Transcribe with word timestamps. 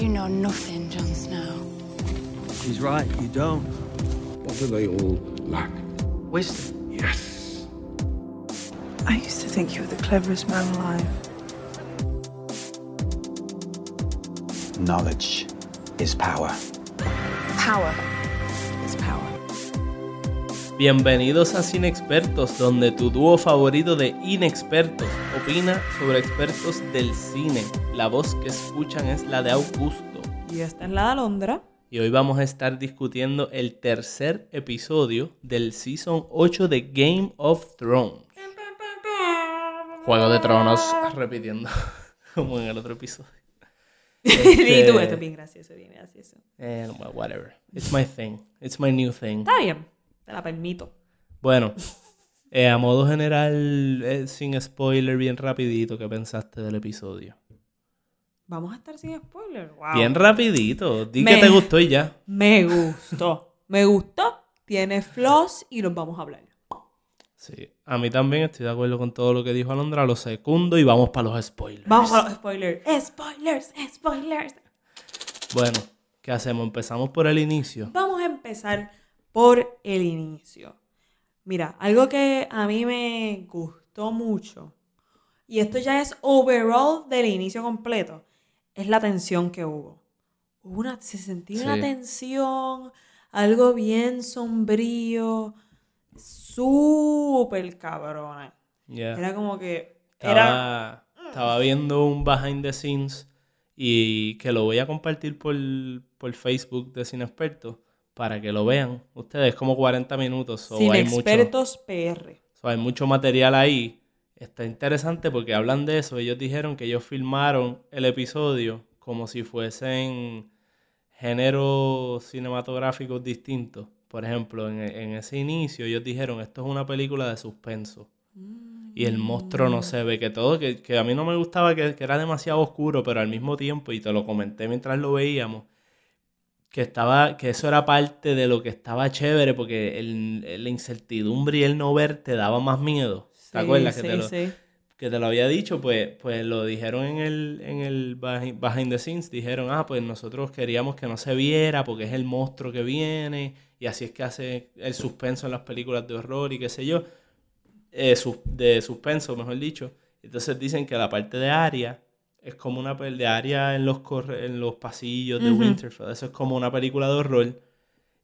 You 0.00 0.08
know 0.08 0.28
nothing, 0.28 0.88
Jon 0.88 1.14
Snow. 1.14 1.60
He's 2.64 2.80
right, 2.80 3.06
you 3.20 3.28
don't. 3.28 3.60
What 4.46 4.58
do 4.58 4.66
they 4.68 4.86
all 4.86 5.18
lack? 5.40 5.70
Wisdom. 6.32 6.90
Yes. 6.90 7.66
I 9.06 9.16
used 9.16 9.42
to 9.42 9.48
think 9.50 9.74
you 9.74 9.82
were 9.82 9.86
the 9.88 10.02
cleverest 10.02 10.48
man 10.48 10.66
alive. 10.74 11.06
Knowledge 14.80 15.48
is 15.98 16.14
power. 16.14 16.48
Power 17.58 17.94
is 18.86 18.96
power. 18.96 19.20
Bienvenidos 20.78 21.54
a 21.54 21.62
Cine 21.62 21.88
Expertos, 21.88 22.56
donde 22.56 22.90
tu 22.92 23.10
dúo 23.10 23.36
favorito 23.36 23.96
de 23.96 24.14
inexpertos 24.24 25.10
opina 25.36 25.80
sobre 25.98 26.18
expertos 26.18 26.80
del 26.92 27.14
cine. 27.14 27.62
La 27.94 28.08
voz 28.08 28.34
que 28.36 28.48
escuchan 28.48 29.06
es 29.08 29.24
la 29.24 29.42
de 29.42 29.50
Augusto. 29.52 30.20
Y 30.52 30.60
esta 30.60 30.84
es 30.84 30.90
la 30.90 31.06
de 31.06 31.10
Alondra. 31.12 31.62
Y 31.90 31.98
hoy 31.98 32.10
vamos 32.10 32.38
a 32.38 32.42
estar 32.42 32.78
discutiendo 32.78 33.50
el 33.52 33.74
tercer 33.78 34.48
episodio 34.52 35.32
del 35.42 35.72
Season 35.72 36.26
8 36.30 36.68
de 36.68 36.80
Game 36.92 37.32
of 37.36 37.76
Thrones. 37.76 38.24
Juego 40.04 40.28
de 40.30 40.38
Tronos, 40.38 40.80
repitiendo, 41.14 41.68
como 42.34 42.58
en 42.58 42.66
el 42.68 42.78
otro 42.78 42.94
episodio. 42.94 43.30
y 44.22 44.30
Este- 44.32 44.90
tú, 44.92 44.98
esto 44.98 45.14
es 45.14 45.20
bien 45.20 45.32
gracioso, 45.34 45.74
bien 45.74 45.92
gracioso. 45.92 46.36
Eh, 46.58 46.88
well, 46.98 47.10
whatever. 47.12 47.54
It's 47.72 47.92
my 47.92 48.04
thing. 48.04 48.38
It's 48.60 48.80
my 48.80 48.90
new 48.92 49.12
thing. 49.12 49.40
Está 49.40 49.58
bien, 49.58 49.86
te 50.24 50.32
la 50.32 50.42
permito. 50.42 50.92
Bueno, 51.42 51.74
eh, 52.50 52.68
a 52.68 52.78
modo 52.78 53.06
general, 53.06 54.02
eh, 54.04 54.26
sin 54.26 54.60
spoiler, 54.60 55.16
bien 55.16 55.36
rapidito, 55.36 55.96
¿qué 55.98 56.08
pensaste 56.08 56.60
del 56.62 56.74
episodio? 56.76 57.36
Vamos 58.46 58.72
a 58.72 58.76
estar 58.76 58.98
sin 58.98 59.16
spoiler. 59.16 59.70
Wow. 59.78 59.94
Bien 59.94 60.14
rapidito, 60.14 61.04
di 61.06 61.22
Me- 61.22 61.34
que 61.36 61.40
te 61.42 61.48
gustó 61.48 61.78
y 61.78 61.88
ya. 61.88 62.16
Me 62.26 62.64
gustó. 62.64 63.54
Me 63.68 63.84
gustó. 63.84 64.38
Tiene 64.64 65.02
flaws 65.02 65.66
y 65.70 65.82
los 65.82 65.94
vamos 65.94 66.18
a 66.18 66.22
hablar. 66.22 66.42
Sí, 67.36 67.72
a 67.86 67.96
mí 67.96 68.10
también 68.10 68.42
estoy 68.42 68.66
de 68.66 68.72
acuerdo 68.72 68.98
con 68.98 69.14
todo 69.14 69.32
lo 69.32 69.42
que 69.42 69.54
dijo 69.54 69.72
Alondra, 69.72 70.04
lo 70.04 70.14
secundo 70.14 70.76
y 70.76 70.84
vamos 70.84 71.08
para 71.08 71.30
los 71.30 71.42
spoilers. 71.42 71.88
Vamos 71.88 72.12
a 72.12 72.24
los 72.24 72.34
spoilers. 72.34 72.82
Spoilers, 73.06 73.72
spoilers. 73.94 74.54
Bueno, 75.54 75.78
¿qué 76.20 76.32
hacemos? 76.32 76.66
Empezamos 76.66 77.08
por 77.10 77.26
el 77.26 77.38
inicio. 77.38 77.88
Vamos 77.94 78.20
a 78.20 78.26
empezar 78.26 78.90
por 79.32 79.80
el 79.84 80.02
inicio. 80.02 80.76
Mira, 81.44 81.76
algo 81.78 82.08
que 82.08 82.46
a 82.50 82.66
mí 82.66 82.84
me 82.84 83.46
gustó 83.48 84.12
mucho, 84.12 84.74
y 85.46 85.60
esto 85.60 85.78
ya 85.78 86.00
es 86.00 86.16
overall 86.20 87.08
del 87.08 87.26
inicio 87.26 87.62
completo, 87.62 88.24
es 88.74 88.86
la 88.88 89.00
tensión 89.00 89.50
que 89.50 89.64
hubo. 89.64 90.02
Hubo 90.62 90.80
una, 90.80 91.00
se 91.00 91.18
sentía 91.18 91.62
una 91.64 91.80
tensión, 91.80 92.92
algo 93.30 93.74
bien 93.74 94.22
sombrío, 94.22 95.54
súper 96.16 97.78
cabrona. 97.78 98.54
Ya. 98.86 99.14
Era 99.14 99.34
como 99.34 99.58
que... 99.58 99.98
Era, 100.20 101.06
Estaba, 101.14 101.28
estaba 101.28 101.58
viendo 101.58 102.04
un 102.04 102.24
behind 102.24 102.62
the 102.62 102.72
scenes 102.72 103.28
y 103.74 104.36
que 104.38 104.52
lo 104.52 104.64
voy 104.64 104.78
a 104.78 104.86
compartir 104.86 105.38
por, 105.38 105.56
por 106.18 106.34
Facebook 106.34 106.92
de 106.92 107.04
Cine 107.06 107.24
Experto 107.24 107.82
para 108.20 108.38
que 108.38 108.52
lo 108.52 108.66
vean. 108.66 109.02
Ustedes 109.14 109.54
como 109.54 109.74
40 109.74 110.14
minutos. 110.18 110.60
so 110.60 110.76
sin 110.76 110.92
hay 110.92 111.04
mucho- 111.04 111.20
expertos 111.20 111.80
PR. 111.86 112.38
So, 112.52 112.68
hay 112.68 112.76
mucho 112.76 113.06
material 113.06 113.54
ahí. 113.54 114.02
Está 114.36 114.66
interesante 114.66 115.30
porque 115.30 115.54
hablan 115.54 115.86
de 115.86 115.96
eso. 115.96 116.18
Ellos 116.18 116.36
dijeron 116.36 116.76
que 116.76 116.84
ellos 116.84 117.02
filmaron 117.02 117.78
el 117.90 118.04
episodio 118.04 118.82
como 118.98 119.26
si 119.26 119.42
fuesen 119.42 120.50
géneros 121.18 122.24
cinematográficos 122.24 123.24
distintos. 123.24 123.86
Por 124.08 124.26
ejemplo, 124.26 124.68
en, 124.68 124.80
en 124.80 125.14
ese 125.14 125.38
inicio 125.38 125.86
ellos 125.86 126.04
dijeron, 126.04 126.42
esto 126.42 126.62
es 126.62 126.68
una 126.70 126.84
película 126.84 127.26
de 127.30 127.38
suspenso. 127.38 128.06
Y 128.94 129.06
el 129.06 129.16
monstruo 129.16 129.70
no 129.70 129.82
se 129.82 130.04
ve, 130.04 130.18
que 130.18 130.28
todo, 130.28 130.58
que, 130.58 130.82
que 130.82 130.98
a 130.98 131.04
mí 131.04 131.14
no 131.14 131.24
me 131.24 131.36
gustaba, 131.36 131.74
que, 131.74 131.94
que 131.94 132.04
era 132.04 132.18
demasiado 132.18 132.60
oscuro, 132.60 133.02
pero 133.02 133.20
al 133.20 133.28
mismo 133.28 133.56
tiempo, 133.56 133.92
y 133.92 134.00
te 134.00 134.12
lo 134.12 134.26
comenté 134.26 134.68
mientras 134.68 134.98
lo 134.98 135.12
veíamos, 135.12 135.62
que 136.70 136.82
estaba, 136.82 137.36
que 137.36 137.50
eso 137.50 137.68
era 137.68 137.84
parte 137.84 138.34
de 138.34 138.46
lo 138.48 138.62
que 138.62 138.68
estaba 138.70 139.10
chévere, 139.10 139.54
porque 139.54 139.98
el, 139.98 140.62
la 140.64 140.68
incertidumbre 140.70 141.58
y 141.58 141.64
el 141.64 141.76
no 141.78 141.92
ver 141.94 142.16
te 142.22 142.36
daba 142.36 142.60
más 142.60 142.80
miedo. 142.80 143.32
¿Te 143.50 143.58
Sí, 143.58 143.60
acuerdas 143.60 143.94
que, 143.94 144.04
te 144.04 144.16
lo, 144.16 144.30
sí. 144.30 144.56
que 144.96 145.10
te 145.10 145.18
lo 145.18 145.26
había 145.26 145.48
dicho? 145.48 145.80
Pues, 145.80 146.10
pues 146.20 146.44
lo 146.44 146.64
dijeron 146.64 147.04
en 147.06 147.18
el, 147.18 147.60
en 147.64 147.80
el 147.80 148.20
behi- 148.20 148.58
behind 148.58 148.90
the 148.92 148.98
scenes, 148.98 149.30
dijeron, 149.30 149.70
ah, 149.70 149.86
pues 149.86 150.02
nosotros 150.02 150.50
queríamos 150.52 150.96
que 150.96 151.06
no 151.08 151.16
se 151.16 151.34
viera 151.34 151.84
porque 151.84 152.04
es 152.04 152.12
el 152.12 152.24
monstruo 152.24 152.72
que 152.72 152.82
viene, 152.82 153.54
y 153.78 153.86
así 153.86 154.04
es 154.06 154.12
que 154.12 154.22
hace 154.22 154.70
el 154.76 154.94
suspenso 154.94 155.46
en 155.46 155.52
las 155.52 155.62
películas 155.62 156.06
de 156.06 156.14
horror 156.14 156.52
y 156.52 156.58
qué 156.58 156.68
sé 156.68 156.86
yo, 156.86 157.04
eh, 157.92 158.16
de 158.44 158.82
suspenso, 158.82 159.36
mejor 159.36 159.58
dicho. 159.58 159.92
Entonces 160.22 160.58
dicen 160.58 160.86
que 160.86 160.96
la 160.96 161.08
parte 161.08 161.38
de 161.38 161.50
Aria 161.50 162.02
es 162.42 162.54
como 162.54 162.80
una 162.80 162.94
de 162.94 163.26
Aria 163.26 163.74
en 163.74 163.84
los, 163.86 164.00
corre- 164.00 164.46
en 164.46 164.60
los 164.60 164.76
pasillos 164.76 165.42
de. 165.42 165.50
Winterfell, 165.52 166.10
eso 166.10 166.26
es 166.26 166.32
como 166.32 166.56
una 166.56 166.70
película 166.72 167.08
de 167.08 167.14
horror. 167.14 167.60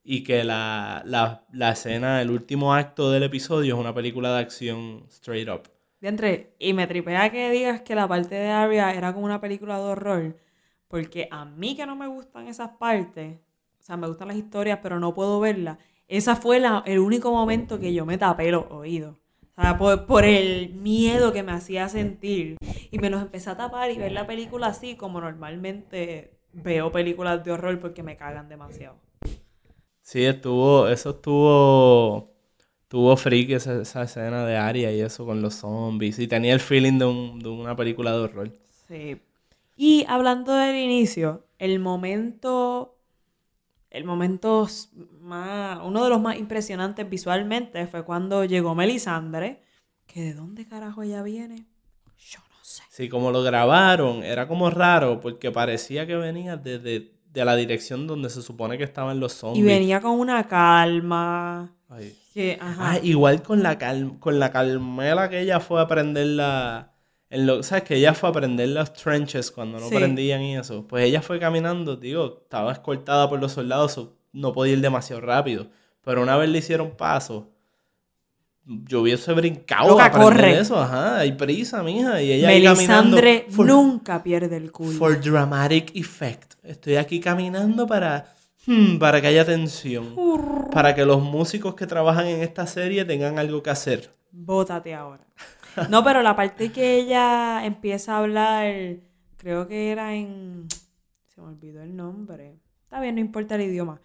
Y 0.04 0.22
que 0.24 0.44
la, 0.44 1.02
la, 1.04 1.44
la 1.52 1.72
escena, 1.72 2.22
el 2.22 2.30
último 2.30 2.74
acto 2.74 3.10
del 3.10 3.24
episodio 3.24 3.74
es 3.74 3.80
una 3.80 3.94
película 3.94 4.32
de 4.34 4.40
acción 4.40 5.04
straight 5.08 5.48
up. 5.48 5.62
Diantre, 6.00 6.54
y 6.58 6.72
me 6.74 6.86
tripea 6.86 7.30
que 7.30 7.50
digas 7.50 7.80
que 7.82 7.94
la 7.94 8.06
parte 8.08 8.34
de 8.34 8.48
Arya 8.48 8.94
era 8.94 9.12
como 9.12 9.24
una 9.26 9.40
película 9.40 9.78
de 9.78 9.84
horror, 9.84 10.36
porque 10.88 11.28
a 11.30 11.44
mí 11.44 11.74
que 11.76 11.86
no 11.86 11.96
me 11.96 12.06
gustan 12.06 12.46
esas 12.48 12.70
partes, 12.78 13.38
o 13.80 13.82
sea, 13.82 13.96
me 13.96 14.06
gustan 14.06 14.28
las 14.28 14.36
historias, 14.36 14.78
pero 14.82 15.00
no 15.00 15.14
puedo 15.14 15.40
verlas, 15.40 15.78
esa 16.08 16.36
fue 16.36 16.60
la- 16.60 16.82
el 16.86 16.98
único 17.00 17.32
momento 17.32 17.80
que 17.80 17.92
yo 17.94 18.06
me 18.06 18.18
tapé 18.18 18.50
los 18.52 18.66
oídos. 18.70 19.16
O 19.56 19.62
sea, 19.62 19.78
por, 19.78 20.06
por 20.06 20.24
el 20.24 20.74
miedo 20.74 21.32
que 21.32 21.42
me 21.42 21.52
hacía 21.52 21.88
sentir. 21.88 22.56
Y 22.90 22.98
me 22.98 23.08
los 23.10 23.22
empecé 23.22 23.50
a 23.50 23.56
tapar 23.56 23.90
y 23.90 23.96
ver 23.98 24.12
la 24.12 24.26
película 24.26 24.66
así 24.68 24.96
como 24.96 25.20
normalmente 25.20 26.38
veo 26.52 26.92
películas 26.92 27.42
de 27.44 27.52
horror 27.52 27.78
porque 27.80 28.02
me 28.02 28.16
cagan 28.16 28.48
demasiado. 28.48 28.96
Sí, 30.02 30.24
estuvo, 30.24 30.88
eso 30.88 31.10
estuvo, 31.10 32.30
estuvo 32.82 33.16
freak 33.16 33.50
esa, 33.50 33.80
esa 33.82 34.02
escena 34.02 34.44
de 34.46 34.56
Aria 34.56 34.92
y 34.92 35.00
eso 35.00 35.24
con 35.26 35.42
los 35.42 35.54
zombies. 35.54 36.18
Y 36.18 36.28
tenía 36.28 36.52
el 36.54 36.60
feeling 36.60 36.98
de, 36.98 37.04
un- 37.06 37.38
de 37.40 37.48
una 37.48 37.74
película 37.74 38.12
de 38.12 38.18
horror. 38.18 38.52
Sí. 38.86 39.20
Y 39.74 40.04
hablando 40.08 40.54
del 40.54 40.76
inicio, 40.76 41.44
el 41.58 41.80
momento, 41.80 42.96
el 43.90 44.04
momento 44.04 44.68
más, 45.26 45.78
uno 45.84 46.02
de 46.04 46.10
los 46.10 46.20
más 46.20 46.36
impresionantes 46.38 47.08
visualmente 47.10 47.86
fue 47.86 48.04
cuando 48.04 48.44
llegó 48.44 48.74
Melisandre, 48.74 49.60
que 50.06 50.22
de 50.22 50.34
dónde 50.34 50.66
carajo 50.66 51.02
ella 51.02 51.22
viene, 51.22 51.66
yo 52.16 52.38
no 52.48 52.56
sé. 52.62 52.82
Sí, 52.88 53.08
como 53.08 53.30
lo 53.32 53.42
grabaron, 53.42 54.22
era 54.22 54.48
como 54.48 54.70
raro 54.70 55.20
porque 55.20 55.50
parecía 55.50 56.06
que 56.06 56.16
venía 56.16 56.56
desde 56.56 57.12
de 57.32 57.44
la 57.44 57.54
dirección 57.56 58.06
donde 58.06 58.30
se 58.30 58.40
supone 58.40 58.78
que 58.78 58.84
estaban 58.84 59.20
los 59.20 59.34
Y 59.34 59.36
zombies. 59.36 59.66
venía 59.66 60.00
con 60.00 60.12
una 60.18 60.46
calma, 60.48 61.74
Ay. 61.90 62.16
que, 62.32 62.56
ajá, 62.60 62.92
Ah, 62.92 62.98
igual 63.02 63.42
con 63.42 63.62
la 63.62 63.76
cal- 63.78 64.18
con 64.18 64.38
la 64.38 64.50
calmela 64.50 65.28
que 65.28 65.40
ella 65.40 65.60
fue 65.60 65.80
a 65.80 65.82
aprender 65.82 66.26
la... 66.28 66.92
En 67.28 67.44
lo, 67.44 67.62
¿Sabes? 67.64 67.82
Que 67.84 67.96
ella 67.96 68.14
fue 68.14 68.28
a 68.28 68.30
aprender 68.30 68.68
los 68.68 68.92
trenches 68.92 69.50
cuando 69.50 69.78
no 69.80 69.88
Sí. 69.88 69.94
prendían 69.96 70.40
y 70.42 70.56
eso. 70.56 70.86
Pues 70.86 71.04
ella 71.04 71.20
fue 71.22 71.40
caminando, 71.40 71.96
digo, 71.96 72.38
estaba 72.44 72.72
escoltada 72.72 73.28
por 73.28 73.40
los 73.40 73.52
soldados, 73.52 73.92
so 73.92 74.16
no 74.36 74.52
podía 74.52 74.74
ir 74.74 74.80
demasiado 74.80 75.20
rápido. 75.22 75.68
Pero 76.04 76.22
una 76.22 76.36
vez 76.36 76.48
le 76.48 76.58
hicieron 76.58 76.92
paso, 76.96 77.50
yo 78.64 79.02
hubiese 79.02 79.32
brincado 79.32 79.90
Loca, 79.90 80.10
corre. 80.10 80.58
eso. 80.58 80.78
Ajá, 80.78 81.18
hay 81.18 81.32
prisa, 81.32 81.82
mija. 81.82 82.20
Y 82.22 82.32
ella 82.32 82.48
ahí 82.48 82.62
Melisandre 82.62 83.46
for- 83.48 83.66
nunca 83.66 84.22
pierde 84.22 84.56
el 84.56 84.72
culo. 84.72 84.92
For 84.92 85.20
dramatic 85.20 85.94
effect. 85.94 86.54
Estoy 86.64 86.96
aquí 86.96 87.20
caminando 87.20 87.86
para, 87.86 88.32
hmm, 88.66 88.98
para 88.98 89.20
que 89.20 89.28
haya 89.28 89.44
tensión. 89.44 90.16
Para 90.72 90.94
que 90.94 91.04
los 91.04 91.22
músicos 91.22 91.74
que 91.74 91.86
trabajan 91.86 92.26
en 92.26 92.40
esta 92.42 92.66
serie 92.66 93.04
tengan 93.04 93.38
algo 93.38 93.62
que 93.62 93.70
hacer. 93.70 94.10
Bótate 94.32 94.94
ahora. 94.94 95.24
No, 95.90 96.02
pero 96.02 96.22
la 96.22 96.34
parte 96.34 96.72
que 96.72 96.96
ella 96.98 97.64
empieza 97.64 98.14
a 98.14 98.18
hablar, 98.18 98.74
creo 99.36 99.68
que 99.68 99.90
era 99.92 100.14
en... 100.14 100.66
Se 101.34 101.40
me 101.40 101.48
olvidó 101.48 101.82
el 101.82 101.94
nombre. 101.94 102.58
Está 102.84 103.00
bien, 103.00 103.14
no 103.16 103.20
importa 103.20 103.54
el 103.56 103.62
idioma. 103.62 104.00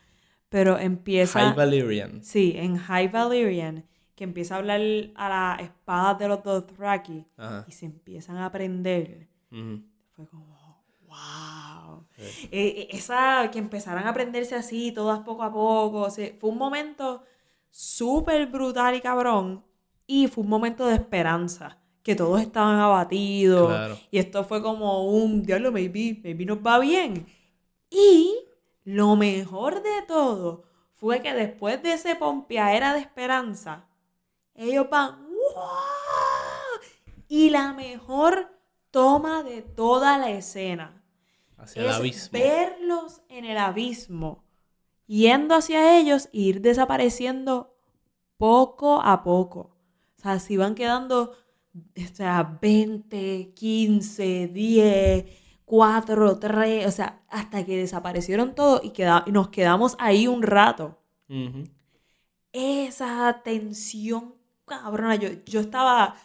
Pero 0.52 0.78
empieza... 0.78 1.40
High 1.40 1.56
Valyrian. 1.56 2.22
Sí, 2.26 2.56
en 2.58 2.76
High 2.76 3.08
Valyrian, 3.08 3.86
que 4.16 4.26
empieza 4.26 4.56
a 4.56 4.58
hablar 4.58 4.82
a 5.16 5.30
las 5.30 5.62
espadas 5.62 6.20
de 6.20 6.28
los 6.28 6.44
Dothraki 6.44 7.26
Ajá. 7.38 7.64
y 7.70 7.72
se 7.72 7.86
empiezan 7.86 8.36
a 8.36 8.48
aprender. 8.48 9.30
Ujú. 9.50 9.82
Fue 10.14 10.28
como, 10.28 10.84
wow. 11.08 12.06
Eh, 12.18 12.50
eh, 12.52 12.88
esa, 12.92 13.50
que 13.50 13.60
empezaran 13.60 14.06
a 14.06 14.10
aprenderse 14.10 14.54
así, 14.56 14.92
todas 14.92 15.20
poco 15.20 15.42
a 15.44 15.54
poco. 15.54 16.02
o 16.02 16.10
sea, 16.10 16.30
fue 16.38 16.50
un 16.50 16.58
momento 16.58 17.24
súper 17.70 18.48
brutal 18.48 18.94
y 18.96 19.00
cabrón. 19.00 19.64
Y 20.06 20.28
fue 20.28 20.44
un 20.44 20.50
momento 20.50 20.86
de 20.86 20.96
esperanza. 20.96 21.78
Que 22.04 22.14
todos 22.14 22.42
estaban 22.42 22.78
abatidos. 22.78 23.70
Claro. 23.70 23.98
Y 24.12 24.18
esto 24.18 24.44
fue 24.44 24.62
como 24.62 25.08
un, 25.08 25.44
diablo, 25.44 25.72
maybe, 25.72 26.20
maybe 26.22 26.44
nos 26.44 26.58
va 26.58 26.78
bien. 26.78 27.26
Y 27.90 28.36
lo 28.84 29.16
mejor 29.16 29.84
de 29.84 30.02
todo 30.08 30.64
fue 30.94 31.22
que 31.22 31.34
después 31.34 31.82
de 31.82 31.94
ese 31.94 32.16
pompeadera 32.16 32.94
de 32.94 33.00
esperanza, 33.00 33.88
ellos 34.54 34.90
van 34.90 35.28
¡Wow! 35.32 36.82
Y 37.28 37.50
la 37.50 37.74
mejor 37.74 38.52
toma 38.92 39.44
de 39.44 39.62
toda 39.62 40.18
la 40.18 40.30
escena 40.32 41.02
Hacia 41.58 41.82
el 41.82 41.90
es 41.90 41.96
abismo. 41.96 42.40
verlos 42.40 43.22
en 43.30 43.46
el 43.46 43.58
abismo, 43.58 44.44
yendo 45.08 45.56
hacia 45.56 45.98
ellos 45.98 46.30
e 46.34 46.40
ir 46.40 46.62
desapareciendo 46.62 47.76
poco 48.38 49.02
a 49.02 49.24
poco. 49.24 49.78
O 50.18 50.22
sea, 50.22 50.40
si 50.40 50.58
van 50.58 50.76
quedando, 50.76 51.36
o 51.76 52.16
sea, 52.16 52.58
20, 52.62 53.54
15, 53.54 54.48
10, 54.48 55.26
4, 55.72 56.38
3, 56.38 56.86
o 56.86 56.92
sea, 56.92 57.22
hasta 57.30 57.66
que 57.66 57.78
desaparecieron 57.78 58.54
todos 58.56 58.82
y, 58.84 58.90
queda- 58.90 59.24
y 59.26 59.32
nos 59.32 59.48
quedamos 59.48 59.96
ahí 60.00 60.28
un 60.28 60.44
rato. 60.44 60.98
Esa 62.52 63.42
tensión 63.42 64.36
cabrona, 64.66 65.16
yo, 65.16 65.30
yo 65.46 65.62
estaba, 65.62 66.16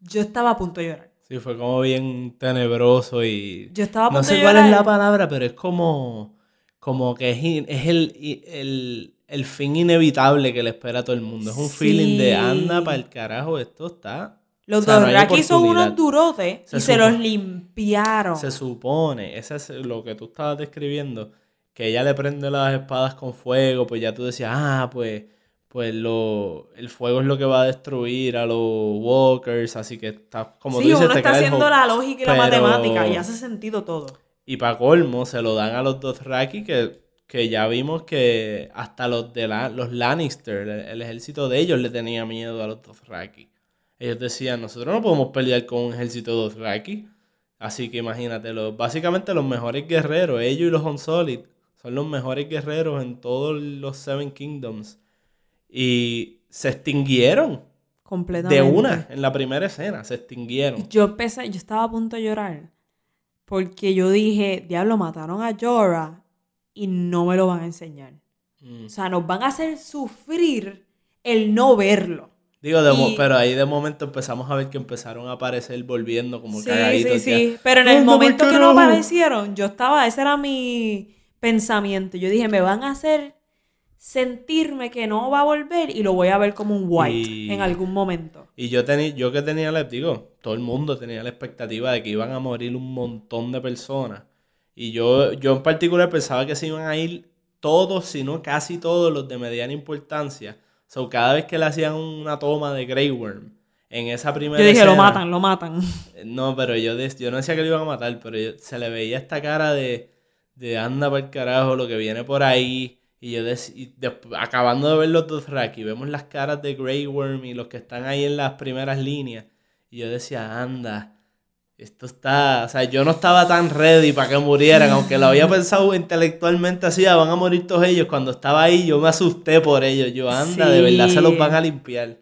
yo 0.00 0.20
estaba 0.20 0.50
a 0.50 0.56
punto 0.56 0.80
de 0.80 0.88
llorar. 0.88 1.12
Sí, 1.28 1.38
fue 1.38 1.56
como 1.56 1.80
bien 1.80 2.34
tenebroso 2.38 3.22
y... 3.24 3.70
Yo 3.72 3.84
estaba 3.84 4.06
a 4.06 4.10
No 4.10 4.14
punto 4.16 4.28
sé 4.30 4.36
de 4.36 4.42
cuál 4.42 4.56
es 4.56 4.68
la 4.70 4.82
palabra, 4.82 5.28
pero 5.28 5.44
es 5.44 5.52
como... 5.52 6.36
Como 6.80 7.14
que 7.14 7.30
es, 7.30 7.64
es 7.68 7.86
el, 7.86 8.42
el, 8.48 9.14
el 9.28 9.44
fin 9.44 9.76
inevitable 9.76 10.52
que 10.52 10.62
le 10.64 10.70
espera 10.70 11.00
a 11.00 11.04
todo 11.04 11.14
el 11.14 11.22
mundo. 11.22 11.52
Es 11.52 11.56
un 11.56 11.68
feeling 11.70 12.18
de 12.18 12.34
anda 12.34 12.82
para 12.82 12.96
el 12.96 13.08
carajo, 13.08 13.60
esto 13.60 13.86
está... 13.86 14.40
Los 14.68 14.82
o 14.82 14.84
sea, 14.84 15.24
no 15.26 15.42
son 15.42 15.64
unos 15.64 15.96
durotes 15.96 16.60
Se 16.66 16.76
y 16.76 16.80
se 16.80 16.96
los 16.98 17.18
limpiaron. 17.18 18.36
Se 18.36 18.50
supone, 18.50 19.38
eso 19.38 19.54
es 19.54 19.70
lo 19.70 20.04
que 20.04 20.14
tú 20.14 20.26
estabas 20.26 20.58
describiendo, 20.58 21.32
que 21.72 21.86
ella 21.86 22.02
le 22.02 22.12
prende 22.12 22.50
las 22.50 22.74
espadas 22.74 23.14
con 23.14 23.32
fuego, 23.32 23.86
pues 23.86 24.02
ya 24.02 24.12
tú 24.12 24.24
decías, 24.24 24.50
ah, 24.54 24.90
pues, 24.92 25.24
pues 25.68 25.94
lo, 25.94 26.68
el 26.76 26.90
fuego 26.90 27.20
es 27.20 27.26
lo 27.26 27.38
que 27.38 27.46
va 27.46 27.62
a 27.62 27.64
destruir 27.64 28.36
a 28.36 28.44
los 28.44 28.58
walkers, 28.58 29.74
así 29.76 29.96
que 29.96 30.08
está, 30.08 30.54
como 30.58 30.78
sí, 30.80 30.84
tú 30.84 30.88
dices, 30.90 31.04
uno 31.06 31.14
te 31.14 31.18
está 31.20 31.30
el 31.30 31.36
haciendo 31.36 31.70
la 31.70 31.86
lógica 31.86 32.22
y 32.22 32.26
la 32.26 32.34
matemática 32.36 33.08
y 33.08 33.16
hace 33.16 33.32
sentido 33.32 33.84
todo. 33.84 34.06
Y 34.44 34.58
para 34.58 34.76
colmo, 34.76 35.24
se 35.24 35.40
lo 35.40 35.54
dan 35.54 35.74
a 35.76 35.82
los 35.82 35.98
Dothraki 35.98 36.62
que, 36.62 37.00
que 37.26 37.48
ya 37.48 37.66
vimos 37.68 38.02
que 38.02 38.70
hasta 38.74 39.08
los 39.08 39.32
de 39.32 39.48
la- 39.48 39.70
los 39.70 39.92
Lannister, 39.92 40.68
el, 40.68 40.80
el 40.88 41.02
ejército 41.02 41.48
de 41.48 41.58
ellos 41.58 41.78
le 41.80 41.88
tenía 41.90 42.26
miedo 42.26 42.62
a 42.62 42.66
los 42.66 42.82
Dothraki. 42.82 43.48
Ellos 43.98 44.18
decían, 44.18 44.60
nosotros 44.60 44.94
no 44.94 45.02
podemos 45.02 45.28
pelear 45.28 45.66
con 45.66 45.80
un 45.80 45.94
ejército 45.94 46.30
de 46.30 46.36
Dothraki. 46.36 47.08
Así 47.58 47.88
que 47.90 47.98
imagínate, 47.98 48.52
los, 48.52 48.76
básicamente 48.76 49.34
los 49.34 49.44
mejores 49.44 49.88
guerreros, 49.88 50.40
ellos 50.40 50.68
y 50.68 50.70
los 50.70 50.82
Unsolid, 50.82 51.40
son 51.82 51.94
los 51.94 52.06
mejores 52.06 52.48
guerreros 52.48 53.02
en 53.02 53.20
todos 53.20 53.60
los 53.60 53.96
Seven 53.96 54.30
Kingdoms. 54.30 55.00
Y 55.68 56.40
se 56.48 56.68
extinguieron 56.68 57.62
Completamente. 58.02 58.62
de 58.64 58.70
una, 58.70 59.06
en 59.10 59.20
la 59.20 59.32
primera 59.32 59.66
escena, 59.66 60.04
se 60.04 60.14
extinguieron. 60.14 60.88
Yo 60.88 61.04
empecé, 61.04 61.50
yo 61.50 61.56
estaba 61.56 61.84
a 61.84 61.90
punto 61.90 62.16
de 62.16 62.22
llorar. 62.22 62.70
Porque 63.44 63.94
yo 63.94 64.10
dije, 64.10 64.64
diablo, 64.68 64.96
mataron 64.96 65.42
a 65.42 65.56
Jorah 65.58 66.22
y 66.74 66.86
no 66.86 67.26
me 67.26 67.36
lo 67.36 67.46
van 67.46 67.60
a 67.60 67.64
enseñar. 67.64 68.12
Mm. 68.60 68.86
O 68.86 68.88
sea, 68.88 69.08
nos 69.08 69.26
van 69.26 69.42
a 69.42 69.48
hacer 69.48 69.78
sufrir 69.78 70.86
el 71.24 71.54
no 71.54 71.76
verlo. 71.76 72.30
Digo, 72.60 72.82
de 72.82 72.92
mo- 72.92 73.10
Y- 73.10 73.16
pero 73.16 73.36
ahí 73.36 73.54
de 73.54 73.64
momento 73.64 74.06
empezamos 74.06 74.50
a 74.50 74.56
ver 74.56 74.68
que 74.68 74.78
empezaron 74.78 75.28
a 75.28 75.32
aparecer 75.32 75.80
volviendo 75.84 76.42
como 76.42 76.58
Sí, 76.60 76.66
cagaditos. 76.66 77.22
sí, 77.22 77.30
ya. 77.30 77.36
sí. 77.38 77.56
Pero 77.62 77.82
en 77.82 77.88
el 77.88 78.04
momento 78.04 78.48
que 78.48 78.58
no 78.58 78.70
aparecieron, 78.70 79.54
yo 79.54 79.66
estaba, 79.66 80.06
ese 80.06 80.22
era 80.22 80.36
mi 80.36 81.14
pensamiento. 81.38 82.16
Yo 82.16 82.28
dije, 82.30 82.48
me 82.48 82.60
van 82.60 82.82
a 82.82 82.90
hacer 82.90 83.34
sentirme 83.96 84.90
que 84.90 85.06
no 85.06 85.30
va 85.30 85.40
a 85.40 85.44
volver 85.44 85.90
y 85.90 86.02
lo 86.02 86.12
voy 86.12 86.28
a 86.28 86.38
ver 86.38 86.54
como 86.54 86.74
un 86.76 86.86
white 86.88 87.28
Y- 87.30 87.50
en 87.52 87.60
algún 87.60 87.92
momento. 87.92 88.46
Y 88.56 88.68
yo, 88.68 88.84
teni- 88.84 89.14
yo 89.14 89.32
que 89.32 89.42
tenía 89.42 89.70
digo, 89.84 90.32
todo 90.40 90.54
el 90.54 90.60
mundo 90.60 90.96
tenía 90.98 91.22
la 91.22 91.28
expectativa 91.28 91.92
de 91.92 92.02
que 92.02 92.10
iban 92.10 92.32
a 92.32 92.38
morir 92.38 92.74
un 92.76 92.92
montón 92.94 93.52
de 93.52 93.60
personas. 93.60 94.22
Y 94.74 94.92
yo, 94.92 95.32
yo 95.32 95.56
en 95.56 95.62
particular 95.62 96.08
pensaba 96.10 96.46
que 96.46 96.54
se 96.54 96.68
iban 96.68 96.86
a 96.86 96.96
ir 96.96 97.28
todos, 97.60 98.04
si 98.06 98.22
no 98.22 98.40
casi 98.42 98.78
todos 98.78 99.12
los 99.12 99.26
de 99.28 99.36
mediana 99.38 99.72
importancia. 99.72 100.56
So, 100.88 101.08
cada 101.08 101.34
vez 101.34 101.44
que 101.44 101.58
le 101.58 101.66
hacían 101.66 101.94
una 101.94 102.38
toma 102.38 102.72
de 102.72 102.86
Grey 102.86 103.10
Worm, 103.10 103.52
en 103.90 104.08
esa 104.08 104.34
primera 104.34 104.60
Yo 104.62 104.68
dije, 104.68 104.84
lo 104.84 104.96
matan, 104.96 105.30
lo 105.30 105.38
matan. 105.38 105.80
No, 106.24 106.56
pero 106.56 106.76
yo, 106.76 106.96
de- 106.96 107.14
yo 107.18 107.30
no 107.30 107.36
decía 107.36 107.54
que 107.54 107.60
lo 107.60 107.68
iban 107.68 107.82
a 107.82 107.84
matar, 107.84 108.18
pero 108.22 108.36
yo- 108.36 108.58
se 108.58 108.78
le 108.78 108.88
veía 108.90 109.18
esta 109.18 109.40
cara 109.40 109.72
de, 109.74 110.10
de 110.54 110.76
anda 110.78 111.10
para 111.10 111.24
el 111.26 111.30
carajo, 111.30 111.76
lo 111.76 111.86
que 111.86 111.96
viene 111.96 112.24
por 112.24 112.42
ahí. 112.42 112.98
Y 113.20 113.32
yo 113.32 113.42
dec- 113.42 113.72
y 113.76 113.94
de- 113.98 114.16
acabando 114.38 114.90
de 114.90 114.96
ver 114.98 115.08
los 115.10 115.26
dos 115.26 115.48
Raki, 115.48 115.84
vemos 115.84 116.08
las 116.08 116.24
caras 116.24 116.62
de 116.62 116.74
Grey 116.74 117.06
Worm 117.06 117.44
y 117.44 117.52
los 117.54 117.68
que 117.68 117.76
están 117.76 118.04
ahí 118.04 118.24
en 118.24 118.36
las 118.36 118.52
primeras 118.54 118.98
líneas. 118.98 119.44
Y 119.90 119.98
yo 119.98 120.08
decía, 120.08 120.62
anda, 120.62 121.17
esto 121.78 122.06
está. 122.06 122.64
O 122.64 122.68
sea, 122.68 122.84
yo 122.84 123.04
no 123.04 123.12
estaba 123.12 123.46
tan 123.46 123.70
ready 123.70 124.12
para 124.12 124.28
que 124.28 124.38
murieran, 124.38 124.90
aunque 124.90 125.16
lo 125.16 125.26
había 125.26 125.48
pensado 125.48 125.94
intelectualmente 125.94 126.86
así, 126.86 127.06
"Ah, 127.06 127.14
van 127.16 127.30
a 127.30 127.36
morir 127.36 127.66
todos 127.66 127.84
ellos. 127.84 128.08
Cuando 128.08 128.32
estaba 128.32 128.64
ahí, 128.64 128.86
yo 128.86 128.98
me 128.98 129.08
asusté 129.08 129.60
por 129.60 129.84
ellos. 129.84 130.12
Yo, 130.12 130.28
anda, 130.28 130.68
de 130.68 130.82
verdad 130.82 131.08
se 131.08 131.20
los 131.20 131.38
van 131.38 131.54
a 131.54 131.60
limpiar. 131.60 132.18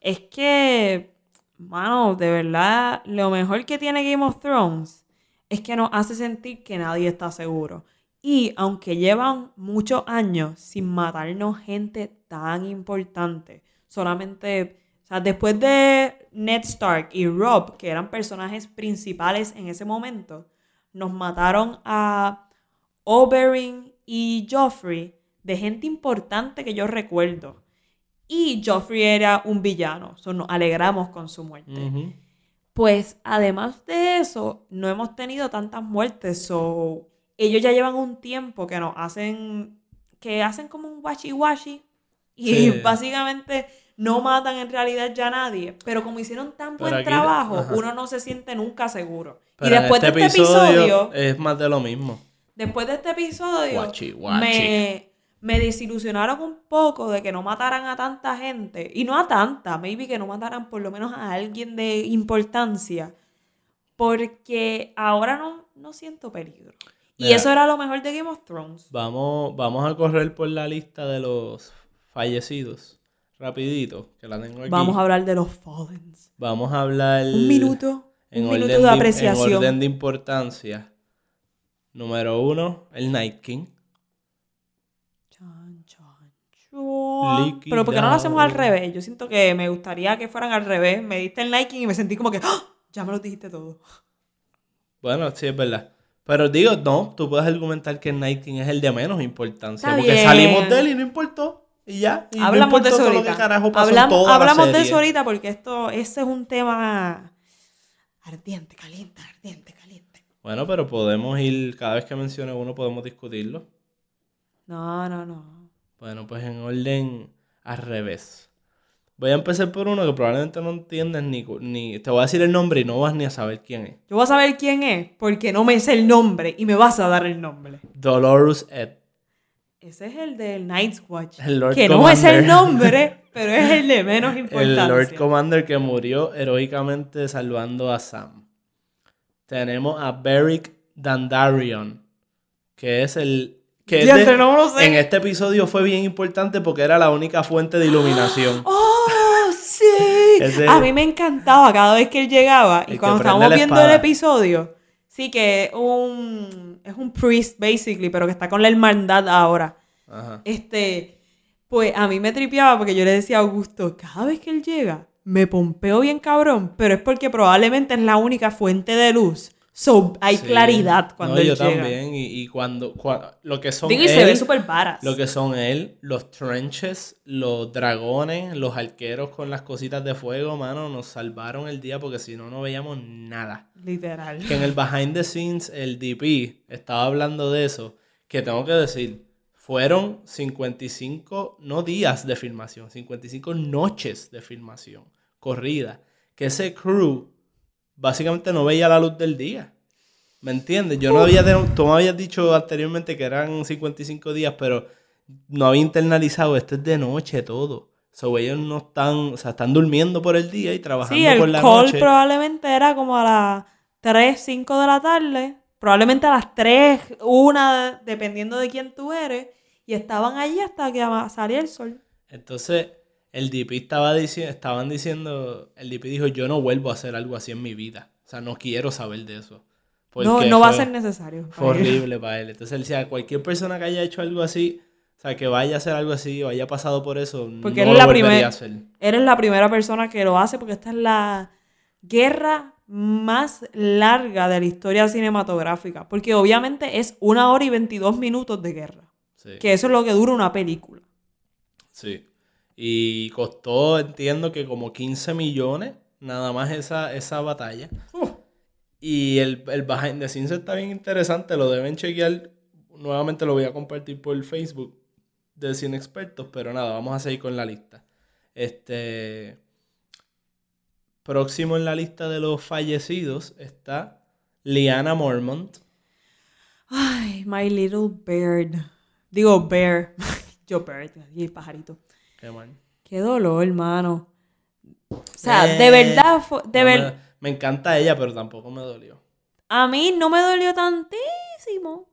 Es 0.00 0.20
que, 0.20 1.10
mano, 1.56 2.14
de 2.14 2.30
verdad, 2.30 3.02
lo 3.06 3.30
mejor 3.30 3.64
que 3.64 3.78
tiene 3.78 4.08
Game 4.08 4.24
of 4.24 4.40
Thrones 4.40 5.06
es 5.48 5.62
que 5.62 5.74
nos 5.74 5.88
hace 5.92 6.14
sentir 6.14 6.62
que 6.62 6.76
nadie 6.76 7.08
está 7.08 7.30
seguro. 7.32 7.84
Y 8.20 8.52
aunque 8.56 8.96
llevan 8.96 9.52
muchos 9.56 10.02
años 10.06 10.60
sin 10.60 10.86
matarnos 10.86 11.58
gente 11.58 12.12
tan 12.28 12.66
importante, 12.66 13.62
solamente, 13.86 14.76
o 15.04 15.06
sea, 15.06 15.20
después 15.20 15.58
de 15.58 16.27
Ned 16.38 16.62
Stark 16.62 17.08
y 17.12 17.26
Rob, 17.26 17.76
que 17.76 17.90
eran 17.90 18.10
personajes 18.10 18.68
principales 18.68 19.52
en 19.56 19.66
ese 19.66 19.84
momento, 19.84 20.46
nos 20.92 21.12
mataron 21.12 21.80
a 21.84 22.48
Oberyn 23.02 23.92
y 24.06 24.46
Joffrey 24.48 25.16
de 25.42 25.56
gente 25.56 25.86
importante 25.88 26.64
que 26.64 26.74
yo 26.74 26.86
recuerdo. 26.86 27.56
Y 28.28 28.62
Joffrey 28.64 29.02
era 29.02 29.42
un 29.46 29.62
villano, 29.62 30.16
so 30.16 30.32
nos 30.32 30.48
alegramos 30.48 31.08
con 31.08 31.28
su 31.28 31.42
muerte. 31.42 31.90
Pues 32.72 33.18
además 33.24 33.84
de 33.86 34.18
eso, 34.18 34.64
no 34.70 34.88
hemos 34.88 35.16
tenido 35.16 35.50
tantas 35.50 35.82
muertes. 35.82 36.46
So, 36.46 37.08
ellos 37.36 37.60
ya 37.62 37.72
llevan 37.72 37.96
un 37.96 38.20
tiempo 38.20 38.68
que 38.68 38.78
nos 38.78 38.94
hacen, 38.96 39.80
que 40.20 40.42
hacen 40.44 40.68
como 40.68 40.86
un 40.86 41.00
washi 41.02 41.32
washi. 41.32 41.82
Y 42.36 42.54
Sí. 42.54 42.80
básicamente 42.84 43.66
no 43.98 44.22
matan 44.22 44.56
en 44.56 44.70
realidad 44.70 45.12
ya 45.14 45.26
a 45.26 45.30
nadie. 45.30 45.76
Pero 45.84 46.02
como 46.02 46.18
hicieron 46.20 46.52
tan 46.56 46.78
Pero 46.78 46.88
buen 46.88 46.94
aquí- 47.00 47.04
trabajo, 47.04 47.58
ajá. 47.58 47.74
uno 47.74 47.92
no 47.94 48.06
se 48.06 48.20
siente 48.20 48.54
nunca 48.54 48.88
seguro. 48.88 49.40
Pero 49.56 49.74
y 49.74 49.78
después 49.78 50.00
de 50.00 50.08
este 50.08 50.24
episodio, 50.24 51.12
es 51.12 51.38
más 51.38 51.58
de 51.58 51.68
lo 51.68 51.80
mismo. 51.80 52.18
después 52.54 52.86
de 52.86 52.94
este 52.94 53.10
episodio, 53.10 53.74
Guachi, 53.74 54.12
guachi. 54.12 54.40
me, 54.40 55.10
me 55.40 55.58
desilusionaron 55.60 56.40
un 56.40 56.58
poco 56.68 57.10
de 57.10 57.22
que 57.22 57.30
no 57.32 57.42
mataran 57.42 57.84
a 57.86 57.94
tanta 57.96 58.36
gente. 58.36 58.90
Y 58.94 59.04
no 59.04 59.18
a 59.18 59.28
tanta, 59.28 59.76
maybe 59.78 60.08
que 60.08 60.18
no 60.18 60.26
mataran 60.26 60.70
por 60.70 60.80
lo 60.80 60.90
menos 60.90 61.12
a 61.12 61.32
alguien 61.32 61.76
de 61.76 61.98
importancia. 62.06 63.14
Porque 63.96 64.92
ahora 64.96 65.36
no, 65.36 65.68
no 65.74 65.92
siento 65.92 66.30
peligro. 66.30 66.72
Y 67.16 67.32
eso 67.32 67.50
era 67.50 67.66
lo 67.66 67.76
mejor 67.76 68.00
de 68.02 68.16
Game 68.16 68.30
of 68.30 68.44
Thrones. 68.44 68.86
Vamos, 68.92 69.56
vamos 69.56 69.90
a 69.90 69.96
correr 69.96 70.36
por 70.36 70.46
la 70.48 70.68
lista 70.68 71.04
de 71.06 71.18
los 71.18 71.72
fallecidos. 72.12 72.97
Rapidito, 73.38 74.10
que 74.18 74.26
la 74.26 74.40
tengo 74.40 74.60
aquí. 74.60 74.70
Vamos 74.70 74.96
a 74.96 75.02
hablar 75.02 75.24
de 75.24 75.34
los 75.34 75.48
Fallens. 75.48 76.32
Vamos 76.36 76.72
a 76.72 76.80
hablar... 76.82 77.24
Un 77.24 77.46
minuto. 77.46 78.12
en 78.30 78.44
un 78.44 78.50
orden 78.50 78.62
minuto 78.62 78.82
de 78.82 78.88
En 78.88 78.94
apreciación. 78.94 79.54
orden 79.54 79.80
de 79.80 79.86
importancia. 79.86 80.92
Número 81.92 82.40
uno, 82.40 82.88
el 82.92 83.12
Night 83.12 83.40
King. 83.40 83.66
Chan, 85.30 85.84
chan, 85.86 86.32
chan. 86.50 87.44
Liquidado. 87.46 87.60
Pero 87.70 87.84
¿por 87.84 87.94
qué 87.94 88.00
no 88.00 88.08
lo 88.08 88.14
hacemos 88.14 88.42
al 88.42 88.50
revés? 88.50 88.92
Yo 88.92 89.00
siento 89.00 89.28
que 89.28 89.54
me 89.54 89.68
gustaría 89.68 90.18
que 90.18 90.28
fueran 90.28 90.52
al 90.52 90.64
revés. 90.64 91.02
Me 91.02 91.18
diste 91.18 91.42
el 91.42 91.50
Nike 91.50 91.78
y 91.78 91.86
me 91.86 91.94
sentí 91.94 92.16
como 92.16 92.30
que 92.30 92.40
¡Ah! 92.42 92.62
ya 92.92 93.04
me 93.04 93.12
lo 93.12 93.20
dijiste 93.20 93.48
todo. 93.50 93.80
Bueno, 95.00 95.30
sí, 95.30 95.46
es 95.46 95.56
verdad. 95.56 95.92
Pero 96.24 96.48
digo, 96.48 96.72
no, 96.76 97.14
tú 97.16 97.30
puedes 97.30 97.46
argumentar 97.46 98.00
que 98.00 98.10
el 98.10 98.18
Night 98.18 98.42
King 98.42 98.56
es 98.56 98.68
el 98.68 98.80
de 98.80 98.92
menos 98.92 99.22
importancia. 99.22 99.88
Está 99.88 99.96
porque 99.96 100.12
bien. 100.12 100.24
salimos 100.24 100.68
de 100.68 100.80
él 100.80 100.88
y 100.88 100.94
no 100.96 101.02
importó. 101.02 101.67
Y 101.88 102.00
ya. 102.00 102.28
Y 102.32 102.38
no 102.38 102.46
hablamos 102.46 102.82
de 102.82 102.90
eso 102.90 103.02
ahorita. 103.02 103.34
carajo 103.36 103.72
pasó 103.72 103.90
en 103.90 103.96
Hablam- 103.96 104.08
toda 104.10 104.28
la 104.28 104.34
hablamos 104.34 104.72
de 104.72 104.80
eso 104.82 104.94
ahorita 104.96 105.24
porque 105.24 105.48
esto, 105.48 105.90
ese 105.90 106.20
es 106.20 106.26
un 106.26 106.44
tema 106.46 107.32
ardiente, 108.22 108.76
caliente, 108.76 109.22
ardiente, 109.22 109.72
caliente. 109.72 110.24
Bueno, 110.42 110.66
pero 110.66 110.86
podemos 110.86 111.40
ir, 111.40 111.76
cada 111.78 111.94
vez 111.94 112.04
que 112.04 112.14
mencione 112.14 112.52
uno 112.52 112.74
podemos 112.74 113.02
discutirlo. 113.02 113.66
No, 114.66 115.08
no, 115.08 115.24
no. 115.24 115.70
Bueno, 115.98 116.26
pues 116.26 116.44
en 116.44 116.58
orden 116.60 117.32
al 117.64 117.78
revés. 117.78 118.50
Voy 119.16 119.30
a 119.30 119.34
empezar 119.34 119.72
por 119.72 119.88
uno 119.88 120.06
que 120.06 120.12
probablemente 120.12 120.60
no 120.60 120.70
entiendes 120.70 121.22
ni, 121.24 121.44
ni... 121.60 121.98
Te 121.98 122.10
voy 122.10 122.20
a 122.20 122.22
decir 122.22 122.40
el 122.42 122.52
nombre 122.52 122.80
y 122.80 122.84
no 122.84 123.00
vas 123.00 123.14
ni 123.14 123.24
a 123.24 123.30
saber 123.30 123.62
quién 123.62 123.86
es. 123.86 123.94
Yo 124.08 124.16
voy 124.16 124.22
a 124.22 124.26
saber 124.26 124.56
quién 124.56 124.82
es 124.84 125.08
porque 125.18 125.52
no 125.52 125.64
me 125.64 125.80
sé 125.80 125.94
el 125.94 126.06
nombre 126.06 126.54
y 126.56 126.66
me 126.66 126.76
vas 126.76 127.00
a 127.00 127.08
dar 127.08 127.26
el 127.26 127.40
nombre. 127.40 127.80
Dolores 127.94 128.66
Ed. 128.70 128.90
Ese 129.80 130.06
es 130.06 130.16
el 130.16 130.36
del 130.36 130.66
Night's 130.66 131.02
Watch. 131.08 131.38
El 131.38 131.60
Lord 131.60 131.74
que 131.74 131.88
no 131.88 132.08
es 132.08 132.24
el 132.24 132.46
nombre, 132.46 133.22
pero 133.32 133.52
es 133.52 133.70
el 133.70 133.86
de 133.88 134.02
menos 134.02 134.36
importancia. 134.36 134.82
El 134.84 134.88
Lord 134.88 135.14
Commander 135.14 135.64
que 135.64 135.78
murió 135.78 136.34
heroicamente 136.34 137.28
salvando 137.28 137.92
a 137.92 138.00
Sam. 138.00 138.44
Tenemos 139.46 140.00
a 140.02 140.10
Beric 140.12 140.72
Dandarion, 140.96 142.02
que 142.74 143.02
es 143.04 143.16
el... 143.16 143.56
Que 143.86 144.00
es 144.00 144.06
de- 144.06 144.12
Diantre, 144.14 144.36
no 144.36 144.56
lo 144.56 144.68
sé. 144.68 144.84
En 144.84 144.94
este 144.94 145.16
episodio 145.18 145.66
fue 145.66 145.82
bien 145.84 146.04
importante 146.04 146.60
porque 146.60 146.82
era 146.82 146.98
la 146.98 147.10
única 147.10 147.42
fuente 147.44 147.78
de 147.78 147.86
iluminación. 147.86 148.62
¡Oh, 148.64 149.50
sí! 149.58 149.84
Ese- 150.40 150.66
A 150.68 150.80
mí 150.80 150.92
me 150.92 151.02
encantaba 151.04 151.72
cada 151.72 151.94
vez 151.94 152.08
que 152.08 152.22
él 152.22 152.28
llegaba. 152.28 152.84
Y 152.88 152.98
cuando 152.98 153.18
estábamos 153.18 153.54
viendo 153.54 153.80
el 153.80 153.92
episodio, 153.92 154.74
sí 155.18 155.32
que 155.32 155.64
es 155.64 155.72
un, 155.72 156.80
es 156.84 156.94
un 156.96 157.10
priest, 157.10 157.58
basically, 157.58 158.08
pero 158.08 158.24
que 158.26 158.30
está 158.30 158.48
con 158.48 158.62
la 158.62 158.68
hermandad 158.68 159.28
ahora. 159.28 159.76
Ajá. 160.06 160.42
Este, 160.44 161.18
pues 161.66 161.92
a 161.96 162.06
mí 162.06 162.20
me 162.20 162.30
tripeaba 162.30 162.78
porque 162.78 162.94
yo 162.94 163.04
le 163.04 163.10
decía 163.10 163.38
a 163.38 163.40
Augusto, 163.40 163.96
cada 163.96 164.26
vez 164.26 164.38
que 164.38 164.50
él 164.50 164.62
llega, 164.62 165.08
me 165.24 165.48
pompeo 165.48 165.98
bien 165.98 166.20
cabrón, 166.20 166.72
pero 166.76 166.94
es 166.94 167.02
porque 167.02 167.30
probablemente 167.30 167.94
es 167.94 168.00
la 168.00 168.16
única 168.16 168.52
fuente 168.52 168.94
de 168.94 169.12
luz. 169.12 169.50
So, 169.80 170.12
hay 170.20 170.38
Sí. 170.38 170.46
claridad 170.46 171.14
cuando 171.16 171.36
No, 171.36 171.40
él 171.40 171.46
yo 171.46 171.54
llega. 171.54 171.70
también. 171.70 172.12
Y, 172.12 172.42
y 172.42 172.48
cuando, 172.48 172.94
cua- 172.96 173.36
Lo 173.42 173.60
que 173.60 173.70
son 173.70 173.88
Digo, 173.88 174.02
y 174.02 174.08
se 174.08 174.20
él- 174.22 174.26
ve 174.26 174.34
súper 174.34 174.64
varas. 174.64 175.04
Lo 175.04 175.14
que 175.14 175.28
son 175.28 175.56
él, 175.56 175.98
los 176.00 176.32
trenches, 176.32 177.20
los 177.24 177.72
dragones, 177.72 178.56
los 178.56 178.76
arqueros 178.76 179.28
con 179.30 179.50
las 179.50 179.62
cositas 179.62 180.02
de 180.04 180.16
fuego, 180.16 180.56
mano, 180.56 180.88
nos 180.88 181.06
salvaron 181.06 181.68
el 181.68 181.80
día 181.80 182.00
porque 182.00 182.18
si 182.18 182.34
no, 182.34 182.50
no 182.50 182.60
veíamos 182.60 182.98
nada. 183.00 183.70
Literal. 183.76 184.44
Que 184.44 184.56
en 184.56 184.64
el 184.64 184.72
behind 184.72 185.14
the 185.14 185.22
scenes, 185.22 185.70
el 185.72 186.00
DP 186.00 186.64
estaba 186.66 187.04
hablando 187.04 187.52
de 187.52 187.64
eso, 187.64 187.94
que 188.26 188.42
tengo 188.42 188.64
que 188.64 188.72
decir, 188.72 189.26
fueron 189.54 190.22
55, 190.24 191.56
no 191.60 191.82
días 191.84 192.26
de 192.26 192.34
filmación, 192.34 192.90
55 192.90 193.54
noches 193.54 194.32
de 194.32 194.40
filmación, 194.42 195.04
corrida. 195.38 196.00
Que 196.34 196.46
ese 196.46 196.74
crew 196.74 197.30
básicamente 197.98 198.52
no 198.52 198.64
veía 198.64 198.88
la 198.88 199.00
luz 199.00 199.18
del 199.18 199.36
día. 199.36 199.72
¿Me 200.40 200.52
entiendes? 200.52 200.98
Yo 201.00 201.12
no 201.12 201.20
había, 201.20 201.44
tú 201.74 201.84
me 201.86 201.92
habías 201.92 202.16
dicho 202.16 202.54
anteriormente 202.54 203.16
que 203.16 203.24
eran 203.24 203.64
55 203.64 204.32
días, 204.32 204.54
pero 204.56 204.86
no 205.48 205.66
había 205.66 205.82
internalizado, 205.82 206.56
esto 206.56 206.76
es 206.76 206.84
de 206.84 206.96
noche 206.96 207.42
todo. 207.42 207.90
So, 208.12 208.36
ellos 208.38 208.58
no 208.58 208.78
están, 208.78 209.14
o 209.34 209.36
sea, 209.36 209.50
están 209.50 209.72
durmiendo 209.72 210.22
por 210.22 210.36
el 210.36 210.50
día 210.50 210.74
y 210.74 210.78
trabajando 210.78 211.16
Sí, 211.16 211.38
por 211.38 211.46
el 211.48 211.52
la 211.52 211.60
call 211.60 211.86
noche. 211.86 211.98
probablemente 211.98 212.68
era 212.68 212.94
como 212.94 213.16
a 213.16 213.24
las 213.24 213.64
3, 214.00 214.40
5 214.40 214.80
de 214.80 214.86
la 214.86 215.00
tarde. 215.00 215.56
Probablemente 215.78 216.26
a 216.26 216.30
las 216.30 216.54
3, 216.54 217.00
1, 217.20 218.00
dependiendo 218.04 218.58
de 218.58 218.68
quién 218.70 218.92
tú 218.94 219.12
eres. 219.12 219.48
Y 219.86 219.94
estaban 219.94 220.36
allí 220.36 220.58
hasta 220.60 220.90
que 220.92 221.04
salía 221.32 221.60
el 221.60 221.68
sol. 221.68 222.02
Entonces, 222.28 222.88
el 223.32 223.50
DP 223.50 223.72
estaba 223.72 224.14
diciendo, 224.14 224.50
estaban 224.50 224.88
diciendo, 224.88 225.72
el 225.76 225.90
DP 225.90 226.04
dijo, 226.04 226.26
yo 226.26 226.48
no 226.48 226.60
vuelvo 226.60 226.90
a 226.90 226.94
hacer 226.94 227.14
algo 227.14 227.36
así 227.36 227.52
en 227.52 227.62
mi 227.62 227.74
vida. 227.74 228.10
O 228.26 228.28
sea, 228.28 228.40
no 228.40 228.56
quiero 228.56 228.90
saber 228.90 229.24
de 229.24 229.38
eso. 229.38 229.64
No, 230.14 230.44
no 230.44 230.60
va 230.60 230.70
a 230.70 230.72
ser 230.72 230.90
necesario. 230.90 231.48
Fue 231.50 231.68
horrible 231.68 232.18
para 232.18 232.40
él. 232.40 232.50
Entonces 232.50 232.74
él 232.74 232.80
decía, 232.80 233.08
cualquier 233.08 233.42
persona 233.42 233.78
que 233.78 233.84
haya 233.84 234.02
hecho 234.02 234.20
algo 234.22 234.42
así, 234.42 234.80
o 235.16 235.20
sea, 235.20 235.36
que 235.36 235.46
vaya 235.46 235.74
a 235.74 235.78
hacer 235.78 235.94
algo 235.94 236.12
así 236.12 236.42
o 236.42 236.48
haya 236.48 236.66
pasado 236.66 237.02
por 237.02 237.18
eso, 237.18 237.50
Porque 237.62 237.84
no 237.84 237.92
él 237.92 237.96
es 237.98 238.06
lo 238.06 238.28
la 238.28 238.44
a 238.44 238.48
hacer. 238.48 238.72
Eres 239.00 239.20
la 239.22 239.36
primera 239.36 239.70
persona 239.70 240.08
que 240.08 240.24
lo 240.24 240.38
hace 240.38 240.58
porque 240.58 240.72
esta 240.72 240.90
es 240.90 240.96
la 240.96 241.50
guerra 242.02 242.74
más 242.86 243.68
larga 243.74 244.48
de 244.48 244.60
la 244.60 244.66
historia 244.66 245.08
cinematográfica. 245.08 246.08
Porque 246.08 246.34
obviamente 246.34 246.98
es 246.98 247.16
una 247.20 247.50
hora 247.52 247.64
y 247.64 247.70
22 247.70 248.18
minutos 248.18 248.62
de 248.62 248.72
guerra. 248.72 249.12
Sí, 249.34 249.50
Que 249.60 249.72
eso 249.72 249.86
es 249.86 249.92
lo 249.92 250.04
que 250.04 250.12
dura 250.12 250.32
una 250.32 250.52
película. 250.52 251.02
sí. 251.92 252.24
Y 252.80 253.30
costó, 253.30 253.98
entiendo 253.98 254.52
que 254.52 254.64
como 254.64 254.92
15 254.92 255.34
millones, 255.34 255.94
nada 256.20 256.52
más 256.52 256.70
esa, 256.70 257.12
esa 257.12 257.40
batalla. 257.40 257.90
Y 259.00 259.38
el, 259.38 259.64
el 259.66 259.82
behind 259.82 260.20
the 260.20 260.28
scenes 260.28 260.52
está 260.52 260.76
bien 260.76 260.92
interesante, 260.92 261.56
lo 261.56 261.68
deben 261.72 261.96
chequear. 261.96 262.52
Nuevamente 262.96 263.44
lo 263.46 263.54
voy 263.54 263.64
a 263.64 263.72
compartir 263.72 264.22
por 264.22 264.40
Facebook 264.44 264.96
de 265.56 265.74
Cine 265.74 265.96
Expertos, 265.96 266.46
pero 266.52 266.72
nada, 266.72 266.92
vamos 266.92 267.16
a 267.16 267.18
seguir 267.18 267.40
con 267.40 267.56
la 267.56 267.66
lista. 267.66 268.04
Este. 268.54 269.58
Próximo 271.24 271.76
en 271.76 271.84
la 271.84 271.96
lista 271.96 272.28
de 272.28 272.38
los 272.38 272.62
fallecidos 272.62 273.56
está 273.58 274.24
Liana 274.62 275.16
Mormont. 275.16 275.78
Ay, 276.86 277.42
my 277.44 277.68
little 277.68 278.08
bird. 278.08 278.76
Digo 279.32 279.66
bear. 279.66 280.14
Yo 280.68 280.84
bird. 280.84 281.10
Y 281.34 281.42
el 281.42 281.50
pajarito. 281.50 281.98
Qué 282.38 282.50
mal. 282.50 282.70
Qué 283.04 283.18
dolor, 283.20 283.62
hermano. 283.66 284.28
O 285.10 285.22
sea, 285.34 285.74
Eh, 285.74 285.78
de 285.78 285.90
verdad, 285.90 286.40
fue- 286.40 286.62
de 286.66 286.78
no 286.80 286.84
ver- 286.84 287.00
me, 287.00 287.18
me 287.40 287.48
encanta 287.56 287.98
ella, 287.98 288.16
pero 288.16 288.32
tampoco 288.34 288.70
me 288.70 288.80
dolió. 288.82 289.20
a 289.70 289.86
mí 289.86 290.14
no 290.16 290.30
me 290.30 290.40
dolió 290.40 290.72
tantísimo, 290.72 292.08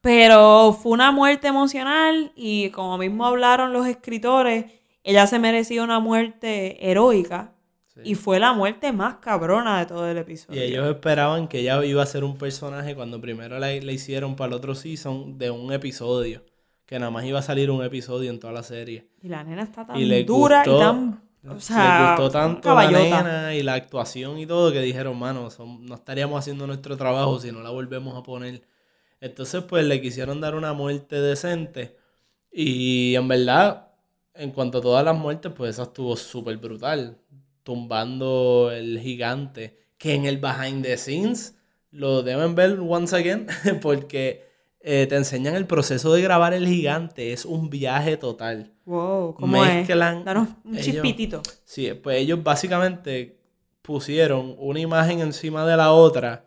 pero 0.00 0.76
fue 0.80 0.92
una 0.92 1.10
muerte 1.12 1.48
emocional 1.48 2.32
y 2.36 2.70
como 2.70 2.98
mismo 2.98 3.24
hablaron 3.26 3.72
los 3.72 3.86
escritores, 3.86 4.66
ella 5.04 5.26
se 5.26 5.38
merecía 5.38 5.82
una 5.82 6.00
muerte 6.00 6.90
heroica 6.90 7.52
Sí. 7.94 8.00
y 8.04 8.14
fue 8.14 8.38
la 8.38 8.52
muerte 8.52 8.92
más 8.92 9.16
cabrona 9.16 9.78
de 9.78 9.86
todo 9.86 10.06
el 10.08 10.16
Y 10.18 10.20
episodio. 10.20 10.60
ellos 10.62 10.88
esperaban 10.90 11.48
que 11.48 11.60
ella 11.60 11.82
iba 11.84 12.02
a 12.02 12.06
ser 12.06 12.24
un 12.24 12.36
personaje 12.36 12.94
cuando 12.94 13.20
primero 13.20 13.58
la, 13.58 13.68
la 13.72 13.92
hicieron 13.92 14.36
para 14.36 14.48
el 14.48 14.52
otro 14.54 14.74
season 14.74 15.38
de 15.38 15.50
un 15.50 15.72
episodio. 15.72 16.42
Que 16.88 16.98
nada 16.98 17.10
más 17.10 17.24
iba 17.26 17.38
a 17.38 17.42
salir 17.42 17.70
un 17.70 17.84
episodio 17.84 18.30
en 18.30 18.40
toda 18.40 18.52
la 18.54 18.62
serie. 18.62 19.06
Y 19.22 19.28
la 19.28 19.44
nena 19.44 19.62
está 19.62 19.86
tan 19.86 19.96
Y 19.98 20.22
dura 20.24 20.64
gustó- 20.64 20.76
y 20.76 20.80
tan... 20.80 21.22
O 21.46 21.60
sea, 21.60 22.00
Les 22.00 22.08
gustó 22.20 22.30
tanto 22.30 22.74
la 22.74 22.90
nena 22.90 23.54
y 23.54 23.62
la 23.62 23.74
actuación 23.74 24.38
y 24.38 24.46
todo 24.46 24.72
que 24.72 24.80
dijeron, 24.80 25.16
mano, 25.18 25.50
son- 25.50 25.84
no 25.86 25.94
estaríamos 25.96 26.38
haciendo 26.40 26.66
nuestro 26.66 26.96
trabajo 26.96 27.38
si 27.38 27.52
no 27.52 27.60
la 27.60 27.68
volvemos 27.70 28.16
a 28.16 28.22
poner. 28.22 28.62
Entonces, 29.20 29.62
pues 29.64 29.84
le 29.84 30.00
quisieron 30.00 30.40
dar 30.40 30.54
una 30.54 30.72
muerte 30.72 31.20
decente. 31.20 31.96
Y 32.50 33.14
en 33.16 33.28
verdad, 33.28 33.92
en 34.34 34.50
cuanto 34.52 34.78
a 34.78 34.80
todas 34.80 35.04
las 35.04 35.16
muertes, 35.16 35.52
pues 35.54 35.70
esa 35.76 35.82
estuvo 35.84 36.16
súper 36.16 36.56
brutal. 36.56 37.18
Tumbando 37.62 38.70
el 38.72 38.98
gigante. 38.98 39.76
Que 39.98 40.14
en 40.14 40.24
el 40.24 40.38
behind 40.38 40.82
the 40.84 40.96
scenes 40.96 41.56
lo 41.90 42.22
deben 42.22 42.54
ver 42.54 42.78
once 42.80 43.14
again. 43.14 43.46
Porque 43.82 44.47
eh, 44.80 45.06
te 45.08 45.16
enseñan 45.16 45.54
el 45.54 45.66
proceso 45.66 46.12
de 46.12 46.22
grabar 46.22 46.54
el 46.54 46.66
gigante. 46.66 47.32
Es 47.32 47.44
un 47.44 47.68
viaje 47.70 48.16
total. 48.16 48.72
Wow, 48.84 49.34
¿cómo 49.34 49.60
Mezclan 49.62 50.18
es? 50.18 50.24
Danos 50.24 50.48
un 50.64 50.74
ellos- 50.74 50.84
chispitito. 50.86 51.42
Sí, 51.64 51.92
pues 51.94 52.18
ellos 52.20 52.42
básicamente 52.42 53.38
pusieron 53.82 54.54
una 54.58 54.80
imagen 54.80 55.20
encima 55.20 55.66
de 55.66 55.76
la 55.76 55.92
otra. 55.92 56.44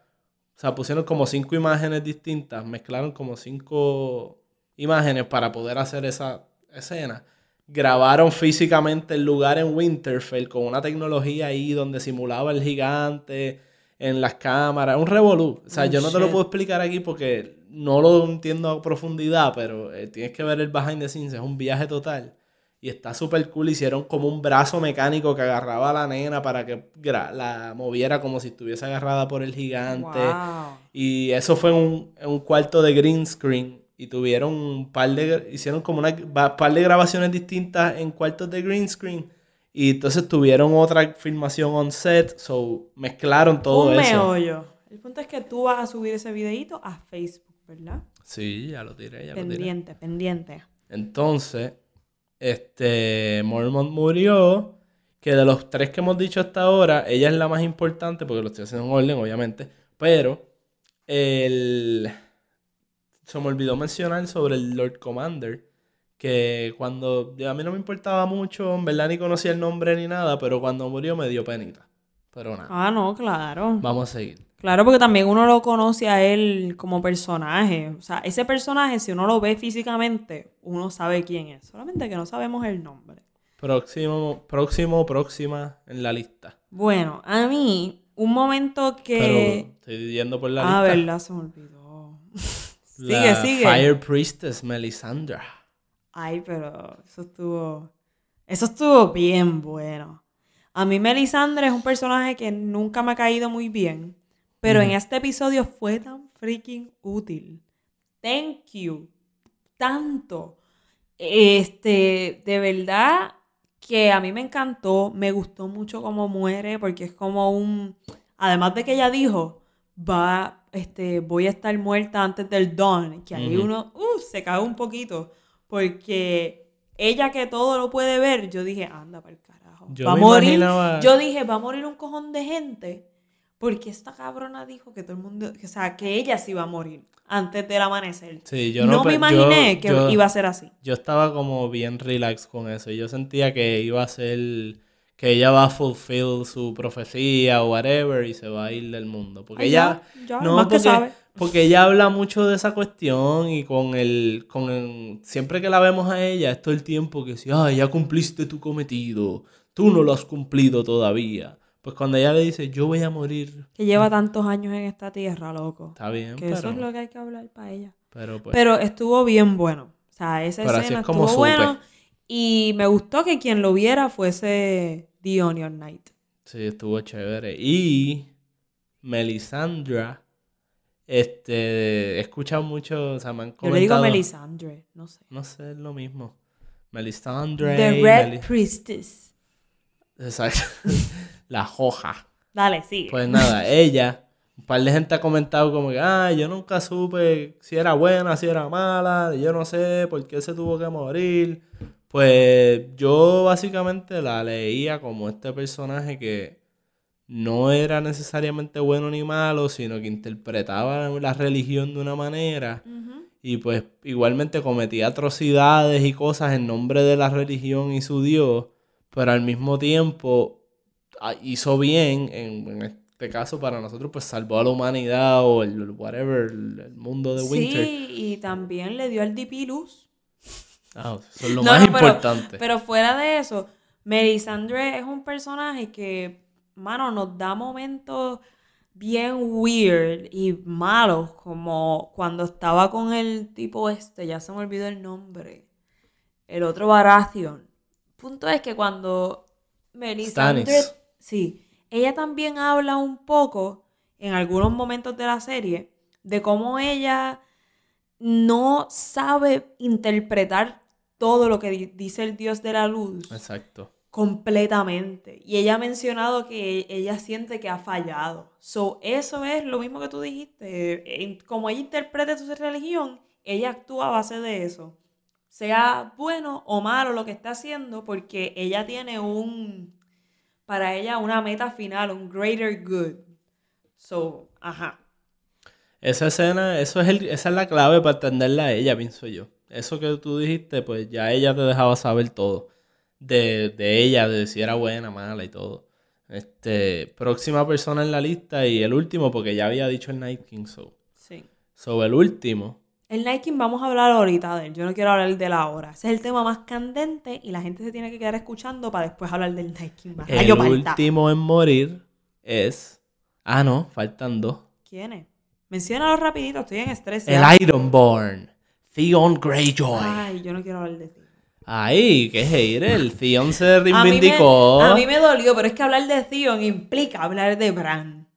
O 0.58 0.60
sea, 0.62 0.76
pusieron 0.76 1.04
como 1.04 1.26
cinco 1.26 1.56
imágenes 1.56 2.04
distintas, 2.04 2.64
mezclaron 2.66 3.12
como 3.12 3.36
cinco 3.36 4.40
imágenes 4.78 5.26
para 5.26 5.52
poder 5.52 5.78
hacer 5.78 6.06
esa 6.06 6.44
escena. 6.74 7.24
Grabaron 7.68 8.32
físicamente 8.32 9.16
el 9.16 9.24
lugar 9.24 9.58
en 9.58 9.74
Winterfell 9.76 10.48
con 10.48 10.64
una 10.66 10.82
tecnología 10.82 11.48
ahí 11.48 11.72
donde 11.74 12.00
simulaba 12.00 12.52
el 12.52 12.62
gigante 12.62 13.60
en 13.98 14.20
las 14.22 14.36
cámaras. 14.36 14.98
Un 14.98 15.08
revolú. 15.08 15.62
O 15.66 15.70
sea, 15.70 15.84
Oh, 15.84 15.88
yo 15.88 16.02
no 16.02 16.12
te 16.12 16.20
lo 16.20 16.30
puedo 16.30 16.44
explicar 16.44 16.82
aquí 16.82 17.00
porque 17.00 17.61
no 17.72 18.02
lo 18.02 18.26
entiendo 18.26 18.70
a 18.70 18.82
profundidad, 18.82 19.54
pero 19.56 19.94
eh, 19.94 20.08
tienes 20.08 20.32
que 20.32 20.44
ver 20.44 20.60
el 20.62 20.68
behind 20.68 21.00
the 21.00 21.10
scenes. 21.10 21.34
Es 21.34 21.40
un 21.40 21.58
viaje 21.58 21.88
total. 21.88 22.34
Y 22.80 22.90
está 22.90 23.14
súper 23.14 23.50
cool. 23.50 23.70
Hicieron 23.70 24.04
como 24.06 24.28
un 24.28 24.42
brazo 24.42 24.80
mecánico 24.80 25.36
que 25.36 25.44
agarraba 25.44 25.92
a 25.92 25.94
la 25.94 26.08
nena 26.08 26.42
para 26.42 26.66
que 26.66 26.90
la 27.04 27.74
moviera 27.76 28.20
como 28.22 28.40
si 28.40 28.48
estuviese 28.48 28.86
agarrada 28.86 29.28
por 29.28 29.44
el 29.44 29.54
gigante. 29.54 30.18
Wow. 30.20 30.78
Y 30.92 31.32
eso 31.32 31.56
fue 31.56 31.70
en 31.70 31.76
un, 31.76 32.12
en 32.20 32.30
un 32.30 32.40
cuarto 32.40 32.82
de 32.82 32.94
green 32.94 33.26
screen. 33.26 33.82
Y 33.98 34.08
tuvieron 34.08 34.54
un 34.54 34.92
par 34.92 35.12
de... 35.12 35.48
Hicieron 35.52 35.82
como 35.82 36.02
va- 36.02 36.58
par 36.58 36.74
de 36.74 36.82
grabaciones 36.82 37.32
distintas 37.32 38.00
en 38.00 38.10
cuartos 38.10 38.50
de 38.50 38.64
green 38.64 38.90
screen. 38.90 39.32
Y 39.72 39.92
entonces 39.92 40.28
tuvieron 40.28 40.74
otra 40.76 41.14
filmación 41.14 41.72
on 41.76 41.92
set. 41.92 42.38
So, 42.40 42.88
mezclaron 42.96 43.62
todo 43.62 43.90
un 43.90 44.00
eso. 44.00 44.30
meollo. 44.30 44.66
El 44.90 44.98
punto 45.00 45.22
es 45.22 45.28
que 45.28 45.40
tú 45.42 45.64
vas 45.64 45.80
a 45.80 45.86
subir 45.88 46.16
ese 46.16 46.32
videito 46.34 46.82
a 46.84 46.98
Facebook, 47.10 47.51
¿verdad? 47.72 48.04
Sí, 48.24 48.68
ya 48.68 48.84
lo 48.84 48.96
tiré, 48.96 49.26
ya 49.28 49.34
lo 49.34 49.42
tiré. 49.42 49.48
pendiente, 49.56 49.96
pendiente. 49.96 50.64
Entonces, 50.90 51.74
este, 52.40 53.42
Mormont 53.46 53.92
murió, 53.92 54.76
que 55.20 55.36
de 55.36 55.46
los 55.46 55.70
tres 55.70 55.90
que 55.92 56.02
hemos 56.02 56.18
dicho 56.18 56.40
hasta 56.42 56.62
ahora, 56.64 57.06
ella 57.08 57.30
es 57.30 57.36
la 57.36 57.48
más 57.48 57.62
importante, 57.62 58.26
porque 58.26 58.42
lo 58.42 58.48
estoy 58.50 58.64
haciendo 58.66 58.88
en 58.88 58.94
orden, 58.94 59.18
obviamente, 59.18 59.70
pero 59.98 60.46
el... 61.08 62.12
Se 63.24 63.40
me 63.40 63.48
olvidó 63.48 63.78
mencionar 63.78 64.28
sobre 64.28 64.56
el 64.56 64.72
Lord 64.76 65.00
Commander, 65.00 65.66
que 66.18 66.74
cuando 66.78 67.36
a 67.48 67.54
mí 67.54 67.64
no 67.64 67.72
me 67.72 67.78
importaba 67.78 68.26
mucho, 68.26 68.76
en 68.76 68.84
verdad 68.84 69.08
ni 69.08 69.18
conocía 69.18 69.52
el 69.52 69.60
nombre 69.60 69.96
ni 69.96 70.08
nada, 70.08 70.38
pero 70.38 70.60
cuando 70.60 70.90
murió 70.90 71.16
me 71.16 71.30
dio 71.30 71.44
penita. 71.46 71.88
Pero 72.34 72.52
nada, 72.58 72.68
Ah, 72.70 72.92
no, 72.92 73.16
claro. 73.16 73.78
vamos 73.82 74.10
a 74.10 74.14
seguir. 74.14 74.40
Claro, 74.62 74.86
porque 74.86 75.00
también 75.00 75.28
uno 75.28 75.48
lo 75.48 75.64
conoce 75.64 76.08
a 76.08 76.24
él 76.24 76.76
como 76.78 77.02
personaje. 77.02 77.96
O 77.98 78.02
sea, 78.04 78.20
ese 78.20 78.46
personaje, 78.46 79.00
si 79.00 79.12
uno 79.12 79.26
lo 79.26 79.42
ve 79.42 79.56
físicamente, 79.56 80.54
uno 80.62 80.92
sabe 80.92 81.24
quién 81.24 81.48
es. 81.48 81.66
Solamente 81.66 82.08
que 82.08 82.16
no 82.16 82.28
sabemos 82.28 82.64
el 82.66 82.84
nombre. 82.84 83.24
Próximo, 83.60 84.46
próximo, 84.48 85.04
próxima 85.08 85.80
en 85.88 86.04
la 86.04 86.14
lista. 86.14 86.60
Bueno, 86.70 87.24
a 87.26 87.48
mí, 87.48 88.04
un 88.14 88.34
momento 88.34 88.98
Pero 88.98 89.04
que... 89.04 89.60
estoy 89.80 90.14
yendo 90.14 90.40
por 90.40 90.52
la 90.52 90.62
ah, 90.62 90.84
lista. 90.84 90.96
verdad, 90.96 91.20
se 91.20 91.34
me 91.34 91.40
olvidó. 91.40 92.20
sigue, 92.84 93.36
sigue. 93.42 93.64
Fire 93.64 94.00
Priestess 94.00 94.64
Melisandra. 94.64 95.42
Ay, 96.14 96.44
pero 96.46 97.00
eso 97.04 97.22
estuvo. 97.24 97.90
Eso 98.46 98.66
estuvo 98.66 99.12
bien 99.12 99.60
bueno. 99.60 100.24
A 100.72 100.86
mí, 100.86 101.00
Melisandre 101.00 101.66
es 101.66 101.74
un 101.74 101.82
personaje 101.82 102.36
que 102.36 102.52
nunca 102.52 103.02
me 103.02 103.14
ha 103.14 103.16
caído 103.16 103.50
muy 103.50 103.70
bien. 103.70 104.21
Pero 104.62 104.80
en 104.82 104.92
este 104.92 105.16
episodio 105.18 105.66
fue 105.66 106.00
tan 106.00 106.30
freaking 106.40 106.92
útil. 107.02 107.62
Thank 108.22 108.72
you. 108.74 109.10
Tanto. 109.78 110.58
Este, 111.18 112.42
de 112.46 112.60
verdad 112.60 113.34
que 113.80 114.12
a 114.12 114.20
mí 114.20 114.32
me 114.32 114.42
encantó. 114.42 115.12
Me 115.14 115.32
gustó 115.32 115.68
mucho 115.68 116.02
cómo 116.02 116.28
muere. 116.28 116.78
Porque 116.78 117.06
es 117.06 117.14
como 117.14 117.52
un. 117.52 117.96
Además 118.38 118.76
de 118.76 118.84
que 118.84 118.94
ella 118.94 119.10
dijo. 119.10 119.62
Va, 119.98 120.64
este, 120.72 121.20
voy 121.20 121.48
a 121.48 121.50
estar 121.52 121.76
muerta 121.78 122.24
antes 122.24 122.50
del 122.50 122.76
dawn. 122.76 123.24
Que 123.24 123.36
ahí 123.36 123.56
uno 123.58 123.92
uh, 123.96 124.20
se 124.20 124.44
cae 124.44 124.60
un 124.60 124.76
poquito. 124.76 125.32
Porque 125.68 126.68
ella 126.98 127.32
que 127.32 127.48
todo 127.48 127.78
lo 127.80 127.90
puede 127.90 128.20
ver, 128.20 128.50
yo 128.50 128.64
dije, 128.64 128.86
anda 128.86 129.22
para 129.22 129.34
el 129.34 129.42
carajo. 129.42 129.88
Yo 129.92 130.06
va 130.06 130.14
a 130.14 130.16
morir. 130.18 130.50
imaginaba- 130.54 131.00
Yo 131.00 131.18
dije, 131.18 131.44
va 131.44 131.56
a 131.56 131.60
morir 131.60 131.86
un 131.86 131.96
cojón 131.96 132.32
de 132.32 132.44
gente. 132.46 133.11
Porque 133.62 133.90
esta 133.90 134.12
cabrona 134.14 134.66
dijo 134.66 134.94
que 134.94 135.04
todo 135.04 135.14
el 135.16 135.24
mundo, 135.24 135.54
o 135.64 135.68
sea, 135.68 135.96
que 135.96 136.16
ella 136.16 136.38
sí 136.38 136.52
iba 136.52 136.64
a 136.64 136.66
morir 136.66 137.04
antes 137.28 137.66
del 137.68 137.82
amanecer. 137.82 138.42
Sí, 138.44 138.74
yo 138.74 138.86
no, 138.86 138.92
no, 138.98 139.04
me 139.06 139.14
imaginé 139.14 139.76
yo- 139.76 139.82
que 139.82 139.88
yo- 139.88 140.10
iba 140.10 140.26
a 140.26 140.30
ser 140.30 140.46
así. 140.48 140.70
Yo 140.84 140.94
estaba 140.94 141.34
como 141.34 141.70
bien 141.70 141.98
relax 142.00 142.48
con 142.48 142.70
eso. 142.70 142.92
Yo 142.92 143.08
sentía 143.08 143.54
que 143.54 143.82
iba 143.82 144.04
a 144.04 144.08
ser. 144.10 144.40
Que 145.16 145.30
ella 145.34 145.52
va 145.52 145.66
a 145.66 145.70
fulfill 145.70 146.46
su 146.46 146.74
profecía 146.74 147.62
o 147.62 147.70
whatever 147.70 148.26
y 148.26 148.34
se 148.34 148.50
va 148.50 148.66
a 148.66 148.72
ir 148.72 148.90
del 148.90 149.06
mundo. 149.06 149.46
Porque 149.46 149.64
Ay, 149.64 149.70
ella. 149.70 150.02
ya, 150.26 150.26
ya, 150.28 150.40
no, 150.42 150.56
más 150.56 150.66
que 150.66 150.78
porque, 150.78 150.80
sabe. 150.90 151.12
porque 151.36 151.62
ella 151.62 151.84
habla 151.84 152.10
mucho 152.10 152.48
de 152.48 152.56
esa 152.56 152.74
cuestión 152.74 153.48
y 153.48 153.64
con 153.64 153.94
el. 153.94 154.46
Con 154.50 154.72
el- 154.72 155.20
siempre 155.22 155.62
que 155.62 155.70
la 155.70 155.80
vemos 155.80 156.10
a 156.10 156.20
ella, 156.26 156.50
es 156.50 156.60
todo 156.64 156.74
el 156.74 156.82
tiempo 156.82 157.24
que 157.24 157.34
dice, 157.34 157.52
ay, 157.54 157.76
ya 157.76 157.88
cumpliste 157.88 158.48
tu 158.48 158.60
cometido. 158.60 159.44
Tú 159.76 159.92
no 159.92 160.02
lo 160.02 160.12
has 160.12 160.26
cumplido 160.26 160.84
todavía. 160.84 161.60
Pues 161.82 161.96
cuando 161.96 162.18
ella 162.18 162.32
le 162.34 162.42
dice, 162.42 162.70
yo 162.70 162.86
voy 162.88 163.02
a 163.02 163.10
morir. 163.10 163.66
Que 163.74 163.86
lleva 163.86 164.10
tantos 164.10 164.46
años 164.46 164.74
en 164.74 164.84
esta 164.84 165.12
tierra, 165.12 165.52
loco. 165.52 165.90
Está 165.90 166.10
bien, 166.12 166.36
Que 166.36 166.46
pero. 166.46 166.58
eso 166.58 166.70
es 166.70 166.78
lo 166.78 166.92
que 166.92 167.00
hay 167.00 167.08
que 167.08 167.18
hablar 167.18 167.48
para 167.50 167.72
ella. 167.72 167.94
Pero 168.12 168.42
pues. 168.42 168.56
Pero 168.56 168.78
estuvo 168.78 169.24
bien 169.26 169.58
bueno. 169.58 169.92
O 170.12 170.14
sea, 170.14 170.46
esa 170.46 170.64
Pero 170.64 170.78
escena 170.78 171.00
es 171.00 171.06
como 171.06 171.26
estuvo 171.26 171.40
bueno. 171.40 171.80
Y 172.28 172.74
me 172.76 172.86
gustó 172.86 173.24
que 173.24 173.40
quien 173.40 173.62
lo 173.62 173.74
viera 173.74 174.10
fuese 174.10 175.10
The 175.22 175.44
Onion 175.44 175.78
Knight. 175.78 176.10
Sí, 176.46 176.64
estuvo 176.66 177.00
chévere. 177.02 177.56
Y 177.58 178.28
Melisandra, 179.02 180.22
este, 181.08 182.18
he 182.18 182.20
escuchado 182.20 182.62
mucho, 182.62 183.14
o 183.14 183.20
sea, 183.20 183.34
me 183.34 183.44
han 183.44 183.56
Yo 183.62 183.70
le 183.72 183.80
digo 183.80 184.00
Melisandre, 184.00 184.86
no 184.94 185.08
sé. 185.08 185.20
No 185.30 185.44
sé, 185.44 185.72
es 185.72 185.78
lo 185.78 185.94
mismo. 185.94 186.36
Melisandre. 186.92 187.76
The 187.76 188.02
Red 188.02 188.42
Priestess. 188.46 189.31
Exacto. 190.22 190.62
La 191.50 191.70
hoja. 191.78 192.28
Dale, 192.54 192.84
sigue. 192.84 193.10
Pues 193.10 193.28
nada, 193.28 193.68
ella, 193.70 194.26
un 194.58 194.66
par 194.66 194.82
de 194.82 194.92
gente 194.92 195.16
ha 195.16 195.22
comentado 195.22 195.72
como 195.72 195.90
que, 195.90 196.00
ah, 196.00 196.32
yo 196.32 196.48
nunca 196.48 196.80
supe 196.80 197.58
si 197.60 197.76
era 197.76 197.94
buena, 197.94 198.38
si 198.38 198.48
era 198.48 198.70
mala, 198.70 199.36
yo 199.36 199.52
no 199.52 199.66
sé 199.66 200.08
por 200.10 200.26
qué 200.28 200.42
se 200.42 200.54
tuvo 200.54 200.78
que 200.80 200.88
morir. 200.88 201.62
Pues 202.08 202.96
yo 202.98 203.46
básicamente 203.46 204.22
la 204.22 204.44
leía 204.44 205.00
como 205.00 205.30
este 205.30 205.54
personaje 205.54 206.20
que 206.20 206.60
no 207.28 207.72
era 207.72 208.02
necesariamente 208.02 208.82
bueno 208.82 209.10
ni 209.10 209.24
malo, 209.24 209.70
sino 209.70 210.00
que 210.02 210.08
interpretaba 210.08 211.08
la 211.08 211.34
religión 211.34 211.94
de 211.94 212.02
una 212.02 212.16
manera 212.16 212.84
y 213.42 213.58
pues 213.58 213.84
igualmente 214.04 214.62
cometía 214.62 215.08
atrocidades 215.08 216.04
y 216.04 216.14
cosas 216.14 216.54
en 216.54 216.68
nombre 216.68 217.04
de 217.04 217.18
la 217.18 217.30
religión 217.30 217.92
y 217.92 218.02
su 218.02 218.22
Dios, 218.22 218.66
pero 219.12 219.32
al 219.32 219.42
mismo 219.42 219.78
tiempo 219.78 220.62
ah, 221.20 221.36
hizo 221.44 221.78
bien, 221.78 222.30
en, 222.34 222.68
en 222.68 222.82
este 222.82 223.30
caso 223.30 223.60
para 223.60 223.80
nosotros, 223.80 224.10
pues 224.12 224.26
salvó 224.26 224.60
a 224.60 224.64
la 224.64 224.72
humanidad 224.72 225.44
o 225.46 225.62
el 225.64 225.92
whatever, 225.92 226.52
el, 226.52 226.80
el 226.80 226.96
mundo 226.96 227.36
de 227.36 227.44
Winter. 227.44 227.86
Sí, 227.86 228.08
y 228.10 228.38
también 228.38 228.98
le 228.98 229.10
dio 229.10 229.22
al 229.22 229.36
DP 229.36 229.68
luz. 229.68 230.08
Ah, 230.96 231.20
eso 231.36 231.48
es 231.48 231.54
lo 231.54 231.62
No, 231.64 231.72
más 231.72 231.82
no, 231.86 231.92
pero- 231.94 232.08
importante. 232.08 232.58
Pero 232.58 232.80
fuera 232.80 233.16
de 233.18 233.38
eso, 233.38 233.68
Melisandre 234.04 234.98
es 234.98 235.06
un 235.06 235.24
personaje 235.24 235.92
que, 235.92 236.44
mano, 236.76 237.12
nos 237.12 237.38
da 237.38 237.54
momentos 237.54 238.40
bien 238.94 239.36
weird 239.40 240.28
y 240.32 240.54
malos, 240.66 241.32
como 241.34 242.12
cuando 242.16 242.44
estaba 242.44 242.90
con 242.92 243.14
el 243.14 243.54
tipo 243.54 243.90
este, 243.90 244.28
ya 244.28 244.40
se 244.40 244.52
me 244.52 244.58
olvidó 244.60 244.88
el 244.88 245.02
nombre, 245.02 245.66
el 246.48 246.64
otro 246.64 246.88
Baratheon. 246.88 247.70
Punto 248.22 248.48
es 248.48 248.62
que 248.62 248.76
cuando 248.76 249.46
Stannis. 250.30 250.94
sí, 251.20 251.66
ella 251.90 252.14
también 252.14 252.58
habla 252.60 252.96
un 252.98 253.18
poco 253.26 253.84
en 254.20 254.34
algunos 254.34 254.72
momentos 254.72 255.18
de 255.18 255.26
la 255.26 255.40
serie 255.40 255.92
de 256.24 256.42
cómo 256.42 256.78
ella 256.78 257.42
no 258.20 258.88
sabe 258.92 259.74
interpretar 259.80 260.84
todo 261.18 261.50
lo 261.50 261.58
que 261.60 261.72
di- 261.72 261.86
dice 261.88 262.24
el 262.24 262.38
dios 262.38 262.62
de 262.62 262.74
la 262.74 262.88
luz 262.88 263.32
Exacto. 263.32 263.92
completamente. 264.12 265.40
Y 265.44 265.58
ella 265.58 265.76
ha 265.76 265.78
mencionado 265.80 266.48
que 266.48 266.86
ella 266.90 267.18
siente 267.20 267.60
que 267.60 267.70
ha 267.70 267.80
fallado. 267.80 268.52
So, 268.60 269.00
eso 269.02 269.44
es 269.44 269.66
lo 269.66 269.80
mismo 269.80 270.00
que 270.00 270.10
tú 270.10 270.22
dijiste. 270.22 271.40
Como 271.48 271.70
ella 271.70 271.80
interpreta 271.80 272.38
su 272.38 272.54
religión, 272.54 273.20
ella 273.44 273.72
actúa 273.72 274.08
a 274.08 274.12
base 274.12 274.40
de 274.40 274.64
eso. 274.64 274.96
Sea 275.52 276.14
bueno 276.16 276.64
o 276.66 276.80
malo 276.80 277.12
lo 277.12 277.26
que 277.26 277.32
está 277.32 277.52
haciendo, 277.52 278.06
porque 278.06 278.54
ella 278.56 278.86
tiene 278.86 279.20
un, 279.20 279.94
para 280.66 280.96
ella, 280.96 281.18
una 281.18 281.42
meta 281.42 281.72
final, 281.72 282.10
un 282.12 282.30
greater 282.30 282.82
good. 282.86 283.16
So, 283.98 284.50
ajá. 284.62 285.02
Esa 286.00 286.28
escena, 286.28 286.80
eso 286.80 287.02
es 287.02 287.10
el, 287.10 287.28
esa 287.28 287.50
es 287.50 287.56
la 287.56 287.68
clave 287.68 288.00
para 288.00 288.16
entenderla 288.16 288.68
a 288.68 288.72
ella, 288.72 288.96
pienso 288.96 289.28
yo. 289.28 289.50
Eso 289.68 290.00
que 290.00 290.16
tú 290.16 290.38
dijiste, 290.38 290.84
pues 290.84 291.10
ya 291.10 291.34
ella 291.34 291.54
te 291.54 291.62
dejaba 291.64 291.98
saber 291.98 292.30
todo. 292.30 292.70
De, 293.20 293.68
de 293.68 294.04
ella, 294.04 294.30
de 294.30 294.48
si 294.48 294.62
era 294.62 294.76
buena, 294.76 295.12
mala 295.12 295.44
y 295.44 295.50
todo. 295.50 295.86
Este, 296.30 297.08
próxima 297.18 297.68
persona 297.68 298.04
en 298.04 298.12
la 298.12 298.22
lista 298.22 298.66
y 298.66 298.84
el 298.84 298.94
último, 298.94 299.32
porque 299.32 299.54
ya 299.54 299.66
había 299.66 299.90
dicho 299.90 300.12
el 300.12 300.20
Night 300.22 300.46
King, 300.46 300.66
so. 300.66 300.96
Sí. 301.14 301.44
So, 301.76 302.06
el 302.06 302.14
último. 302.14 302.81
El 303.12 303.42
King 303.42 303.58
vamos 303.58 303.82
a 303.84 303.88
hablar 303.88 304.10
ahorita 304.12 304.56
de 304.56 304.68
él. 304.68 304.74
Yo 304.74 304.86
no 304.86 304.94
quiero 304.94 305.12
hablar 305.12 305.38
de 305.38 305.50
la 305.50 305.68
hora. 305.68 305.92
Ese 305.92 306.08
es 306.08 306.14
el 306.14 306.22
tema 306.22 306.46
más 306.46 306.60
candente 306.60 307.42
y 307.44 307.52
la 307.52 307.62
gente 307.62 307.84
se 307.84 307.92
tiene 307.92 308.10
que 308.10 308.18
quedar 308.18 308.36
escuchando 308.36 308.90
para 308.90 309.08
después 309.10 309.30
hablar 309.34 309.52
del 309.54 309.74
King. 309.74 310.12
más. 310.16 310.30
El 310.30 310.38
Rayo 310.38 310.58
palta. 310.58 310.92
último 310.92 311.30
en 311.30 311.38
morir 311.38 312.06
es. 312.42 313.02
Ah, 313.44 313.66
no, 313.66 313.90
faltan 313.94 314.40
dos. 314.40 314.60
¿Quién 314.90 315.12
es? 315.12 315.26
Menciónalo 315.68 316.16
rapidito, 316.16 316.62
estoy 316.62 316.78
en 316.80 316.90
estrés. 316.90 317.28
El 317.28 317.42
ya. 317.42 317.54
Ironborn. 317.60 318.50
Theon 318.94 319.34
Greyjoy. 319.42 320.00
Ay, 320.02 320.42
yo 320.42 320.54
no 320.54 320.64
quiero 320.64 320.80
hablar 320.80 320.98
de 320.98 321.08
ti. 321.10 321.20
Ay, 321.66 322.30
qué 322.30 322.46
hater. 322.46 322.84
El 322.84 323.12
Theon 323.12 323.52
se 323.52 323.76
A 323.76 323.80
mí, 323.82 323.92
me, 323.92 324.04
reivindicó. 324.04 324.82
a 324.82 324.96
mí 324.96 325.06
me 325.06 325.18
dolió, 325.18 325.54
pero 325.54 325.68
es 325.68 325.74
que 325.74 325.84
hablar 325.84 326.08
de 326.08 326.24
Theon 326.24 326.62
implica 326.64 327.24
hablar 327.24 327.58
de 327.58 327.72
Bran 327.72 328.28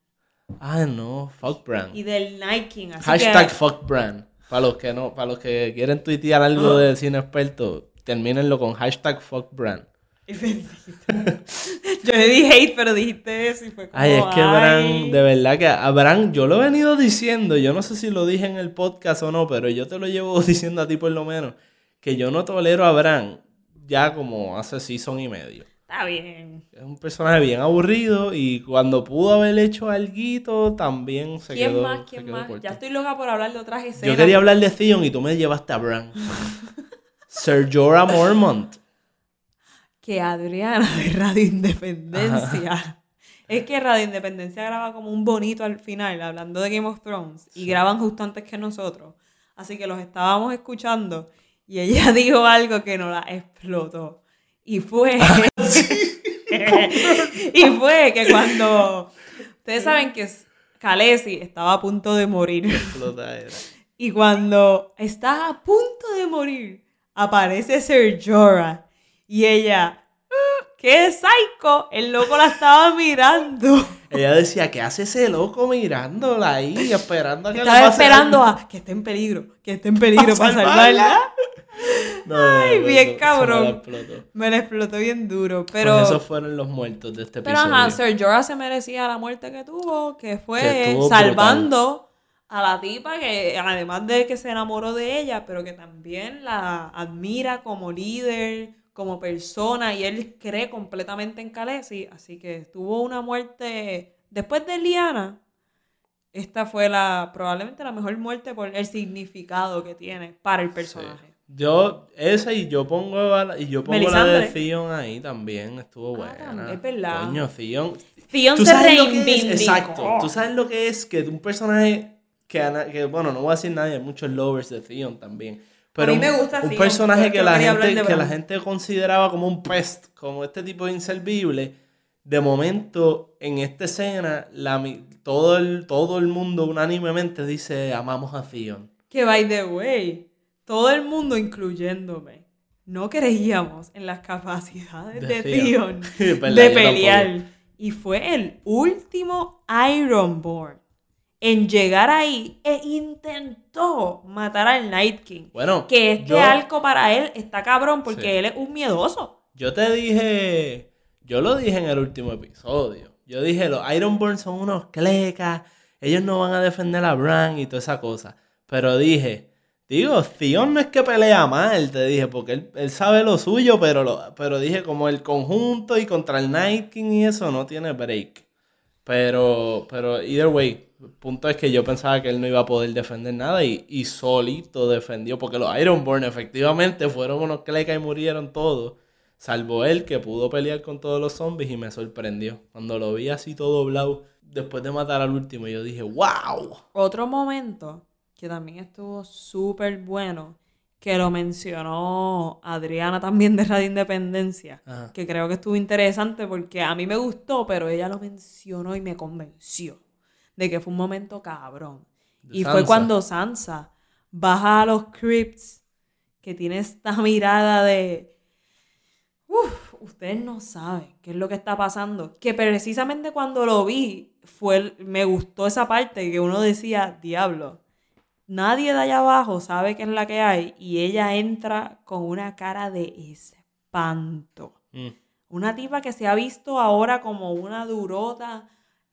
Ah, 0.59 0.85
no, 0.85 1.31
fuck 1.41 1.65
Bran. 1.65 1.91
y 1.95 2.03
del. 2.03 2.43
Así 2.43 3.03
Hashtag 3.03 3.47
que, 3.49 3.55
fuck 3.55 3.87
Bran. 3.87 4.27
Para 4.55 4.69
los 4.69 4.77
que 4.77 4.95
no, 4.95 5.17
para 5.17 5.27
los 5.27 5.41
que 5.41 5.73
quieren 5.75 6.05
tuitear 6.05 6.41
algo 6.41 6.79
de 6.79 6.95
cine 6.95 7.19
experto, 7.19 7.91
termínenlo 8.05 8.57
con 8.61 8.75
hashtag 8.75 9.21
fuck 9.21 9.49
Bran. 9.51 9.89
yo 10.29 12.13
le 12.13 12.29
di 12.29 12.45
hate, 12.45 12.77
pero 12.77 12.95
dijiste 12.95 13.49
eso 13.49 13.65
y 13.65 13.73
fue 13.73 13.89
como, 13.89 14.01
Ay, 14.01 14.13
es 14.13 14.25
que 14.27 14.41
Bran, 14.41 15.11
de 15.11 15.23
verdad 15.23 15.59
que 15.59 15.67
a 15.67 15.91
Bran, 15.91 16.33
yo 16.33 16.47
lo 16.47 16.63
he 16.63 16.67
venido 16.67 16.95
diciendo, 16.95 17.57
yo 17.57 17.73
no 17.73 17.83
sé 17.83 17.97
si 17.97 18.11
lo 18.11 18.27
dije 18.27 18.47
en 18.47 18.57
el 18.57 18.71
podcast 18.71 19.25
o 19.25 19.33
no, 19.33 19.49
pero 19.49 19.69
yo 19.71 19.89
te 19.89 19.99
lo 19.99 20.07
llevo 20.07 20.41
diciendo 20.47 20.83
a 20.83 20.87
ti 20.87 20.99
por 20.99 21.11
lo 21.11 21.25
menos, 21.25 21.55
que 21.99 22.15
yo 22.15 22.31
no 22.31 22.45
tolero 22.45 22.85
a 22.85 22.93
Bran 22.93 23.41
ya 23.89 24.15
como 24.15 24.57
hace 24.57 24.79
season 24.79 25.19
y 25.19 25.27
medio. 25.27 25.65
Está 25.95 26.07
bien. 26.07 26.65
Es 26.73 26.83
un 26.83 26.99
personaje 26.99 27.39
bien 27.39 27.61
aburrido 27.61 28.35
y 28.35 28.59
cuando 28.63 29.05
pudo 29.05 29.35
haber 29.35 29.57
hecho 29.61 29.91
algo 29.91 30.75
también 30.75 31.39
se 31.39 31.55
¿Quién 31.55 31.71
quedó 31.71 31.83
más? 31.85 32.01
¿Quién 32.11 32.25
quedó 32.25 32.35
más? 32.35 32.49
corto. 32.49 32.63
Ya 32.65 32.71
estoy 32.71 32.91
loca 32.91 33.17
por 33.17 33.29
hablar 33.29 33.53
de 33.53 33.61
otras 33.61 33.85
escenas. 33.85 34.09
Yo 34.09 34.17
quería 34.17 34.39
hablar 34.39 34.59
de 34.59 34.71
Theon 34.71 35.05
y 35.05 35.11
tú 35.11 35.21
me 35.21 35.37
llevaste 35.37 35.73
a 35.73 35.79
Bran. 35.79 36.13
Sir 37.29 37.69
Jorah 37.73 38.07
Mormont. 38.07 38.75
que 40.01 40.21
Adriana 40.21 40.91
de 40.97 41.11
Radio 41.11 41.45
Independencia. 41.45 43.01
Es 43.47 43.63
que 43.65 43.79
Radio 43.79 44.03
Independencia 44.03 44.65
graba 44.65 44.93
como 44.93 45.13
un 45.13 45.25
bonito 45.25 45.63
al 45.63 45.79
final, 45.79 46.21
hablando 46.21 46.61
de 46.61 46.71
Game 46.71 46.89
of 46.89 47.03
Thrones, 47.03 47.49
y 47.55 47.67
graban 47.67 48.01
justo 48.01 48.25
antes 48.25 48.43
que 48.43 48.59
nosotros. 48.59 49.15
Así 49.55 49.79
que 49.79 49.87
los 49.87 50.01
estábamos 50.01 50.53
escuchando 50.53 51.31
y 51.69 51.79
ella 51.79 52.11
dijo 52.13 52.45
algo 52.45 52.83
que 52.83 52.99
nos 52.99 53.13
la 53.13 53.25
explotó. 53.29 54.24
Y 54.65 54.81
fue. 54.81 55.19
y 57.55 57.67
fue 57.79 58.13
que 58.15 58.27
cuando. 58.31 59.13
Ustedes 59.59 59.85
saben 59.85 60.13
que 60.13 60.29
Khaleesi 60.79 61.41
estaba 61.41 61.75
a 61.75 61.81
punto 61.81 62.15
de 62.15 62.27
morir. 62.27 62.67
Explotadera. 62.67 63.51
Y 63.97 64.11
cuando 64.11 64.95
está 64.99 65.49
a 65.49 65.63
punto 65.63 66.13
de 66.19 66.27
morir, 66.27 66.85
aparece 67.15 67.81
Ser 67.81 68.19
Jorah. 68.23 68.87
Y 69.27 69.47
ella, 69.47 70.05
"Ah, 70.31 70.67
¡qué 70.77 71.11
psycho! 71.13 71.89
El 71.93 72.13
loco 72.13 72.37
la 72.37 72.47
estaba 72.47 72.95
mirando. 72.95 73.87
Ella 74.11 74.33
decía, 74.33 74.71
¿qué 74.71 74.81
hace 74.81 75.03
ese 75.05 75.29
loco 75.29 75.67
mirándola 75.67 76.55
ahí, 76.55 76.93
esperando 76.93 77.49
a 77.49 77.53
que 77.53 77.59
Estaba 77.59 77.89
esperando 77.89 78.43
a 78.43 78.69
que 78.69 78.77
esté 78.79 78.93
en 78.93 79.03
peligro, 79.03 79.57
que 79.63 79.73
esté 79.73 79.89
en 79.89 79.99
peligro 79.99 80.37
para 80.39 80.55
salvarla. 80.55 81.35
No, 82.27 82.37
Ay, 82.37 82.81
no, 82.81 82.87
bien 82.87 83.17
cabrón. 83.19 83.63
me 83.63 83.65
la 83.65 83.71
explotó. 84.01 84.25
Me 84.33 84.51
la 84.51 84.57
explotó 84.59 84.99
bien 84.99 85.29
duro. 85.29 85.67
Pero, 85.71 85.95
Pues 85.99 86.09
esos 86.09 86.23
fueron 86.23 86.57
los 86.57 86.69
muertos 86.69 87.15
de 87.15 87.23
este 87.25 87.43
pero 87.43 87.59
episodio. 87.59 87.75
ajá, 87.77 87.91
Ser 87.91 88.19
Jorah 88.19 88.43
se 88.43 88.57
merecía 88.57 89.07
la 89.09 89.19
muerte 89.19 89.53
que 89.53 89.65
tuvo, 89.65 90.17
que 90.17 90.39
fue 90.39 90.61
Que 90.61 90.99
salvando 91.09 92.11
a 92.49 92.63
la 92.63 92.81
tipa 92.81 93.19
que, 93.19 93.59
además 93.59 94.07
de 94.07 94.27
que 94.27 94.37
se 94.37 94.51
enamoró 94.51 94.93
de 94.95 95.21
ella, 95.21 95.45
pero 95.45 95.65
que 95.65 95.73
también 95.73 96.45
la 96.45 96.89
admira 96.91 97.63
como 97.63 97.93
líder, 97.93 98.71
como 98.93 99.19
persona, 99.19 99.93
y 99.93 100.05
él 100.05 100.37
cree 100.41 100.71
completamente 100.71 101.41
en 101.43 101.51
Khaleesi. 101.51 102.09
Así 102.13 102.39
que 102.39 102.61
tuvo 102.73 103.03
una 103.03 103.21
muerte 103.23 104.15
después 104.31 104.65
de 104.67 104.79
Liana. 104.79 105.41
Esta 106.33 106.65
fue 106.67 106.89
la 106.89 107.31
probablemente 107.35 107.85
la 107.85 107.93
mejor 107.93 108.17
muerte 108.19 108.55
por 108.55 108.75
el 108.75 108.87
significado 108.87 109.85
que 109.85 109.95
tiene 109.95 110.33
para 110.43 110.63
el 110.63 110.71
personaje. 110.71 111.34
Yo, 111.47 112.09
esa 112.17 112.53
y 112.53 112.69
yo 112.69 112.87
pongo, 112.87 113.35
a 113.35 113.45
la- 113.45 113.59
y 113.59 113.67
yo 113.69 113.85
pongo 113.85 114.09
la 114.11 114.25
de. 114.25 114.47
Theon 114.47 114.91
ahí 114.93 115.21
también, 115.21 115.79
estuvo 115.79 116.15
Ah, 116.23 116.35
buena. 116.39 116.73
es 116.73 116.81
verdad. 116.83 117.27
Coño, 117.27 117.49
Theon. 117.49 117.93
Theon 118.31 118.57
¿Tú 118.57 118.65
se 118.65 118.73
sabes 118.73 118.97
lo 118.99 119.11
que 119.11 119.35
es? 119.35 119.45
Exacto. 119.45 120.03
Tú 120.21 120.29
sabes 120.29 120.55
lo 120.55 120.67
que 120.67 120.89
es 120.89 121.05
que 121.05 121.21
un 121.23 121.39
personaje 121.41 122.13
que, 122.47 123.05
bueno, 123.11 123.33
no 123.33 123.41
voy 123.43 123.53
a 123.53 123.57
decir 123.57 123.71
nadie, 123.73 123.95
hay 123.95 124.01
muchos 124.01 124.31
lovers 124.31 124.71
de 124.71 124.81
Theon 124.81 125.19
también. 125.19 125.63
Pero 125.93 126.13
mí 126.15 126.19
me 126.19 126.31
un- 126.33 126.39
gusta 126.39 126.61
un 126.63 126.71
Theon, 126.71 126.79
personaje 126.79 127.31
que, 127.31 127.43
la 127.43 127.59
gente, 127.59 128.03
que 128.05 128.17
la 128.17 128.27
gente 128.27 128.59
consideraba 128.61 129.31
como 129.31 129.47
un 129.47 129.63
pest, 129.63 130.07
como 130.15 130.45
este 130.45 130.63
tipo 130.63 130.87
de 130.87 130.93
inservible, 130.93 131.75
de 132.25 132.41
momento 132.41 133.37
en 133.39 133.59
esta 133.59 133.85
escena 133.85 134.49
la, 134.53 134.83
todo, 135.23 135.59
el, 135.59 135.87
todo 135.87 136.19
el 136.19 136.27
mundo 136.29 136.65
unánimemente 136.65 137.45
dice 137.45 137.93
amamos 137.93 138.33
a 138.35 138.43
Theon. 138.43 138.91
Que 139.11 139.25
by 139.25 139.47
the 139.47 139.65
way, 139.65 140.27
todo 140.65 140.91
el 140.91 141.03
mundo, 141.05 141.37
incluyéndome, 141.37 142.45
no 142.87 143.09
creíamos 143.11 143.91
en 143.95 144.07
las 144.07 144.21
capacidades 144.21 145.21
De 145.27 145.43
de, 145.43 145.43
Theon. 145.43 146.01
De 146.19 146.71
pelear. 146.71 147.53
Y 147.77 147.91
fue 147.91 148.35
el 148.35 148.61
último 148.65 149.65
Ironborn 149.69 150.81
en 151.41 151.69
llegar 151.69 152.09
ahí 152.09 152.61
e 152.65 152.81
intentó 152.85 154.23
matar 154.27 154.67
al 154.69 154.91
Night 154.91 155.25
King. 155.25 155.45
Bueno, 155.53 155.87
Que 155.87 156.13
este 156.13 156.27
yo- 156.31 156.41
arco 156.41 156.81
para 156.81 157.13
él 157.13 157.33
está 157.35 157.63
cabrón 157.63 158.03
porque 158.03 158.23
Sí. 158.23 158.29
él 158.29 158.45
es 158.47 158.53
un 158.57 158.73
miedoso. 158.73 159.43
Yo 159.55 159.73
te 159.75 159.91
dije, 159.93 160.93
yo 161.21 161.41
lo 161.41 161.57
dije 161.57 161.79
en 161.79 161.85
el 161.87 161.99
último 161.99 162.33
episodio. 162.33 163.13
Yo 163.27 163.43
dije, 163.43 163.69
los 163.69 163.81
Ironborn 163.93 164.39
son 164.39 164.55
unos 164.61 164.87
clecas, 164.87 165.63
ellos 166.01 166.23
no 166.23 166.41
van 166.41 166.53
a 166.53 166.61
defender 166.61 167.05
a 167.05 167.15
Bran 167.15 167.59
y 167.59 167.67
toda 167.67 167.79
esa 167.79 168.01
cosa. 168.01 168.37
Pero 168.67 168.97
dije, 168.99 169.54
digo, 169.89 170.23
Theon 170.23 170.75
no 170.75 170.81
es 170.81 170.87
que 170.87 171.03
pelea 171.03 171.47
mal, 171.47 171.91
te 171.91 172.07
dije, 172.07 172.29
porque 172.29 172.53
él, 172.53 172.71
él 172.75 172.91
sabe 172.91 173.23
lo 173.23 173.39
suyo, 173.39 173.79
pero, 173.81 174.05
lo, 174.05 174.35
pero 174.35 174.59
dije, 174.59 174.83
como 174.83 175.09
el 175.09 175.23
conjunto 175.23 175.99
y 175.99 176.07
contra 176.07 176.39
el 176.39 176.51
Night 176.51 176.91
King 176.91 177.13
y 177.13 177.25
eso 177.27 177.51
no 177.51 177.67
tiene 177.67 177.93
break. 177.93 178.45
Pero, 179.05 179.87
pero, 179.91 180.23
either 180.23 180.47
way, 180.49 180.89
punto 181.19 181.49
es 181.49 181.57
que 181.57 181.71
yo 181.71 181.85
pensaba 181.85 182.23
que 182.23 182.31
él 182.31 182.41
no 182.41 182.47
iba 182.47 182.61
a 182.61 182.67
poder 182.67 182.93
defender 182.95 183.35
nada 183.35 183.63
y, 183.65 183.85
y 183.89 184.07
solito 184.07 184.89
defendió, 184.89 185.39
porque 185.39 185.59
los 185.59 185.79
Ironborn 185.79 186.25
efectivamente 186.25 187.09
fueron 187.09 187.43
unos 187.43 187.63
clecas 187.63 187.97
y 187.97 187.99
murieron 187.99 188.53
todos. 188.53 188.95
Salvo 189.37 189.85
él 189.85 190.05
que 190.07 190.21
pudo 190.21 190.49
pelear 190.49 190.81
con 190.83 191.01
todos 191.01 191.21
los 191.21 191.35
zombies 191.35 191.71
y 191.71 191.77
me 191.77 191.91
sorprendió. 191.91 192.63
Cuando 192.73 192.99
lo 192.99 193.15
vi 193.15 193.29
así 193.29 193.55
todo 193.55 193.79
doblado, 193.81 194.25
después 194.41 194.83
de 194.83 194.93
matar 194.93 195.21
al 195.21 195.31
último, 195.33 195.69
yo 195.69 195.83
dije, 195.83 196.03
wow. 196.03 196.79
Otro 196.93 197.27
momento 197.27 198.07
que 198.35 198.49
también 198.49 198.79
estuvo 198.79 199.25
súper 199.25 199.99
bueno, 200.03 200.59
que 201.01 201.17
lo 201.19 201.31
mencionó 201.31 202.61
Adriana 202.63 203.21
también 203.21 203.57
de 203.57 203.65
Radio 203.65 203.87
Independencia, 203.87 204.83
Ajá. 204.87 205.13
que 205.13 205.27
creo 205.27 205.49
que 205.49 205.55
estuvo 205.55 205.77
interesante 205.77 206.47
porque 206.47 206.83
a 206.83 206.95
mí 206.95 207.07
me 207.07 207.17
gustó, 207.17 207.67
pero 207.67 207.89
ella 207.89 208.09
lo 208.09 208.19
mencionó 208.19 208.97
y 208.97 209.01
me 209.01 209.17
convenció 209.17 210.01
de 210.57 210.71
que 210.71 210.81
fue 210.81 210.93
un 210.93 210.97
momento 210.97 211.43
cabrón. 211.43 212.07
De 212.43 212.59
y 212.59 212.65
fue 212.65 212.85
cuando 212.85 213.21
Sansa 213.23 213.93
baja 214.31 214.83
a 214.83 214.87
los 214.87 215.07
crypts, 215.07 215.83
que 216.41 216.55
tiene 216.55 216.79
esta 216.79 217.13
mirada 217.23 217.85
de... 217.85 218.37
Uf, 219.47 219.95
ustedes 220.01 220.43
no 220.43 220.61
saben 220.61 221.15
qué 221.23 221.31
es 221.31 221.37
lo 221.37 221.49
que 221.49 221.55
está 221.55 221.77
pasando. 221.77 222.39
Que 222.39 222.55
precisamente 222.55 223.31
cuando 223.33 223.65
lo 223.67 223.85
vi, 223.85 224.37
fue, 224.43 224.77
el- 224.77 224.97
me 224.99 225.25
gustó 225.25 225.67
esa 225.67 225.87
parte 225.87 226.31
que 226.31 226.41
uno 226.41 226.61
decía, 226.61 227.19
diablo, 227.23 227.81
nadie 228.47 228.93
de 228.93 229.01
allá 229.01 229.19
abajo 229.19 229.61
sabe 229.61 229.97
qué 229.97 230.03
es 230.05 230.09
la 230.09 230.27
que 230.27 230.41
hay. 230.41 230.75
Y 230.79 231.01
ella 231.01 231.35
entra 231.37 232.01
con 232.05 232.23
una 232.23 232.57
cara 232.57 232.91
de 232.91 233.15
espanto. 233.31 234.75
Mm. 234.93 235.09
Una 235.49 235.75
tipa 235.75 236.01
que 236.01 236.13
se 236.13 236.27
ha 236.27 236.35
visto 236.35 236.81
ahora 236.81 237.21
como 237.21 237.53
una 237.53 237.87
durota, 237.87 238.69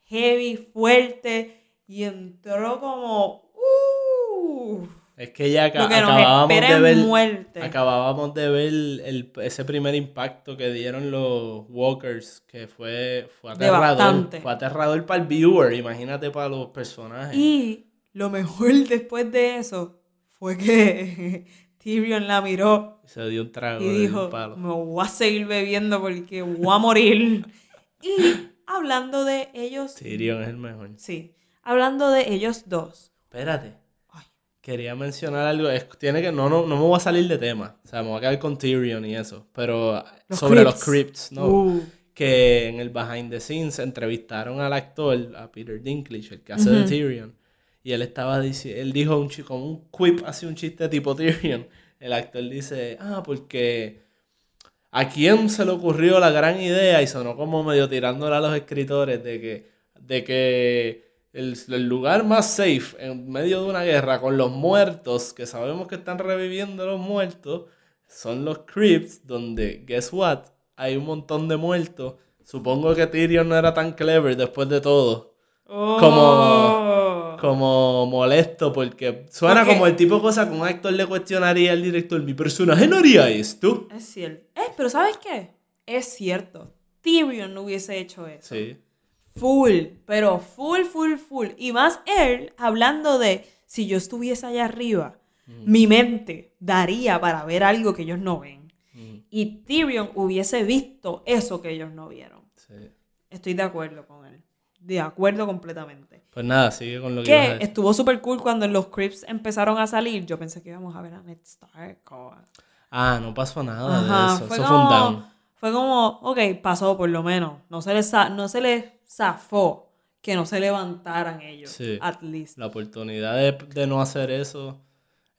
heavy, 0.06 0.58
fuerte, 0.58 1.58
y 1.88 2.04
entró 2.04 2.80
como... 2.80 3.52
"Uh". 3.56 4.86
Es 5.17 5.30
que 5.32 5.52
ya 5.52 5.72
que 5.72 5.78
acabábamos 5.78 6.48
de 6.50 6.80
ver. 6.80 6.98
muerte. 6.98 7.62
Acabábamos 7.62 8.34
de 8.34 8.50
ver 8.50 8.67
el- 8.67 9.32
ese 9.44 9.65
primer 9.65 9.94
impacto 9.94 10.58
que 10.58 10.72
dieron 10.72 11.12
los 11.12 11.65
Walkers, 11.70 12.41
que 12.48 12.67
fue, 12.67 13.30
fue 13.39 13.52
aterrador. 13.52 14.30
Fue 14.41 14.52
aterrador 14.52 15.06
para 15.06 15.22
el 15.22 15.28
viewer, 15.28 15.74
imagínate 15.74 16.32
para 16.32 16.50
los 16.50 16.67
personajes. 16.67 17.38
Y 17.38 17.91
lo 18.13 18.30
mejor 18.30 18.74
después 18.89 19.32
de 19.32 19.58
eso 19.58 20.00
fue 20.39 20.58
que 20.58 21.45
Tyrion 21.78 22.28
la 22.28 22.41
miró 22.41 23.02
Se 23.06 23.28
dio 23.30 23.41
un 23.43 23.52
trago 23.52 23.84
y 23.84 23.89
dijo, 23.89 24.30
palo. 24.30 24.56
me 24.58 24.69
voy 24.69 25.04
a 25.06 25.08
seguir 25.10 25.45
bebiendo 25.47 26.00
porque 26.02 26.41
voy 26.41 26.74
a 26.76 26.78
morir. 26.78 27.45
y 28.02 28.15
hablando 28.67 29.26
de 29.26 29.50
ellos, 29.54 29.95
Tyrion 29.95 30.41
es 30.43 30.50
el 30.50 30.58
mejor. 30.58 30.91
sí, 30.97 31.36
hablando 31.63 32.10
de 32.12 32.34
ellos 32.34 32.63
dos. 32.67 33.12
Espérate. 33.24 33.78
Ay. 34.10 34.26
Quería 34.62 34.93
mencionar 34.95 35.47
algo. 35.47 35.69
Es- 35.69 35.88
tiene 35.97 36.21
que, 36.21 36.32
no, 36.32 36.50
no, 36.50 36.67
no 36.67 36.76
me 36.76 36.82
voy 36.82 36.97
a 36.97 37.00
salir 37.00 37.28
de 37.28 37.38
tema. 37.38 37.78
O 37.84 37.88
sea, 37.88 38.04
me 38.04 38.10
voy 38.10 38.17
a 38.17 38.21
quedar 38.21 38.39
con 38.39 38.58
Tyrion 38.58 39.06
y 39.06 39.15
eso. 39.15 39.47
Pero 39.54 40.04
Los 40.28 40.38
sobre 40.39 40.63
los 40.63 40.84
crypts. 40.84 41.32
¿no? 41.32 41.47
Uh, 41.47 41.82
Que 42.13 42.67
en 42.67 42.80
el 42.80 42.89
behind 42.89 43.32
the 43.32 43.39
scenes 43.39 43.80
entrevistaron 43.80 44.60
al 44.60 44.74
actor, 44.74 45.34
a 45.38 45.50
Peter 45.52 45.82
Dinklage, 45.82 46.36
el 46.36 46.41
que 46.43 46.54
hace 46.54 46.69
de. 46.69 46.84
Tyrion. 46.84 47.36
Y 47.84 47.94
él 47.94 48.02
estaba 48.04 48.44
él 48.44 48.94
dijo 48.94 49.17
un 49.17 49.30
chi- 49.30 49.44
como 49.44 49.65
un 49.65 49.89
quip, 49.91 50.22
así 50.26 50.46
un 50.46 50.56
chiste 50.56 50.88
tipo 50.89 51.15
Tyrion. 51.15 51.67
El 52.00 52.13
actor 52.13 52.44
dice, 52.50 52.98
ah, 53.00 53.22
porque 53.26 54.02
¿a 54.91 55.10
quién 55.10 55.50
se 55.50 55.65
le 55.65 55.72
ocurrió 55.72 56.20
la 56.20 56.32
gran 56.32 56.60
idea? 56.62 57.02
Y 57.02 57.08
sonó 57.08 57.36
como 57.36 57.63
medio 57.63 57.89
tirándole 57.89 58.36
a 58.36 58.39
los 58.39 58.56
escritores 58.56 59.24
de 59.24 59.41
que, 59.41 59.72
de 60.00 60.24
que 60.24 61.12
el, 61.34 61.58
el 61.70 61.88
lugar 61.88 62.26
más 62.26 62.56
safe 62.56 62.96
en 63.00 63.30
medio 63.32 63.63
de 63.63 63.70
una 63.70 63.84
guerra 63.84 64.20
con 64.22 64.38
los 64.38 64.52
muertos, 64.52 65.34
que 65.34 65.46
sabemos 65.46 65.88
que 65.88 65.96
están 65.96 66.20
reviviendo 66.20 66.86
los 66.86 67.00
muertos, 67.00 67.65
son 68.08 68.44
los 68.46 68.60
crypts, 68.60 69.26
donde, 69.26 69.84
guess 69.88 70.12
what, 70.12 70.46
hay 70.76 70.98
un 70.98 71.06
montón 71.06 71.48
de 71.48 71.58
muertos. 71.58 72.15
Supongo 72.44 72.94
que 72.96 73.08
Tyrion 73.08 73.48
no 73.48 73.56
era 73.56 73.74
tan 73.74 73.94
clever 73.94 74.36
después 74.36 74.67
de 74.70 74.82
todo. 74.82 75.31
Oh. 75.72 77.38
Como 77.40 78.06
molesto, 78.08 78.72
porque 78.72 79.26
suena 79.32 79.66
como 79.66 79.88
el 79.88 79.96
tipo 79.96 80.16
de 80.16 80.22
cosa 80.22 80.48
que 80.48 80.56
un 80.56 80.64
actor 80.64 80.94
le 80.94 81.06
cuestionaría 81.08 81.72
al 81.72 81.82
director. 81.82 82.22
Mi 82.22 82.34
personaje 82.34 82.88
no 82.88 82.98
haría 82.98 83.30
esto. 83.30 83.88
Es 83.96 84.06
cierto. 84.06 84.46
Eh, 84.56 84.72
pero 84.78 84.90
¿sabes 84.90 85.18
qué? 85.18 85.50
Es 85.86 86.06
cierto. 86.14 86.72
Tyrion 87.02 87.54
no 87.54 87.64
hubiese 87.64 87.98
hecho 87.98 88.28
eso. 88.28 88.54
Sí. 88.54 88.78
Full, 89.36 89.86
pero 90.06 90.40
full, 90.40 90.82
full, 90.84 91.16
full. 91.16 91.48
Y 91.58 91.72
más 91.72 92.00
él 92.06 92.54
hablando 92.58 93.18
de 93.18 93.46
si 93.66 93.88
yo 93.88 93.98
estuviese 93.98 94.46
allá 94.46 94.66
arriba, 94.66 95.18
Mi 95.66 95.86
mente 95.88 96.54
daría 96.60 97.20
para 97.20 97.44
ver 97.44 97.64
algo 97.64 97.94
que 97.94 98.04
ellos 98.04 98.20
no 98.20 98.40
ven. 98.40 98.72
Mm, 98.94 99.16
Y 99.30 99.46
Tyrion 99.64 100.12
hubiese 100.16 100.64
visto 100.64 101.24
eso 101.26 101.62
que 101.62 101.72
ellos 101.72 101.92
no 101.92 102.08
vieron. 102.08 102.42
sí. 102.56 102.74
Estoy 103.30 103.54
de 103.54 103.64
acuerdo 103.64 104.06
con 104.06 104.26
él. 104.26 104.42
De 104.82 105.00
acuerdo 105.00 105.46
completamente. 105.46 106.24
Pues 106.32 106.46
nada, 106.46 106.72
sigue 106.72 107.00
con 107.02 107.15
lo 107.15 107.22
que 107.24 107.30
Que 107.30 107.58
estuvo 107.62 107.94
súper 107.94 108.20
cool 108.22 108.41
cuando 108.41 108.67
los 108.67 108.88
Crips 108.88 109.24
empezaron 109.28 109.78
a 109.78 109.86
salir. 109.88 110.26
Yo 110.26 110.38
pensé 110.39 110.62
que 110.63 110.70
íbamos 110.70 110.96
a 110.96 111.02
ver 111.02 111.13
a 111.13 111.22
Ned 111.22 111.38
Stark. 111.44 112.00
o 112.12 112.32
a- 112.32 112.44
Ah, 112.89 113.20
no 113.22 113.34
pasó 113.34 113.63
nada 113.63 114.00
Ajá, 114.00 114.28
de 114.32 114.36
eso. 114.38 114.48
fue 114.48 114.58
Eso 114.58 114.65
fue 114.67 114.76
un 114.78 114.84
como, 114.86 114.91
down. 114.98 115.26
fue 115.56 115.72
como, 115.72 116.08
ok, 116.24 116.39
pasó 116.62 116.98
por 116.98 117.10
lo 117.10 117.24
menos. 117.24 117.54
No 117.70 117.82
se 117.82 117.94
les, 117.94 118.12
no 118.32 118.48
se 118.50 118.60
les 118.62 118.86
zafó 119.08 119.89
que 120.22 120.36
no 120.36 120.46
se 120.46 120.60
levantaran 120.60 121.41
ellos. 121.41 121.72
Sí. 121.72 121.98
At 122.02 122.22
least. 122.22 122.58
La 122.58 122.67
oportunidad 122.67 123.36
de, 123.38 123.52
de 123.54 123.88
no 123.88 124.02
hacer 124.02 124.30
eso 124.32 124.82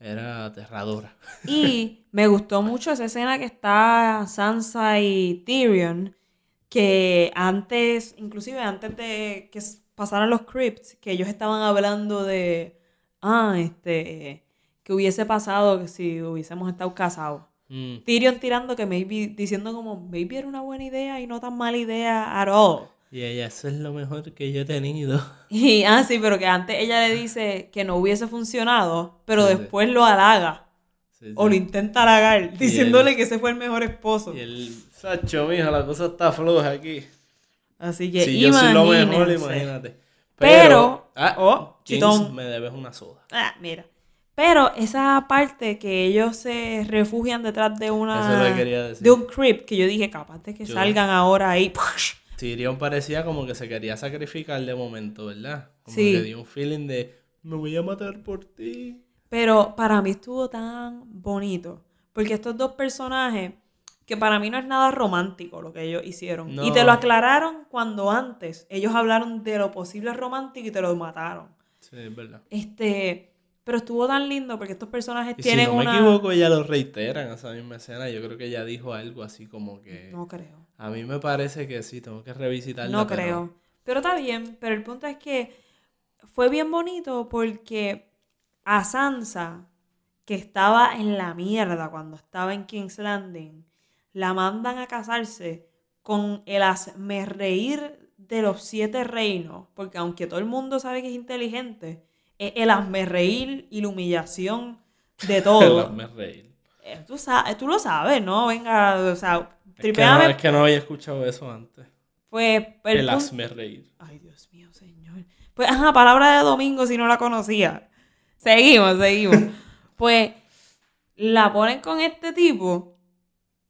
era 0.00 0.44
aterradora. 0.46 1.14
Y 1.46 2.07
me 2.11 2.26
gustó 2.26 2.62
mucho 2.62 2.90
esa 2.90 3.05
escena 3.05 3.38
que 3.38 3.44
está 3.44 4.24
Sansa 4.26 4.98
y 5.00 5.42
Tyrion, 5.46 6.16
que 6.72 7.30
antes, 7.35 8.14
inclusive 8.16 8.58
antes 8.58 8.96
de 8.96 9.50
que 9.52 9.61
pasaran 9.94 10.30
los 10.30 10.42
crypts, 10.42 10.96
que 11.02 11.11
ellos 11.11 11.28
estaban 11.28 11.61
hablando 11.61 12.24
de, 12.24 12.78
ah, 13.20 13.56
este, 13.58 14.42
que 14.82 14.92
hubiese 14.94 15.26
pasado 15.26 15.87
si 15.87 16.22
hubiésemos 16.22 16.70
estado 16.70 16.94
casados. 16.94 17.42
Mm, 17.68 17.98
Tyrion 18.06 18.40
tirando 18.40 18.74
que 18.74 18.87
maybe, 18.87 19.26
diciendo 19.37 19.74
como, 19.74 20.00
maybe 20.11 20.38
era 20.38 20.48
una 20.48 20.62
buena 20.62 20.85
idea 20.85 21.20
y 21.20 21.26
no 21.26 21.40
tan 21.40 21.58
mala 21.58 21.76
idea 21.76 22.40
at 22.40 22.48
all. 22.48 22.87
Y 23.11 23.20
ella, 23.22 23.48
eso 23.48 23.68
es 23.68 23.74
lo 23.74 23.92
mejor 23.92 24.32
que 24.32 24.50
yo 24.50 24.62
he 24.62 24.64
tenido. 24.64 25.22
Y, 25.50 25.85
ah, 25.85 26.02
sí, 26.04 26.18
pero 26.18 26.38
que 26.38 26.46
antes 26.46 26.76
ella 26.78 27.06
le 27.06 27.14
dice 27.14 27.68
que 27.70 27.85
no 27.85 27.96
hubiese 27.96 28.26
funcionado, 28.28 29.20
pero 29.26 29.46
Sí, 29.46 29.52
sí. 29.52 29.58
después 29.58 29.90
lo 29.90 30.06
halaga. 30.06 30.68
Sí. 31.11 31.32
O 31.37 31.50
lo 31.50 31.54
intenta 31.54 32.02
halagar, 32.04 32.40
él- 32.42 32.56
diciéndole 32.58 33.14
que 33.14 33.24
ese 33.24 33.38
fue 33.38 33.50
el 33.50 33.56
mejor 33.56 33.82
esposo. 33.82 34.35
Y 34.35 34.40
el 34.40 34.74
Sacho, 35.03 35.49
mija, 35.49 35.69
la 35.69 35.85
cosa 35.85 36.07
está 36.07 36.31
floja 36.31 36.71
aquí. 36.71 37.05
Así 37.77 38.12
que 38.12 38.25
Si 38.25 38.38
yo 38.38 38.53
soy 38.53 38.73
lo 38.73 38.85
mejor, 38.85 39.29
imagínate. 39.33 39.97
Pero- 40.37 41.11
ah, 41.17 41.35
oh, 41.38 41.57
James, 41.57 41.83
chitón. 41.85 42.33
me 42.37 42.45
debes 42.45 42.73
una 42.73 42.93
soda. 42.93 43.21
Ah, 43.33 43.53
mira. 43.61 43.85
Pero 44.37 44.73
esa 44.77 45.27
parte 45.29 45.77
que 45.81 46.07
ellos 46.07 46.37
se 46.37 46.87
refugian 46.88 47.43
detrás 47.43 47.77
de 47.81 47.91
una 47.91 48.47
Eso 48.47 48.57
quería 48.57 48.85
decir. 48.85 49.03
de 49.03 49.11
un 49.11 49.27
crypt 49.27 49.67
que 49.67 49.77
yo 49.77 49.87
dije 49.87 50.09
capaz 50.09 50.41
de 50.45 50.55
que 50.55 50.65
Yo- 50.67 50.73
salgan 50.75 51.11
ahora 51.11 51.51
ahí. 51.51 51.73
Tyrion 52.37 52.79
parecía 52.79 53.25
como 53.25 53.45
que 53.45 53.57
se 53.57 53.69
quería 53.69 53.97
sacrificar 53.97 54.61
de 54.65 54.75
momento, 54.77 55.27
¿verdad? 55.27 55.71
Como 55.83 55.97
Sí. 55.97 56.12
que 56.12 56.23
dio 56.23 56.38
un 56.38 56.47
feeling 56.47 56.87
de, 56.87 57.19
me 57.43 57.57
voy 57.57 57.77
a 57.77 57.83
matar 57.83 58.23
por 58.23 58.45
ti. 58.45 59.03
Pero 59.29 59.75
para 59.77 60.01
mí 60.01 60.11
estuvo 60.11 60.49
tan 60.49 61.03
bonito. 61.07 61.83
Porque 62.12 62.35
estos 62.35 62.57
dos 62.57 62.73
personajes, 62.73 63.53
que 64.12 64.16
para 64.18 64.38
mí 64.38 64.51
no 64.51 64.59
es 64.59 64.66
nada 64.66 64.90
romántico 64.90 65.62
lo 65.62 65.72
que 65.72 65.83
ellos 65.85 66.03
hicieron. 66.05 66.55
No. 66.55 66.66
Y 66.66 66.72
te 66.72 66.85
lo 66.85 66.92
aclararon 66.92 67.64
cuando 67.70 68.11
antes 68.11 68.66
ellos 68.68 68.94
hablaron 68.94 69.42
de 69.42 69.57
lo 69.59 69.70
posible 69.70 70.12
romántico 70.12 70.68
y 70.68 70.70
te 70.70 70.83
lo 70.83 70.94
mataron. 70.96 71.48
Sí, 71.81 71.96
es 71.98 72.14
verdad. 72.14 72.42
Este, 72.51 73.33
pero 73.64 73.79
estuvo 73.79 74.07
tan 74.07 74.29
lindo 74.29 74.59
porque 74.59 74.72
estos 74.75 74.90
personajes 74.90 75.35
Y 75.38 75.42
si 75.42 75.48
tienen 75.48 75.68
no 75.68 75.77
me 75.77 75.83
una... 75.83 75.96
equivoco, 75.96 76.31
ella 76.31 76.51
lo 76.51 76.62
reitera 76.62 77.22
en 77.22 77.33
esa 77.33 77.53
misma 77.53 77.77
escena. 77.77 78.11
Yo 78.11 78.22
creo 78.22 78.37
que 78.37 78.46
ella 78.46 78.64
dijo 78.64 78.92
algo 78.92 79.22
así 79.22 79.46
como 79.46 79.81
que... 79.81 80.11
No 80.12 80.29
creo. 80.29 80.66
A 80.77 80.90
mí 80.90 81.05
me 81.05 81.18
parece 81.18 81.66
que 81.66 81.83
sí, 81.83 82.01
tengo 82.03 82.22
que 82.22 82.35
revisitarla. 82.35 82.90
No 82.90 83.07
pero- 83.07 83.22
creo. 83.22 83.55
Pero 83.85 84.01
está 84.01 84.14
bien, 84.16 84.57
pero 84.61 84.75
el 84.75 84.83
punto 84.83 85.07
es 85.07 85.16
que 85.16 85.57
fue 86.35 86.48
bien 86.51 86.70
bonito 86.70 87.29
porque 87.29 88.12
a 88.64 88.85
Sansa, 88.85 89.66
que 90.25 90.35
estaba 90.37 90.94
en 90.96 91.18
la 91.18 91.35
mierda 91.35 91.90
cuando 91.90 92.16
estaba 92.16 92.55
en 92.55 92.64
King's 92.64 92.98
Landing, 92.98 93.64
la 94.12 94.35
mandan 94.35 94.79
a 94.79 94.87
casarse 94.87 95.68
con 96.03 96.42
el 96.46 96.62
reír 97.27 98.11
de 98.16 98.42
los 98.42 98.62
siete 98.62 99.05
reinos, 99.05 99.68
porque 99.75 99.98
aunque 99.98 100.27
todo 100.27 100.38
el 100.38 100.46
mundo 100.46 100.79
sabe 100.81 101.03
que 101.03 101.09
es 101.09 101.14
inteligente, 101.14 102.05
es 102.38 102.53
el 102.57 103.07
reír 103.07 103.66
y 103.70 103.81
la 103.81 103.88
humillación 103.88 104.81
de 105.27 105.42
todo. 105.42 105.90
me 105.90 106.07
reír. 106.07 106.53
Eh, 106.85 107.05
tú, 107.07 107.16
sa- 107.16 107.44
tú 107.59 107.68
lo 107.68 107.79
sabes, 107.79 108.22
¿no? 108.22 108.48
Venga, 108.48 108.96
o 108.96 109.14
sea, 109.16 109.37
Es 109.37 109.44
que, 109.44 109.48
no, 109.68 109.77
tripeame. 109.94 110.31
es 110.31 110.37
que 110.37 110.51
no 110.51 110.62
había 110.64 110.79
escuchado 110.79 111.25
eso 111.25 111.51
antes. 111.51 111.87
Pues, 112.29 112.66
el 112.85 112.98
El 113.01 113.09
hazme 113.09 113.46
reír. 113.46 113.92
Ay, 113.98 114.18
Dios 114.18 114.48
mío, 114.53 114.72
señor. 114.72 115.25
Pues, 115.55 115.68
ajá, 115.70 115.92
palabra 115.92 116.38
de 116.38 116.42
domingo 116.44 116.87
si 116.87 116.96
no 116.96 117.07
la 117.07 117.18
conocía. 117.18 117.88
Seguimos, 118.37 118.98
seguimos. 118.98 119.37
pues, 119.96 120.33
la 121.14 121.53
ponen 121.53 121.81
con 121.81 122.01
este 122.01 122.33
tipo 122.33 122.91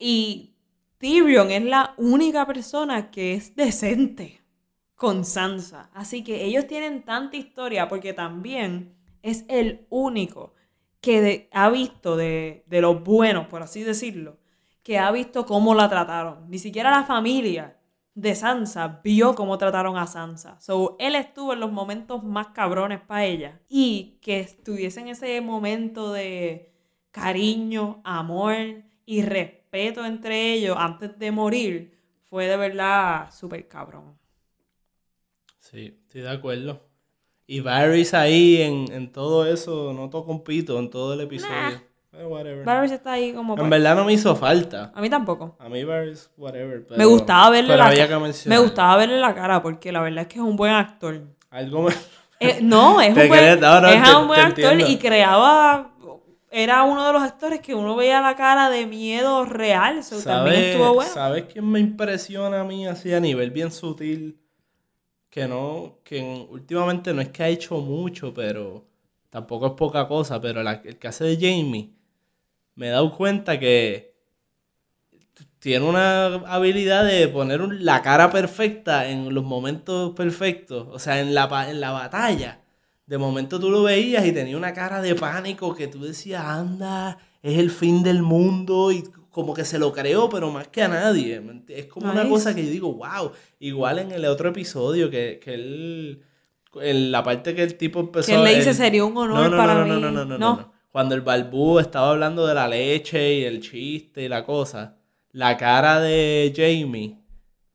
y 0.02 0.56
Tyrion 0.98 1.52
es 1.52 1.62
la 1.62 1.94
única 1.96 2.44
persona 2.44 3.12
que 3.12 3.34
es 3.34 3.54
decente 3.54 4.42
con 4.96 5.24
Sansa. 5.24 5.90
Así 5.94 6.24
que 6.24 6.44
ellos 6.44 6.66
tienen 6.66 7.04
tanta 7.04 7.36
historia 7.36 7.88
porque 7.88 8.12
también 8.12 8.96
es 9.22 9.44
el 9.48 9.86
único 9.90 10.54
que 11.00 11.48
ha 11.52 11.70
visto 11.70 12.16
de, 12.16 12.64
de 12.66 12.80
los 12.80 13.02
buenos, 13.04 13.46
por 13.46 13.62
así 13.62 13.84
decirlo, 13.84 14.38
que 14.82 14.98
ha 14.98 15.10
visto 15.12 15.46
cómo 15.46 15.72
la 15.74 15.88
trataron. 15.88 16.50
Ni 16.50 16.58
siquiera 16.58 16.90
la 16.90 17.04
familia 17.04 17.76
de 18.14 18.34
Sansa 18.34 19.00
vio 19.04 19.36
cómo 19.36 19.56
trataron 19.56 19.96
a 19.96 20.08
Sansa. 20.08 20.60
So, 20.60 20.96
él 20.98 21.14
estuvo 21.14 21.52
en 21.52 21.60
los 21.60 21.70
momentos 21.70 22.24
más 22.24 22.48
cabrones 22.48 23.00
para 23.00 23.24
ella. 23.24 23.60
Y 23.68 24.18
que 24.20 24.40
estuviese 24.40 25.00
en 25.00 25.08
ese 25.08 25.40
momento 25.40 26.12
de 26.12 26.72
cariño, 27.12 28.00
amor 28.04 28.54
y 29.06 29.22
respeto 29.22 29.62
entre 29.72 30.52
ellos 30.52 30.76
antes 30.78 31.18
de 31.18 31.30
morir, 31.30 31.98
fue 32.28 32.46
de 32.46 32.56
verdad 32.56 33.30
súper 33.32 33.66
cabrón. 33.68 34.16
Sí, 35.58 35.98
estoy 36.02 36.22
de 36.22 36.30
acuerdo. 36.30 36.82
Y 37.46 37.61
Varys 37.61 38.14
ahí 38.14 38.61
en, 38.62 38.92
en 38.92 39.12
todo 39.12 39.46
eso, 39.46 39.92
no 39.92 40.08
toco 40.11 40.30
un 40.30 40.44
pito 40.44 40.78
en 40.78 40.90
todo 40.90 41.14
el 41.14 41.20
episodio. 41.22 41.82
Whatever. 42.12 42.64
Varys 42.64 42.92
está 42.92 43.12
ahí 43.12 43.32
como... 43.32 43.56
en 43.58 43.70
verdad 43.70 43.96
no 43.96 44.04
me 44.04 44.12
hizo 44.12 44.37
falta. 44.37 44.92
a 44.94 45.00
mí 45.00 45.08
tampoco. 45.08 45.56
A 45.58 45.68
mí 45.68 45.82
Varys, 45.82 46.30
whatever. 46.37 46.87
me 46.96 47.06
gustaba 47.06 47.48
verle 47.50 47.68
pero 47.72 47.82
la 47.82 47.88
había 47.88 48.08
Me 48.46 48.58
gustaba 48.58 48.96
verle 48.98 49.18
la 49.18 49.35
cara 49.35 49.62
porque 49.62 49.90
la 49.90 50.02
verdad 50.02 50.22
es 50.22 50.28
que 50.28 50.35
es 50.38 50.44
un 50.44 50.56
buen 50.56 50.72
actor. 50.72 51.22
Algo 51.50 51.82
me... 51.85 51.92
Eh, 52.38 52.58
no, 52.61 53.00
es 53.00 53.08
un 53.16 53.28
buen, 53.28 53.30
quería- 53.30 53.56
no, 53.56 53.80
no, 53.80 53.88
es 53.88 54.02
te- 54.02 54.14
un 54.16 54.26
buen 54.26 54.40
actor 54.40 54.64
entiendo. 54.72 54.88
y 54.88 54.98
creaba... 54.98 55.91
Era 56.54 56.82
uno 56.82 57.06
de 57.06 57.14
los 57.14 57.22
actores 57.22 57.60
que 57.60 57.74
uno 57.74 57.96
veía 57.96 58.20
la 58.20 58.36
cara 58.36 58.68
de 58.68 58.86
miedo 58.86 59.46
real. 59.46 60.04
So, 60.04 60.16
también 60.20 60.56
¿Sabes, 60.56 60.66
estuvo 60.66 60.92
bueno. 60.94 61.10
¿Sabes 61.12 61.44
quién 61.50 61.66
me 61.70 61.80
impresiona 61.80 62.60
a 62.60 62.64
mí 62.64 62.86
así 62.86 63.12
a 63.14 63.20
nivel 63.20 63.50
bien 63.50 63.72
sutil? 63.72 64.38
Que 65.30 65.48
no, 65.48 65.98
que 66.04 66.18
en- 66.18 66.46
últimamente 66.50 67.14
no 67.14 67.22
es 67.22 67.30
que 67.30 67.42
ha 67.42 67.48
hecho 67.48 67.78
mucho, 67.78 68.34
pero 68.34 68.84
tampoco 69.30 69.68
es 69.68 69.72
poca 69.72 70.06
cosa, 70.06 70.40
pero 70.42 70.62
la- 70.62 70.82
el 70.84 70.98
que 70.98 71.08
hace 71.08 71.24
de 71.24 71.36
Jamie, 71.36 71.94
me 72.74 72.88
he 72.88 72.90
dado 72.90 73.16
cuenta 73.16 73.58
que 73.58 74.12
tiene 75.58 75.86
una 75.88 76.26
habilidad 76.52 77.04
de 77.06 77.28
poner 77.28 77.62
un- 77.62 77.84
la 77.84 78.02
cara 78.02 78.30
perfecta 78.30 79.08
en 79.08 79.32
los 79.32 79.44
momentos 79.44 80.14
perfectos, 80.14 80.88
o 80.90 80.98
sea, 80.98 81.20
en 81.20 81.34
la, 81.34 81.48
en 81.70 81.80
la 81.80 81.92
batalla. 81.92 82.62
De 83.06 83.18
momento 83.18 83.58
tú 83.58 83.70
lo 83.70 83.82
veías 83.82 84.24
y 84.24 84.32
tenía 84.32 84.56
una 84.56 84.72
cara 84.72 85.02
de 85.02 85.14
pánico 85.14 85.74
que 85.74 85.86
tú 85.88 86.02
decías, 86.02 86.44
anda, 86.44 87.18
es 87.42 87.58
el 87.58 87.70
fin 87.70 88.02
del 88.02 88.22
mundo 88.22 88.92
y 88.92 89.02
como 89.30 89.54
que 89.54 89.64
se 89.64 89.78
lo 89.78 89.92
creó, 89.92 90.28
pero 90.28 90.50
más 90.50 90.68
que 90.68 90.82
a 90.82 90.88
nadie. 90.88 91.40
¿me 91.40 91.54
enti- 91.54 91.72
Es 91.74 91.86
como 91.86 92.10
una 92.10 92.28
cosa 92.28 92.54
que 92.54 92.64
yo 92.64 92.70
digo, 92.70 92.92
wow. 92.94 93.32
Igual 93.58 93.98
en 93.98 94.12
el 94.12 94.24
otro 94.26 94.50
episodio 94.50 95.10
que, 95.10 95.40
que 95.42 95.54
él, 95.54 96.22
en 96.80 97.10
la 97.12 97.22
parte 97.22 97.54
que 97.54 97.62
el 97.62 97.76
tipo 97.76 98.00
empezó 98.00 98.26
Que 98.30 98.34
él 98.36 98.44
le 98.44 98.56
dice, 98.56 98.72
"Sería 98.74 99.04
un 99.04 99.16
honor 99.16 99.34
No, 99.40 99.48
no, 99.48 99.56
para 99.56 99.74
no, 99.74 99.80
no, 99.86 99.94
mí". 99.94 100.00
No, 100.00 100.10
no, 100.10 100.24
no, 100.24 100.24
no, 100.24 100.38
No. 100.38 100.72
Cuando 100.92 101.14
el 101.14 101.22
balbú 101.22 101.78
estaba 101.78 102.10
hablando 102.10 102.46
de 102.46 102.54
la 102.54 102.68
leche 102.68 103.36
y 103.36 103.44
el 103.44 103.60
chiste 103.62 104.22
y 104.24 104.28
la 104.28 104.44
cosa, 104.44 104.96
la 105.32 105.56
cara 105.56 106.00
de 106.00 106.52
Jamie 106.54 107.16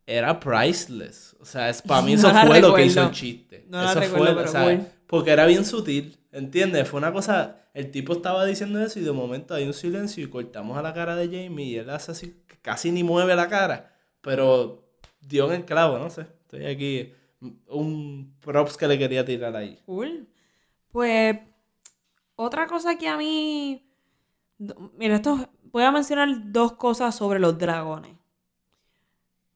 era 0.06 0.40
priceless. 0.40 1.36
O 1.40 1.46
sea, 1.46 1.70
es, 1.70 1.82
para 1.82 2.04
mí 2.04 2.14
eso 2.14 2.30
fue 2.46 2.62
lo 2.62 2.74
que 2.76 2.84
recuerdo. 2.84 2.86
hizo 2.86 3.02
el 3.04 3.12
chiste. 3.12 3.66
Eso 3.68 4.00
recuerdo, 4.00 4.18
fue, 4.26 4.36
pero 4.36 4.50
o 4.50 4.52
sea, 4.52 4.64
cool. 4.64 4.88
Porque 5.08 5.32
era 5.32 5.46
bien 5.46 5.66
sutil, 5.66 6.18
¿entiendes? 6.32 6.88
Fue 6.88 7.00
una 7.00 7.12
cosa, 7.12 7.64
el 7.74 7.92
tipo 7.92 8.14
estaba 8.14 8.46
diciendo 8.46 8.80
eso 8.82 9.00
y 9.00 9.04
de 9.04 9.12
momento 9.12 9.54
hay 9.56 9.66
un 9.66 9.74
silencio 9.74 10.24
y 10.24 10.30
cortamos 10.30 10.78
a 10.78 10.82
la 10.82 10.94
cara 10.94 11.16
de 11.16 11.26
Jamie 11.26 11.66
y 11.66 11.78
él 11.78 11.90
hace 11.90 12.12
así, 12.12 12.44
casi 12.62 12.92
ni 12.92 13.04
mueve 13.04 13.36
la 13.36 13.48
cara, 13.48 13.96
pero 14.22 14.88
dio 15.22 15.48
en 15.48 15.62
el 15.62 15.66
clavo, 15.66 15.98
no 15.98 16.10
sé. 16.10 16.22
Estoy 16.22 16.66
aquí, 16.66 17.14
un 17.68 18.36
props 18.40 18.78
que 18.78 18.88
le 18.88 18.98
quería 18.98 19.26
tirar 19.26 19.56
ahí. 19.56 19.80
Cool. 19.86 20.28
Pues, 20.92 21.38
otra 22.36 22.68
cosa 22.68 22.98
que 22.98 23.08
a 23.08 23.18
mí. 23.18 23.86
Mira, 24.98 25.16
esto. 25.16 25.50
Voy 25.72 25.84
a 25.84 25.92
mencionar 25.92 26.30
dos 26.52 26.74
cosas 26.74 27.14
sobre 27.14 27.40
los 27.40 27.58
dragones. 27.58 28.16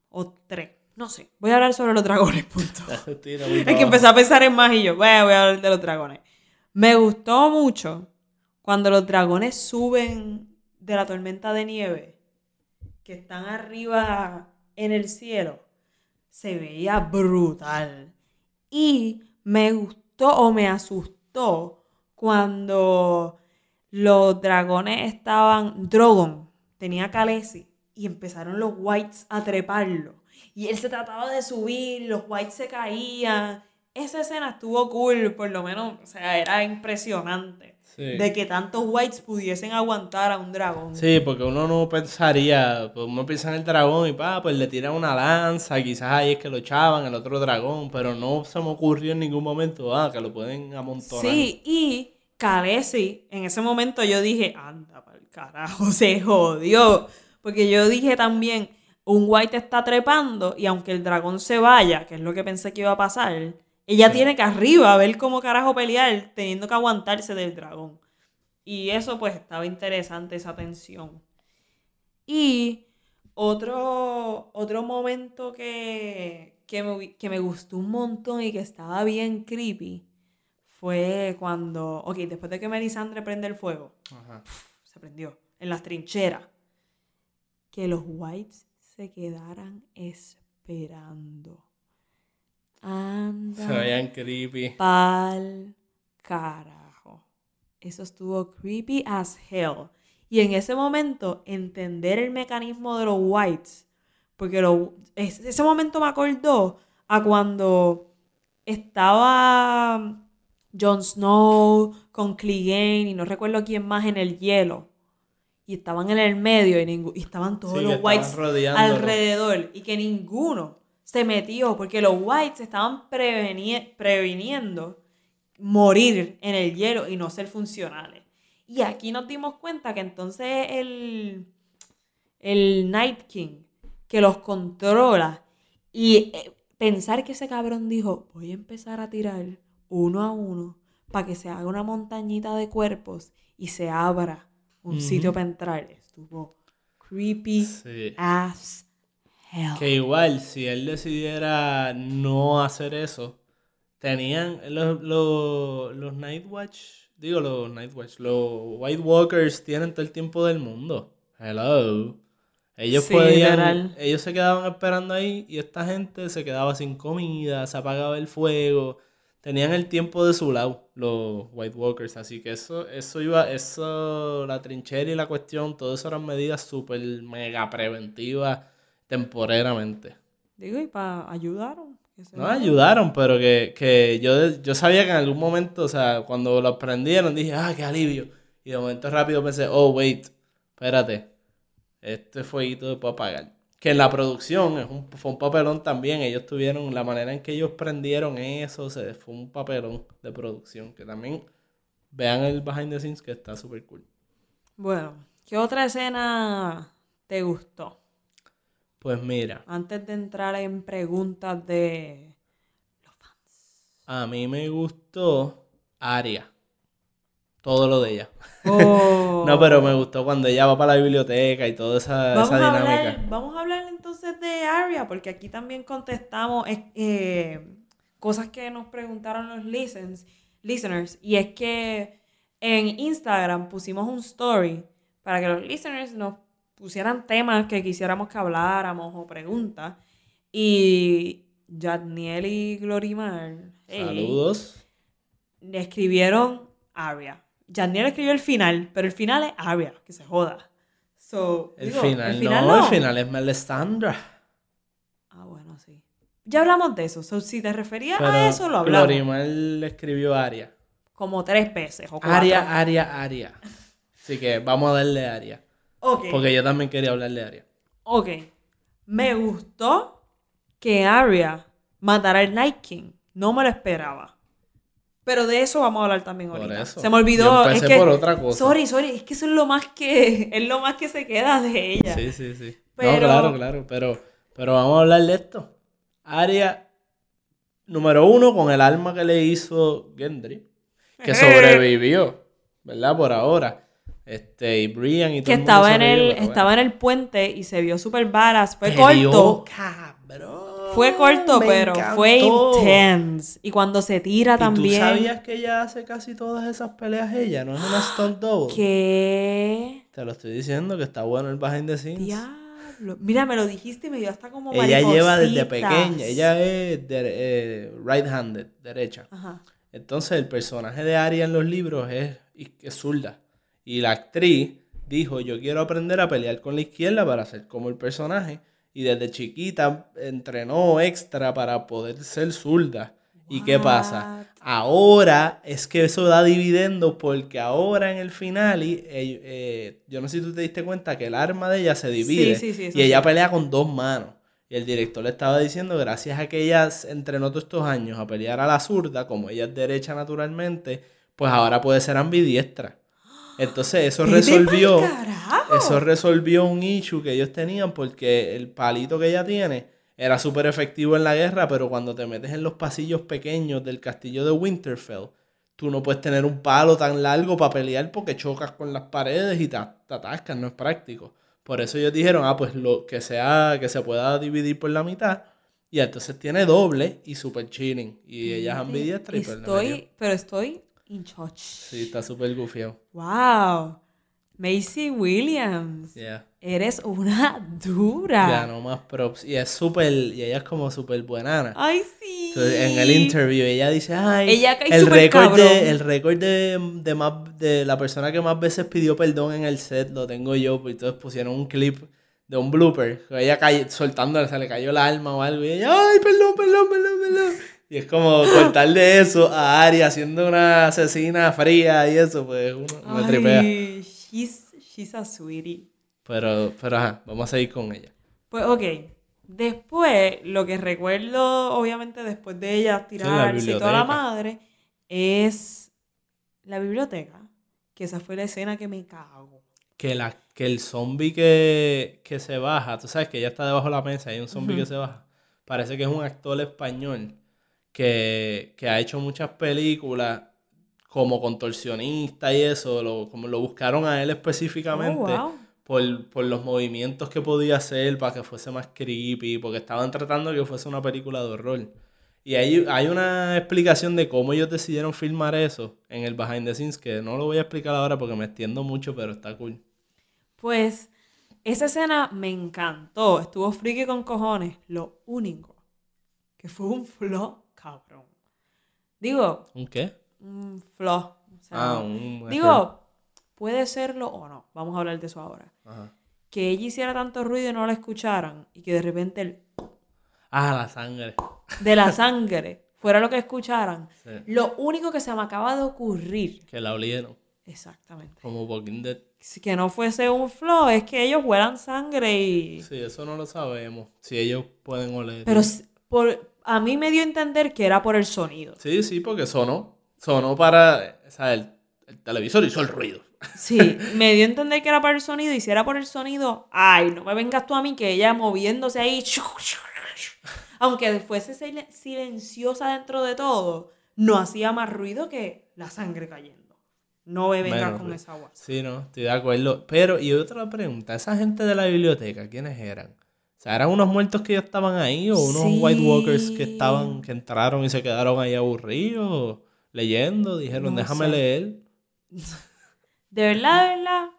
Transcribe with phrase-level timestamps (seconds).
[0.09, 0.80] O tres.
[0.95, 1.29] No sé.
[1.39, 2.81] Voy a hablar sobre los dragones, punto.
[3.07, 5.81] Es que empecé a pensar en más y yo, bueno, voy a hablar de los
[5.81, 6.19] dragones.
[6.73, 8.07] Me gustó mucho
[8.61, 12.19] cuando los dragones suben de la tormenta de nieve,
[13.03, 15.59] que están arriba en el cielo,
[16.29, 18.13] se veía brutal.
[18.69, 23.37] Y me gustó o me asustó cuando
[23.89, 25.89] los dragones estaban.
[25.89, 30.20] Drogon tenía Khaleesi y empezaron los whites a treparlo.
[30.53, 33.63] Y él se trataba de subir, los whites se caían.
[33.93, 37.71] Esa escena estuvo cool, por lo menos, o sea, era impresionante.
[37.83, 38.03] Sí.
[38.03, 40.95] De que tantos whites pudiesen aguantar a un dragón.
[40.95, 44.67] Sí, porque uno no pensaría, pues uno piensa en el dragón y pa, pues le
[44.67, 48.59] tiran una lanza, quizás ahí es que lo echaban, el otro dragón, pero no se
[48.59, 51.25] me ocurrió en ningún momento, ah, que lo pueden amontonar.
[51.25, 57.07] Sí, y Khaleesi, en ese momento yo dije, anda pa'l carajo, se jodió.
[57.41, 58.69] Porque yo dije también,
[59.11, 62.73] un white está trepando y aunque el dragón se vaya, que es lo que pensé
[62.73, 63.55] que iba a pasar,
[63.87, 67.99] ella tiene que arriba ver cómo carajo pelear teniendo que aguantarse del dragón.
[68.63, 71.21] Y eso pues estaba interesante, esa tensión.
[72.25, 72.85] Y
[73.33, 79.43] otro, otro momento que, que, me, que me gustó un montón y que estaba bien
[79.43, 80.05] creepy
[80.67, 84.43] fue cuando, ok, después de que Melisandre prende el fuego, Ajá.
[84.83, 86.47] se prendió, en las trincheras,
[87.69, 88.67] que los whites
[89.01, 91.65] se quedaran esperando.
[92.83, 93.65] Anda.
[93.67, 94.69] Se veían creepy.
[94.77, 95.75] Pal
[96.21, 97.25] carajo.
[97.79, 99.89] Eso estuvo creepy as hell.
[100.29, 103.87] Y en ese momento, entender el mecanismo de los whites.
[104.37, 108.13] Porque lo, es- ese momento me acordó a cuando
[108.67, 110.21] estaba
[110.79, 114.89] Jon Snow con Clegane y no recuerdo quién más en el hielo.
[115.71, 118.35] Y estaban en el medio y, y estaban todos Sí, los whites
[118.77, 119.71] alrededor.
[119.73, 125.01] Y que ninguno se metió porque los whites estaban preveni- previniendo
[125.59, 128.23] morir en el hielo y no ser funcionales.
[128.67, 131.47] Y aquí nos dimos cuenta que entonces el,
[132.39, 133.63] el Night King
[134.07, 135.45] que los controla
[135.93, 139.45] y eh, pensar que ese cabrón dijo, voy a empezar a tirar
[139.87, 140.77] uno a uno
[141.13, 144.49] para que se haga una montañita de cuerpos y se abra
[144.83, 145.87] un sitio para entrar.
[145.91, 146.57] Estuvo
[146.97, 148.13] creepy Sí.
[148.17, 148.85] as
[149.51, 149.73] hell.
[149.77, 153.39] Que igual, si él decidiera no hacer eso,
[153.99, 156.79] tenían los, los, los Nightwatch,
[157.17, 161.13] digo los Nightwatch, los White Walkers tienen todo el tiempo del mundo.
[161.39, 162.17] Hello.
[162.77, 163.95] Ellos Sí, podían, literal.
[163.99, 168.27] ellos se quedaban esperando ahí y esta gente se quedaba sin comida, se apagaba el
[168.27, 168.97] fuego.
[169.41, 174.45] Tenían el tiempo de su lado, los White Walkers, así que eso, eso iba, eso,
[174.45, 178.59] la trinchera y la cuestión, todo eso eran medidas súper mega preventivas
[179.07, 180.15] temporeramente.
[180.57, 181.97] Digo, y para ayudaron.
[182.33, 186.61] No ayudaron, pero que, que yo, yo sabía que en algún momento, o sea, cuando
[186.61, 188.29] lo prendieron, dije, ah, qué alivio.
[188.63, 190.27] Y de momento rápido pensé, oh, wait,
[190.75, 191.29] espérate,
[192.01, 193.53] este fueguito puedo apagar.
[193.81, 196.21] Que en la producción es un- fue un papelón también.
[196.21, 200.93] Ellos tuvieron la manera en que ellos prendieron eso, se, fue un papelón de producción.
[200.93, 201.43] Que también
[202.11, 204.05] vean el behind the scenes que está súper cool.
[204.75, 205.13] Bueno,
[205.45, 206.93] ¿qué otra escena
[207.27, 208.01] te gustó?
[208.99, 212.35] Pues mira, Antes de entrar en preguntas de...
[214.05, 215.65] a mí me gustó
[215.99, 216.51] Aria.
[217.61, 218.29] Todo lo de ella.
[218.65, 219.43] Oh.
[219.45, 222.55] No, pero me gustó cuando ella va para la biblioteca y toda esa, vamos esa
[222.57, 222.99] a, dinámica.
[223.09, 227.67] hablar, vamos a hablar entonces de Aria, porque aquí también contestamos eh,
[228.19, 230.27] cosas que nos preguntaron los listens,
[230.61, 231.17] listeners.
[231.23, 232.21] Y es que
[232.59, 234.83] en Instagram pusimos un story
[235.23, 236.35] para que los listeners nos
[236.75, 239.95] pusieran temas que quisiéramos que habláramos o preguntas.
[240.51, 243.55] Y Jadniel y Glorimar
[243.87, 244.87] hey, Saludos.
[245.61, 247.43] le escribieron Aria.
[247.73, 250.69] Jadniel escribió el final, pero el final es Aria, que se joda.
[251.17, 254.15] So, El, digo, final, no, el final es Melisandra.
[255.29, 256.01] Ah, bueno, sí.
[256.43, 257.23] Ya hablamos de eso.
[257.23, 259.07] So, si te referías Pero a eso, lo hablamos.
[259.07, 260.73] Glorimar le escribió Aria.
[261.13, 262.31] Como tres veces o cuatro.
[262.31, 263.53] Aria, Aria, Aria.
[264.15, 265.63] Así que vamos a darle Aria.
[265.99, 266.25] Ok.
[266.31, 267.65] Porque yo también quería hablar de Aria.
[268.03, 268.27] Ok.
[269.05, 270.25] Me gustó
[270.79, 271.65] que Arya
[271.99, 273.11] matara al Night King.
[273.33, 274.37] No me lo esperaba.
[275.23, 276.81] Pero de eso vamos a hablar también Por ahorita.
[276.81, 276.99] eso.
[276.99, 277.69] Se me olvidó.
[277.69, 278.57] Es que, por otra cosa.
[278.57, 279.11] Sorry, sorry.
[279.11, 282.15] Es que eso es lo más que, es lo más que se queda de ella.
[282.15, 282.77] Sí, sí, sí.
[282.95, 283.85] Pero- No, claro, claro.
[283.87, 284.17] Pero,
[284.55, 285.77] pero vamos a hablar de esto.
[286.23, 286.87] Aria,
[287.85, 290.67] número uno, con el arma que le hizo Gendry,
[291.23, 292.43] que sobrevivió,
[292.83, 293.15] ¿verdad?
[293.17, 293.87] Por ahora.
[294.25, 297.49] Este, y Brian y todo que el mundo estaba en el estaba en el puente
[297.49, 298.77] y se vio súper varas.
[298.77, 299.65] Fue corto.
[299.75, 300.70] cabrón.
[300.93, 303.59] Fue corto, me pero fue intense.
[303.61, 304.99] Y cuando se tira ¿Y también.
[305.01, 307.63] tú sabías que ella hace casi todas esas peleas ella?
[307.65, 308.75] ¿No es una stunt double?
[308.75, 310.05] ¿Qué?
[310.11, 312.19] Te lo estoy diciendo que está bueno el behind the scenes.
[312.25, 313.17] Diablo.
[313.19, 316.23] Mira, me lo dijiste y me dio hasta como Ella lleva desde pequeña.
[316.23, 319.27] Ella es de- eh, right-handed, derecha.
[319.31, 319.61] Ajá.
[319.91, 322.37] Entonces el personaje de Arya en los libros es,
[322.81, 323.39] es zurda.
[323.83, 324.73] Y la actriz
[325.07, 328.59] dijo, yo quiero aprender a pelear con la izquierda para ser como el personaje.
[328.93, 333.15] Y desde chiquita entrenó extra para poder ser zurda.
[333.49, 334.47] ¿Y qué pasa?
[334.61, 340.29] Ahora es que eso da dividendos porque ahora en el final, eh, eh, yo no
[340.29, 342.85] sé si tú te diste cuenta que el arma de ella se divide sí, sí,
[342.85, 343.23] eso y ella sí.
[343.23, 344.29] pelea con dos manos.
[344.69, 348.25] Y el director le estaba diciendo, gracias a que ella entrenó todos estos años a
[348.25, 351.03] pelear a la zurda, como ella es derecha naturalmente,
[351.35, 353.00] pues ahora puede ser ambidiestra.
[353.57, 355.01] Entonces eso resolvió,
[355.77, 359.87] eso resolvió un issue que ellos tenían porque el palito que ella tiene
[360.17, 363.99] era súper efectivo en la guerra, pero cuando te metes en los pasillos pequeños del
[363.99, 365.29] castillo de Winterfell,
[365.75, 369.59] tú no puedes tener un palo tan largo para pelear porque chocas con las paredes
[369.59, 369.77] y te,
[370.07, 371.33] te atascas, no es práctico.
[371.63, 375.03] Por eso ellos dijeron, ah, pues lo que sea, que se pueda dividir por la
[375.03, 375.43] mitad.
[375.89, 378.19] Y entonces tiene doble y super chilling.
[378.25, 379.57] Y ella es ambidiestra y pues.
[379.57, 380.81] Estoy, pero estoy
[381.11, 381.25] in.
[381.55, 382.97] Sí, está súper gufiado.
[383.13, 383.97] Wow.
[384.57, 386.13] Macy Williams.
[386.13, 386.45] Yeah.
[386.59, 388.47] Eres una dura.
[388.49, 389.43] Ganó más props.
[389.43, 391.73] Y es súper, y ella es como súper buenana.
[391.75, 392.49] Ay, sí.
[392.49, 396.77] Entonces, en el interview ella dice, ay, Ella cae el récord de, el récord de,
[397.01, 400.55] de más de la persona que más veces pidió perdón en el set lo tengo
[400.55, 402.03] yo, pues entonces pusieron un clip
[402.47, 403.57] de un blooper, que ella
[403.89, 407.53] soltando, se le cayó la alma o algo, y ella, ay, perdón, perdón, perdón, perdón.
[407.91, 412.87] Y es como cortarle eso a Ari haciendo una asesina fría y eso, pues uno
[413.13, 413.61] me tripea.
[413.61, 415.89] She's, she's a sweetie.
[416.23, 418.13] Pero, pero ajá, vamos a seguir con ella.
[418.47, 418.81] Pues ok.
[419.43, 424.59] Después, lo que recuerdo, obviamente, después de ella tirarse y toda la madre,
[425.09, 425.91] es
[426.63, 427.41] la biblioteca.
[427.93, 429.65] Que esa fue la escena que me cago.
[429.97, 433.87] que, la, que el zombie que, que se baja, tú sabes que ella está debajo
[433.87, 435.25] de la mesa y hay un zombie que se baja.
[435.65, 437.35] Parece que es un actor español
[437.91, 440.43] que, que ha hecho muchas películas
[441.09, 445.59] como contorsionista y eso, lo, como lo buscaron a él específicamente Oh, wow.
[445.83, 450.53] por, por los movimientos que podía hacer para que fuese más creepy, porque estaban tratando
[450.53, 451.93] que fuese una película de horror.
[452.43, 456.73] Y hay, hay una explicación de cómo ellos decidieron filmar eso en el behind the
[456.75, 459.81] scenes, que no lo voy a explicar ahora porque me extiendo mucho, pero está cool.
[460.55, 461.09] Pues
[461.63, 463.39] esa escena me encantó.
[463.41, 464.77] Estuvo friki con cojones.
[464.87, 465.75] Lo único
[466.57, 467.60] que fue un cabrón.
[469.21, 470.13] Digo, ¿Un qué?
[470.41, 471.17] un flow.
[471.19, 472.49] o sea, Ah, un...
[472.49, 472.99] digo,
[473.55, 474.65] puede serlo o no.
[474.73, 475.71] Vamos a hablar de eso ahora.
[475.85, 476.13] Ajá.
[476.49, 478.67] Que ella hiciera tanto ruido y no la escucharan.
[478.73, 479.59] Y que de repente el
[480.49, 481.35] Ah, la sangre.
[481.79, 484.09] de la sangre fuera lo que escucharan.
[484.23, 484.31] Sí.
[484.47, 486.65] Lo único que se me acaba de ocurrir.
[486.65, 487.37] Que la olieron.
[487.65, 488.41] Exactamente.
[488.41, 489.19] Como Walking Dead.
[489.61, 492.81] Que no fuese un flow, es que ellos huelan sangre y.
[492.83, 494.09] Sí, eso no lo sabemos.
[494.19, 495.45] Si ellos pueden oler.
[495.45, 495.61] Pero
[496.09, 498.75] por, a mí me dio a entender que era por el sonido.
[498.79, 499.97] Sí, sí, porque sonó.
[500.17, 501.19] Sonó para...
[501.27, 501.71] O sea, el,
[502.07, 503.21] el televisor hizo el ruido.
[503.55, 503.77] Sí,
[504.15, 505.53] me dio a entender que era por el sonido.
[505.53, 508.33] Y si era por el sonido, ay, no me vengas tú a mí que ella
[508.33, 509.23] moviéndose ahí.
[510.79, 516.75] Aunque fuese sil- silenciosa dentro de todo, no hacía más ruido que la sangre cayendo.
[517.25, 518.15] No me vengas con ruido.
[518.15, 518.49] esa agua.
[518.53, 519.85] Sí, no, estoy de acuerdo.
[519.85, 523.15] Pero, y otra pregunta, esa gente de la biblioteca, ¿quiénes eran?
[523.61, 525.77] O sea, ¿eran unos muertos que ya estaban ahí o unos Sí.
[525.79, 529.59] White Walkers que estaban, que entraron y se quedaron ahí aburridos,
[529.91, 531.31] leyendo, dijeron, No déjame sé.
[531.31, 531.81] leer?
[533.29, 534.29] De verdad, de verdad,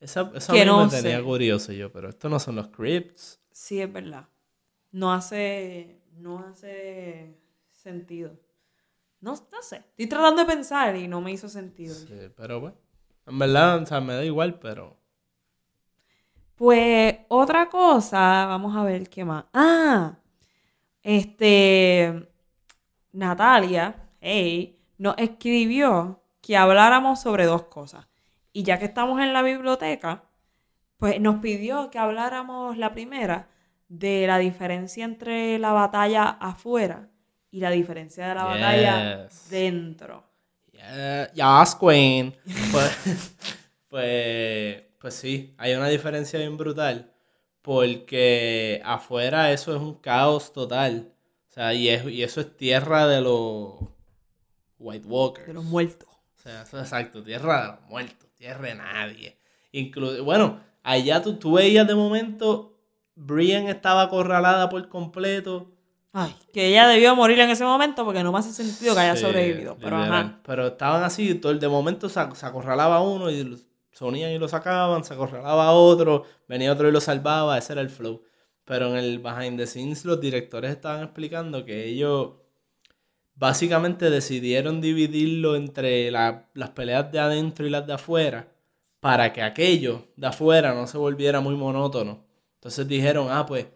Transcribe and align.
Esa, 0.00 0.32
eso 0.34 0.52
Que 0.54 0.64
no 0.64 0.86
me 0.86 0.90
tenía 0.90 1.22
curioso 1.22 1.70
yo, 1.72 1.92
pero 1.92 2.08
estos 2.08 2.30
no 2.30 2.38
son 2.40 2.56
los 2.56 2.68
crypts. 2.68 3.42
sí 3.50 3.78
es 3.78 3.92
verdad. 3.92 4.26
No 4.90 5.12
hace, 5.12 6.00
no 6.16 6.38
hace 6.38 7.36
sentido. 7.72 8.40
No, 9.20 9.32
no 9.52 9.62
sé. 9.62 9.76
Estoy 9.90 10.06
tratando 10.06 10.40
de 10.40 10.46
pensar 10.46 10.96
y 10.96 11.08
no 11.08 11.20
me 11.20 11.30
hizo 11.32 11.46
sentido. 11.50 11.94
Sí, 11.94 12.08
pero 12.34 12.58
bueno, 12.58 12.76
en 13.26 13.38
verdad, 13.38 13.82
o 13.82 13.86
sea, 13.86 14.00
me 14.00 14.14
da 14.14 14.24
igual, 14.24 14.58
pero... 14.58 14.96
Pues 16.62 17.16
otra 17.26 17.68
cosa, 17.68 18.46
vamos 18.46 18.76
a 18.76 18.84
ver 18.84 19.10
qué 19.10 19.24
más. 19.24 19.46
Ah, 19.52 20.14
este, 21.02 22.28
Natalia, 23.10 23.96
hey, 24.20 24.78
nos 24.96 25.16
escribió 25.18 26.22
que 26.40 26.56
habláramos 26.56 27.20
sobre 27.20 27.46
dos 27.46 27.64
cosas. 27.64 28.06
Y 28.52 28.62
ya 28.62 28.78
que 28.78 28.84
estamos 28.84 29.20
en 29.20 29.32
la 29.32 29.42
biblioteca, 29.42 30.22
pues 30.98 31.20
nos 31.20 31.40
pidió 31.40 31.90
que 31.90 31.98
habláramos 31.98 32.78
la 32.78 32.92
primera 32.92 33.48
de 33.88 34.28
la 34.28 34.38
diferencia 34.38 35.04
entre 35.04 35.58
la 35.58 35.72
batalla 35.72 36.28
afuera 36.28 37.08
y 37.50 37.58
la 37.58 37.70
diferencia 37.70 38.28
de 38.28 38.34
la 38.36 38.44
batalla 38.44 39.28
dentro. 39.50 40.22
Yeah, 40.70 41.32
yes, 41.32 41.74
Queen. 41.74 42.36
Pues, 42.70 43.34
pues, 43.88 44.91
pues 45.02 45.12
sí, 45.14 45.52
hay 45.58 45.74
una 45.74 45.88
diferencia 45.88 46.38
bien 46.38 46.56
brutal. 46.56 47.12
Porque 47.60 48.80
afuera 48.84 49.52
eso 49.52 49.74
es 49.76 49.80
un 49.82 49.94
caos 49.94 50.52
total. 50.52 51.12
O 51.50 51.52
sea, 51.52 51.74
y, 51.74 51.88
es- 51.90 52.06
y 52.06 52.22
eso 52.22 52.40
es 52.40 52.56
tierra 52.56 53.06
de 53.06 53.20
los 53.20 53.74
White 54.78 55.06
Walkers. 55.06 55.46
De 55.46 55.54
los 55.54 55.64
muertos. 55.64 56.08
O 56.08 56.42
sea, 56.42 56.62
eso 56.62 56.78
es 56.78 56.84
exacto, 56.84 57.22
tierra 57.22 57.60
de 57.62 57.66
los 57.68 57.80
muertos, 57.88 58.28
tierra 58.36 58.68
de 58.68 58.74
nadie. 58.74 59.38
Inclu 59.72 60.24
bueno, 60.24 60.60
allá 60.82 61.22
tú, 61.22 61.34
tú 61.36 61.52
veías 61.52 61.86
de 61.86 61.94
momento, 61.94 62.78
Brienne 63.14 63.70
estaba 63.70 64.02
acorralada 64.02 64.68
por 64.68 64.88
completo 64.88 65.68
Ay, 66.14 66.34
que 66.52 66.66
ella 66.66 66.86
debió 66.88 67.16
morir 67.16 67.38
en 67.40 67.48
ese 67.50 67.64
momento 67.64 68.04
porque 68.04 68.22
no 68.22 68.32
me 68.32 68.38
hace 68.38 68.52
sentido 68.52 68.94
que 68.94 69.00
haya 69.00 69.16
Sí, 69.16 69.22
sobrevivido. 69.22 69.78
Pero 69.80 69.96
ajá. 69.96 70.40
Pero 70.44 70.66
estaban 70.66 71.02
así, 71.04 71.34
todo 71.36 71.54
de 71.54 71.68
momento 71.68 72.08
se, 72.10 72.20
se 72.34 72.44
acorralaba 72.46 73.00
uno 73.00 73.30
y 73.30 73.58
se 73.92 74.04
unían 74.04 74.32
y 74.32 74.38
lo 74.38 74.48
sacaban, 74.48 75.04
se 75.04 75.14
acorralaba 75.14 75.66
a 75.68 75.72
otro, 75.72 76.24
venía 76.48 76.72
otro 76.72 76.88
y 76.88 76.92
lo 76.92 77.00
salvaba, 77.00 77.58
ese 77.58 77.72
era 77.74 77.82
el 77.82 77.90
flow. 77.90 78.22
Pero 78.64 78.88
en 78.88 78.96
el 78.96 79.18
behind 79.18 79.58
the 79.58 79.66
scenes 79.66 80.04
los 80.04 80.20
directores 80.20 80.70
estaban 80.70 81.02
explicando 81.04 81.64
que 81.64 81.86
ellos 81.86 82.30
básicamente 83.34 84.10
decidieron 84.10 84.80
dividirlo 84.80 85.56
entre 85.56 86.10
la- 86.10 86.48
las 86.54 86.70
peleas 86.70 87.10
de 87.10 87.18
adentro 87.18 87.66
y 87.66 87.70
las 87.70 87.86
de 87.86 87.94
afuera 87.94 88.48
para 89.00 89.32
que 89.32 89.42
aquello 89.42 90.06
de 90.16 90.26
afuera 90.28 90.74
no 90.74 90.86
se 90.86 90.98
volviera 90.98 91.40
muy 91.40 91.56
monótono. 91.56 92.24
Entonces 92.54 92.86
dijeron, 92.86 93.28
ah, 93.30 93.44
pues, 93.46 93.66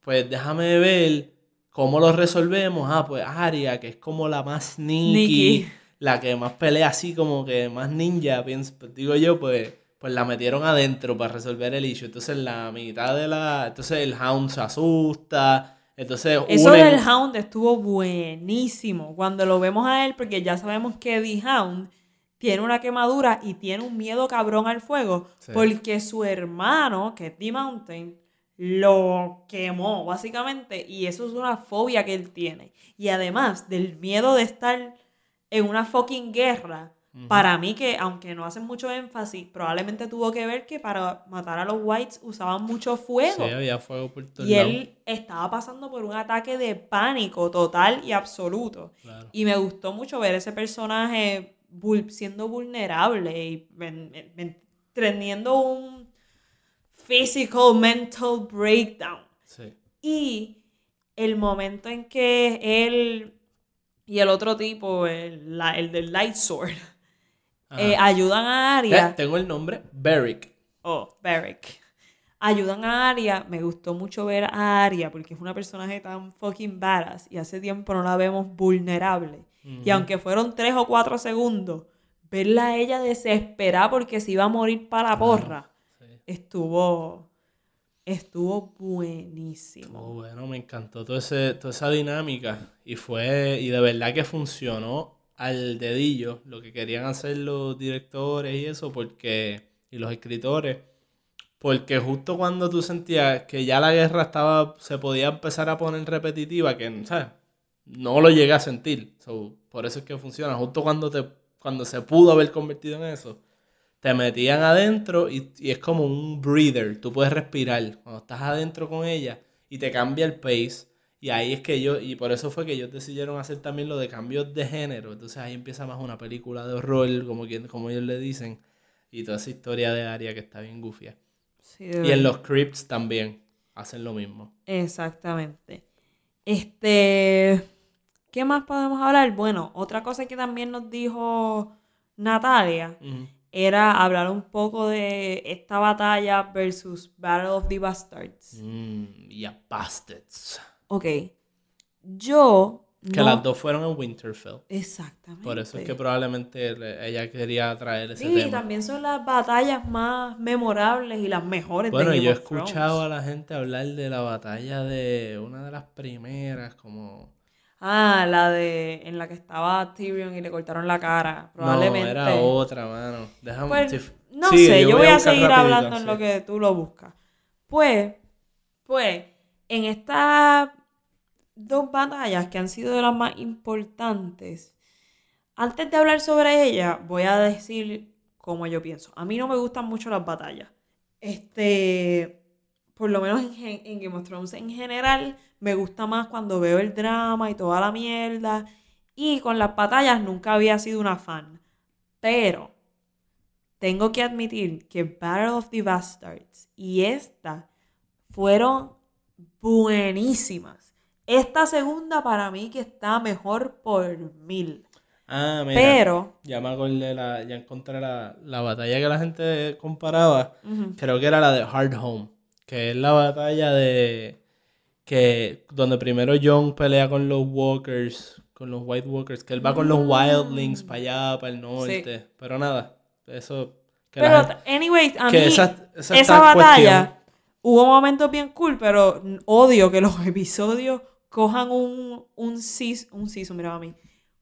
pues 0.00 0.28
déjame 0.30 0.78
ver 0.78 1.32
cómo 1.70 1.98
lo 1.98 2.12
resolvemos. 2.12 2.88
Ah, 2.92 3.04
pues 3.06 3.24
Aria, 3.26 3.80
que 3.80 3.88
es 3.88 3.96
como 3.96 4.28
la 4.28 4.42
más 4.44 4.74
sneaky. 4.74 5.68
La 5.98 6.20
que 6.20 6.36
más 6.36 6.52
pelea 6.52 6.88
así 6.88 7.14
como 7.14 7.44
que 7.44 7.68
más 7.68 7.90
ninja, 7.90 8.44
pienso, 8.44 8.74
pues, 8.78 8.94
digo 8.94 9.14
yo, 9.16 9.38
pues, 9.40 9.74
pues 9.98 10.12
la 10.12 10.24
metieron 10.24 10.62
adentro 10.64 11.16
para 11.18 11.32
resolver 11.34 11.74
el 11.74 11.84
issue. 11.84 12.06
Entonces 12.06 12.36
la 12.36 12.70
mitad 12.72 13.16
de 13.16 13.26
la... 13.26 13.66
Entonces 13.66 13.98
el 13.98 14.14
Hound 14.14 14.50
se 14.50 14.60
asusta. 14.60 15.76
Entonces 15.96 16.40
Eso 16.48 16.70
unen- 16.72 16.84
del 16.90 17.00
Hound 17.08 17.34
estuvo 17.34 17.76
buenísimo. 17.78 19.14
Cuando 19.16 19.44
lo 19.46 19.58
vemos 19.58 19.86
a 19.88 20.06
él, 20.06 20.14
porque 20.16 20.42
ya 20.42 20.56
sabemos 20.56 20.96
que 20.98 21.20
The 21.20 21.42
Hound 21.48 21.90
tiene 22.38 22.62
una 22.62 22.80
quemadura 22.80 23.40
y 23.42 23.54
tiene 23.54 23.82
un 23.82 23.96
miedo 23.96 24.28
cabrón 24.28 24.68
al 24.68 24.80
fuego, 24.80 25.26
Sí. 25.40 25.50
porque 25.52 25.98
su 25.98 26.22
hermano, 26.22 27.16
que 27.16 27.26
es 27.26 27.36
The 27.36 27.50
Mountain, 27.50 28.16
lo 28.56 29.44
quemó, 29.48 30.04
básicamente, 30.04 30.84
y 30.88 31.06
eso 31.06 31.26
es 31.26 31.32
una 31.32 31.56
fobia 31.56 32.04
que 32.04 32.14
él 32.14 32.30
tiene. 32.30 32.72
Y 32.96 33.08
además 33.08 33.68
del 33.68 33.96
miedo 33.98 34.34
de 34.36 34.42
estar 34.42 34.94
en 35.50 35.68
una 35.68 35.84
fucking 35.84 36.32
guerra, 36.32 36.92
para 37.26 37.58
mí 37.58 37.74
que, 37.74 37.96
aunque 37.98 38.34
no 38.34 38.44
hacen 38.44 38.64
mucho 38.64 38.90
énfasis, 38.90 39.46
probablemente 39.48 40.06
tuvo 40.06 40.30
que 40.30 40.46
ver 40.46 40.66
que 40.66 40.78
para 40.78 41.24
matar 41.28 41.58
a 41.58 41.64
los 41.64 41.78
whites 41.82 42.20
usaban 42.22 42.62
mucho 42.62 42.96
fuego. 42.96 43.44
Sí, 43.44 43.52
había 43.52 43.78
fuego 43.78 44.12
por 44.12 44.26
todos 44.26 44.48
Y 44.48 44.54
él 44.54 44.98
estaba 45.04 45.50
pasando 45.50 45.90
por 45.90 46.04
un 46.04 46.12
ataque 46.12 46.56
de 46.58 46.76
pánico 46.76 47.50
total 47.50 48.04
y 48.04 48.12
absoluto. 48.12 48.92
Claro. 49.02 49.28
Y 49.32 49.44
me 49.44 49.56
gustó 49.56 49.92
mucho 49.92 50.20
ver 50.20 50.36
ese 50.36 50.52
personaje 50.52 51.56
siendo 52.08 52.46
vulnerable 52.46 53.46
y 53.46 53.68
teniendo 54.92 55.56
un 55.56 56.08
physical 56.94 57.74
mental 57.74 58.46
breakdown. 58.50 59.22
Sí. 59.44 59.74
Y 60.00 60.62
el 61.16 61.34
momento 61.36 61.88
en 61.88 62.04
que 62.04 62.60
él 62.62 63.37
y 64.08 64.18
el 64.18 64.28
otro 64.28 64.56
tipo, 64.56 65.06
el, 65.06 65.56
la- 65.56 65.78
el 65.78 65.92
del 65.92 66.10
Light 66.10 66.34
Sword, 66.34 66.70
eh, 67.78 67.94
ayudan 67.98 68.44
a 68.46 68.78
Arya. 68.78 69.10
Eh, 69.10 69.14
tengo 69.16 69.36
el 69.36 69.46
nombre, 69.46 69.82
Beric. 69.92 70.50
Oh, 70.82 71.16
Beric. 71.22 71.80
Ayudan 72.40 72.84
a 72.84 73.10
Arya. 73.10 73.44
Me 73.48 73.60
gustó 73.62 73.94
mucho 73.94 74.24
ver 74.24 74.44
a 74.44 74.84
Arya 74.84 75.10
porque 75.10 75.34
es 75.34 75.40
una 75.40 75.52
personaje 75.54 76.00
tan 76.00 76.32
fucking 76.32 76.78
badass 76.80 77.26
y 77.30 77.36
hace 77.38 77.60
tiempo 77.60 77.92
no 77.94 78.02
la 78.02 78.16
vemos 78.16 78.46
vulnerable. 78.56 79.44
Y 79.84 79.90
aunque 79.90 80.16
fueron 80.18 80.54
tres 80.54 80.74
o 80.74 80.86
cuatro 80.86 81.18
segundos, 81.18 81.84
verla 82.30 82.68
a 82.68 82.76
ella 82.76 83.00
desesperada 83.00 83.90
porque 83.90 84.18
se 84.20 84.30
iba 84.32 84.44
a 84.44 84.48
morir 84.48 84.88
para 84.88 85.10
la 85.10 85.18
porra, 85.18 85.70
estuvo, 86.26 87.27
estuvo 88.12 88.74
buenísimo. 88.78 90.00
Oh, 90.00 90.14
bueno, 90.14 90.46
me 90.46 90.56
encantó 90.56 91.04
todo 91.04 91.18
ese, 91.18 91.54
toda 91.54 91.70
esa 91.70 91.90
dinámica. 91.90 92.72
Y 92.84 92.96
fue, 92.96 93.60
y 93.60 93.68
de 93.68 93.80
verdad 93.80 94.14
que 94.14 94.24
funcionó 94.24 95.18
al 95.36 95.78
dedillo 95.78 96.40
lo 96.44 96.60
que 96.60 96.72
querían 96.72 97.04
hacer 97.04 97.36
los 97.38 97.78
directores 97.78 98.54
y 98.54 98.66
eso, 98.66 98.92
porque, 98.92 99.68
y 99.90 99.98
los 99.98 100.10
escritores. 100.10 100.78
Porque 101.58 101.98
justo 101.98 102.36
cuando 102.38 102.70
tú 102.70 102.82
sentías 102.82 103.44
que 103.44 103.64
ya 103.64 103.80
la 103.80 103.92
guerra 103.92 104.22
estaba, 104.22 104.76
se 104.78 104.98
podía 104.98 105.28
empezar 105.28 105.68
a 105.68 105.78
poner 105.78 106.04
repetitiva, 106.08 106.76
que, 106.76 107.04
¿sabes? 107.04 107.28
No 107.86 108.20
lo 108.20 108.30
llegué 108.30 108.52
a 108.52 108.60
sentir. 108.60 109.16
So, 109.18 109.56
por 109.68 109.86
eso 109.86 110.00
es 110.00 110.04
que 110.04 110.16
funciona. 110.18 110.54
Justo 110.54 110.82
cuando, 110.82 111.10
te, 111.10 111.24
cuando 111.58 111.84
se 111.84 112.00
pudo 112.02 112.32
haber 112.32 112.52
convertido 112.52 112.96
en 112.96 113.12
eso, 113.12 113.38
te 114.00 114.14
metían 114.14 114.62
adentro 114.62 115.28
y, 115.28 115.52
y 115.58 115.70
es 115.70 115.78
como 115.78 116.04
un 116.04 116.40
breather. 116.40 117.00
Tú 117.00 117.12
puedes 117.12 117.32
respirar 117.32 117.98
cuando 118.02 118.20
estás 118.20 118.42
adentro 118.42 118.88
con 118.88 119.06
ella 119.06 119.40
y 119.68 119.78
te 119.78 119.90
cambia 119.90 120.24
el 120.26 120.38
pace. 120.38 120.88
Y 121.20 121.30
ahí 121.30 121.52
es 121.52 121.60
que 121.60 121.80
yo, 121.82 121.98
y 121.98 122.14
por 122.14 122.30
eso 122.30 122.50
fue 122.50 122.64
que 122.64 122.72
ellos 122.72 122.92
decidieron 122.92 123.40
hacer 123.40 123.58
también 123.58 123.88
lo 123.88 123.96
de 123.98 124.08
cambios 124.08 124.54
de 124.54 124.66
género. 124.66 125.12
Entonces 125.12 125.38
ahí 125.38 125.52
empieza 125.52 125.86
más 125.86 125.98
una 126.00 126.16
película 126.16 126.66
de 126.66 126.74
horror, 126.74 127.26
como, 127.26 127.46
quien, 127.46 127.66
como 127.66 127.90
ellos 127.90 128.04
le 128.04 128.18
dicen. 128.18 128.60
Y 129.10 129.24
toda 129.24 129.38
esa 129.38 129.50
historia 129.50 129.92
de 129.92 130.02
Aria 130.06 130.34
que 130.34 130.40
está 130.40 130.60
bien 130.60 130.80
gufia. 130.80 131.16
Sí, 131.60 131.84
Y 131.84 132.10
en 132.12 132.22
los 132.22 132.38
Crypts 132.38 132.86
también 132.86 133.42
hacen 133.74 134.04
lo 134.04 134.14
mismo. 134.14 134.52
Exactamente. 134.66 135.84
Este, 136.44 137.62
¿qué 138.30 138.44
más 138.44 138.64
podemos 138.64 139.00
hablar? 139.02 139.34
Bueno, 139.34 139.72
otra 139.74 140.02
cosa 140.02 140.26
que 140.26 140.36
también 140.36 140.70
nos 140.70 140.88
dijo 140.88 141.72
Natalia. 142.16 142.96
Era 143.66 143.92
hablar 143.92 144.30
un 144.30 144.42
poco 144.42 144.88
de 144.88 145.42
esta 145.46 145.78
batalla 145.78 146.42
versus 146.42 147.12
Battle 147.16 147.50
of 147.50 147.68
the 147.68 147.78
Bastards. 147.78 148.60
Mm, 148.62 149.28
ya 149.30 149.60
bastards. 149.68 150.60
Ok, 150.88 151.04
yo 152.02 152.84
Que 153.04 153.20
no- 153.20 153.24
las 153.26 153.42
dos 153.42 153.56
fueron 153.58 153.84
en 153.84 153.96
Winterfell. 153.96 154.56
Exactamente. 154.68 155.44
Por 155.44 155.58
eso 155.58 155.78
es 155.78 155.84
que 155.84 155.94
probablemente 155.94 156.76
le- 156.76 157.08
ella 157.08 157.30
quería 157.30 157.76
traer 157.76 158.10
ese 158.10 158.26
Sí, 158.26 158.34
tema. 158.34 158.50
también 158.50 158.82
son 158.82 159.02
las 159.02 159.24
batallas 159.24 159.86
más 159.88 160.38
memorables 160.38 161.18
y 161.20 161.28
las 161.28 161.44
mejores 161.44 161.92
Bueno, 161.92 162.10
de 162.10 162.16
Game 162.16 162.24
yo 162.26 162.32
he 162.32 162.34
Thrones. 162.40 162.64
escuchado 162.68 163.02
a 163.02 163.08
la 163.08 163.22
gente 163.22 163.54
hablar 163.54 163.86
de 163.86 164.10
la 164.10 164.20
batalla 164.20 164.82
de 164.82 165.38
una 165.42 165.64
de 165.64 165.70
las 165.70 165.84
primeras, 165.84 166.74
como... 166.74 167.36
Ah, 167.80 168.26
la 168.28 168.50
de 168.50 169.02
en 169.04 169.18
la 169.18 169.28
que 169.28 169.34
estaba 169.34 169.94
Tyrion 169.94 170.34
y 170.34 170.40
le 170.40 170.50
cortaron 170.50 170.86
la 170.86 170.98
cara. 170.98 171.50
Probablemente. 171.54 172.14
No, 172.14 172.20
era 172.22 172.34
otra, 172.36 172.86
mano. 172.86 173.28
Déjame... 173.40 173.68
Pues, 173.68 174.12
no 174.32 174.50
sí, 174.50 174.66
sé, 174.66 174.82
yo 174.82 174.98
voy 174.98 175.06
a, 175.06 175.18
seguir 175.18 175.48
rapidito, 175.48 175.60
hablando 175.60 175.96
en 175.96 176.02
sí. 176.02 176.06
lo 176.06 176.18
que 176.18 176.40
tú 176.40 176.58
lo 176.58 176.74
buscas. 176.74 177.14
Pues, 177.66 178.14
pues, 178.84 179.24
en 179.68 179.84
estas 179.84 180.70
dos 181.54 181.90
batallas 181.90 182.48
que 182.48 182.58
han 182.58 182.68
sido 182.68 182.94
de 182.94 183.02
las 183.02 183.14
más 183.14 183.38
importantes, 183.38 184.74
antes 185.54 185.90
de 185.90 185.96
hablar 185.96 186.20
sobre 186.20 186.64
ellas, 186.64 186.98
voy 187.06 187.22
a 187.22 187.38
decir 187.38 188.14
cómo 188.38 188.66
yo 188.66 188.82
pienso. 188.82 189.12
A 189.16 189.24
mí 189.24 189.36
no 189.36 189.48
me 189.48 189.56
gustan 189.56 189.84
mucho 189.84 190.10
las 190.10 190.24
batallas. 190.24 190.68
Este, 191.20 192.37
por 192.98 193.10
lo 193.10 193.20
menos 193.20 193.40
en, 193.40 193.80
en 193.86 194.00
Game 194.00 194.16
of 194.16 194.24
Thrones 194.24 194.52
en 194.52 194.68
general, 194.70 195.38
me 195.60 195.74
gusta 195.74 196.06
más 196.06 196.26
cuando 196.26 196.58
veo 196.58 196.78
el 196.80 196.94
drama 196.94 197.48
y 197.50 197.54
toda 197.54 197.80
la 197.80 197.92
mierda. 197.92 198.66
Y 199.14 199.40
con 199.40 199.58
las 199.58 199.74
batallas 199.74 200.20
nunca 200.20 200.54
había 200.54 200.78
sido 200.78 201.00
una 201.00 201.16
fan. 201.16 201.60
Pero 202.20 202.72
tengo 203.78 204.10
que 204.12 204.22
admitir 204.22 204.88
que 204.88 205.04
Battle 205.04 205.50
of 205.50 205.70
the 205.70 205.82
Bastards 205.82 206.68
y 206.76 207.04
esta 207.04 207.70
fueron 208.30 208.92
buenísimas. 209.60 210.94
Esta 211.26 211.66
segunda 211.66 212.22
para 212.22 212.50
mí 212.50 212.70
que 212.70 212.80
está 212.80 213.20
mejor 213.20 213.80
por 213.82 214.18
mil. 214.34 214.84
Ah, 215.26 215.62
mira. 215.66 215.80
Pero, 215.80 216.40
Ya 216.42 216.60
me 216.60 216.70
acordé, 216.70 217.14
la, 217.14 217.42
ya 217.44 217.54
encontré 217.56 218.00
la, 218.00 218.36
la 218.44 218.62
batalla 218.62 218.96
que 218.98 219.08
la 219.08 219.18
gente 219.18 219.76
comparaba. 219.78 220.56
Creo 220.96 221.20
que 221.20 221.26
era 221.26 221.38
la 221.40 221.52
de 221.52 221.62
Hard 221.62 221.94
Home. 221.94 222.30
Que 222.68 222.90
es 222.90 222.96
la 222.96 223.12
batalla 223.12 223.72
de... 223.72 224.38
que 225.06 225.64
Donde 225.72 225.96
primero 225.96 226.34
Jon 226.40 226.74
pelea 226.74 227.08
con 227.08 227.26
los 227.28 227.46
Walkers, 227.48 228.42
con 228.52 228.70
los 228.70 228.82
White 228.84 229.08
Walkers. 229.08 229.42
Que 229.42 229.54
él 229.54 229.64
va 229.64 229.74
con 229.74 229.88
los 229.88 230.00
Wildlings 230.06 230.82
para 230.82 230.96
allá, 231.00 231.38
para 231.40 231.52
el 231.54 231.60
norte. 231.62 232.26
Pero 232.38 232.58
nada, 232.58 232.96
eso... 233.26 233.72
que 234.10 234.20
pero, 234.20 234.44
gente- 234.46 234.70
anyway, 234.70 235.14
a 235.18 235.30
que 235.30 235.38
mí 235.40 235.44
esa- 235.46 235.90
esa 235.96 236.40
batalla 236.40 236.98
cuestión. 237.06 237.18
hubo 237.62 237.86
momentos 237.86 238.30
bien 238.30 238.50
cool, 238.50 238.76
pero 238.78 239.22
odio 239.46 239.90
que 239.90 240.00
los 240.02 240.14
episodios 240.26 241.00
cojan 241.30 241.70
un, 241.70 242.26
un, 242.36 242.58
seas- 242.60 243.08
un 243.12 243.28
season, 243.30 243.56
mira 243.56 243.74
a 243.74 243.78
mí, 243.78 243.94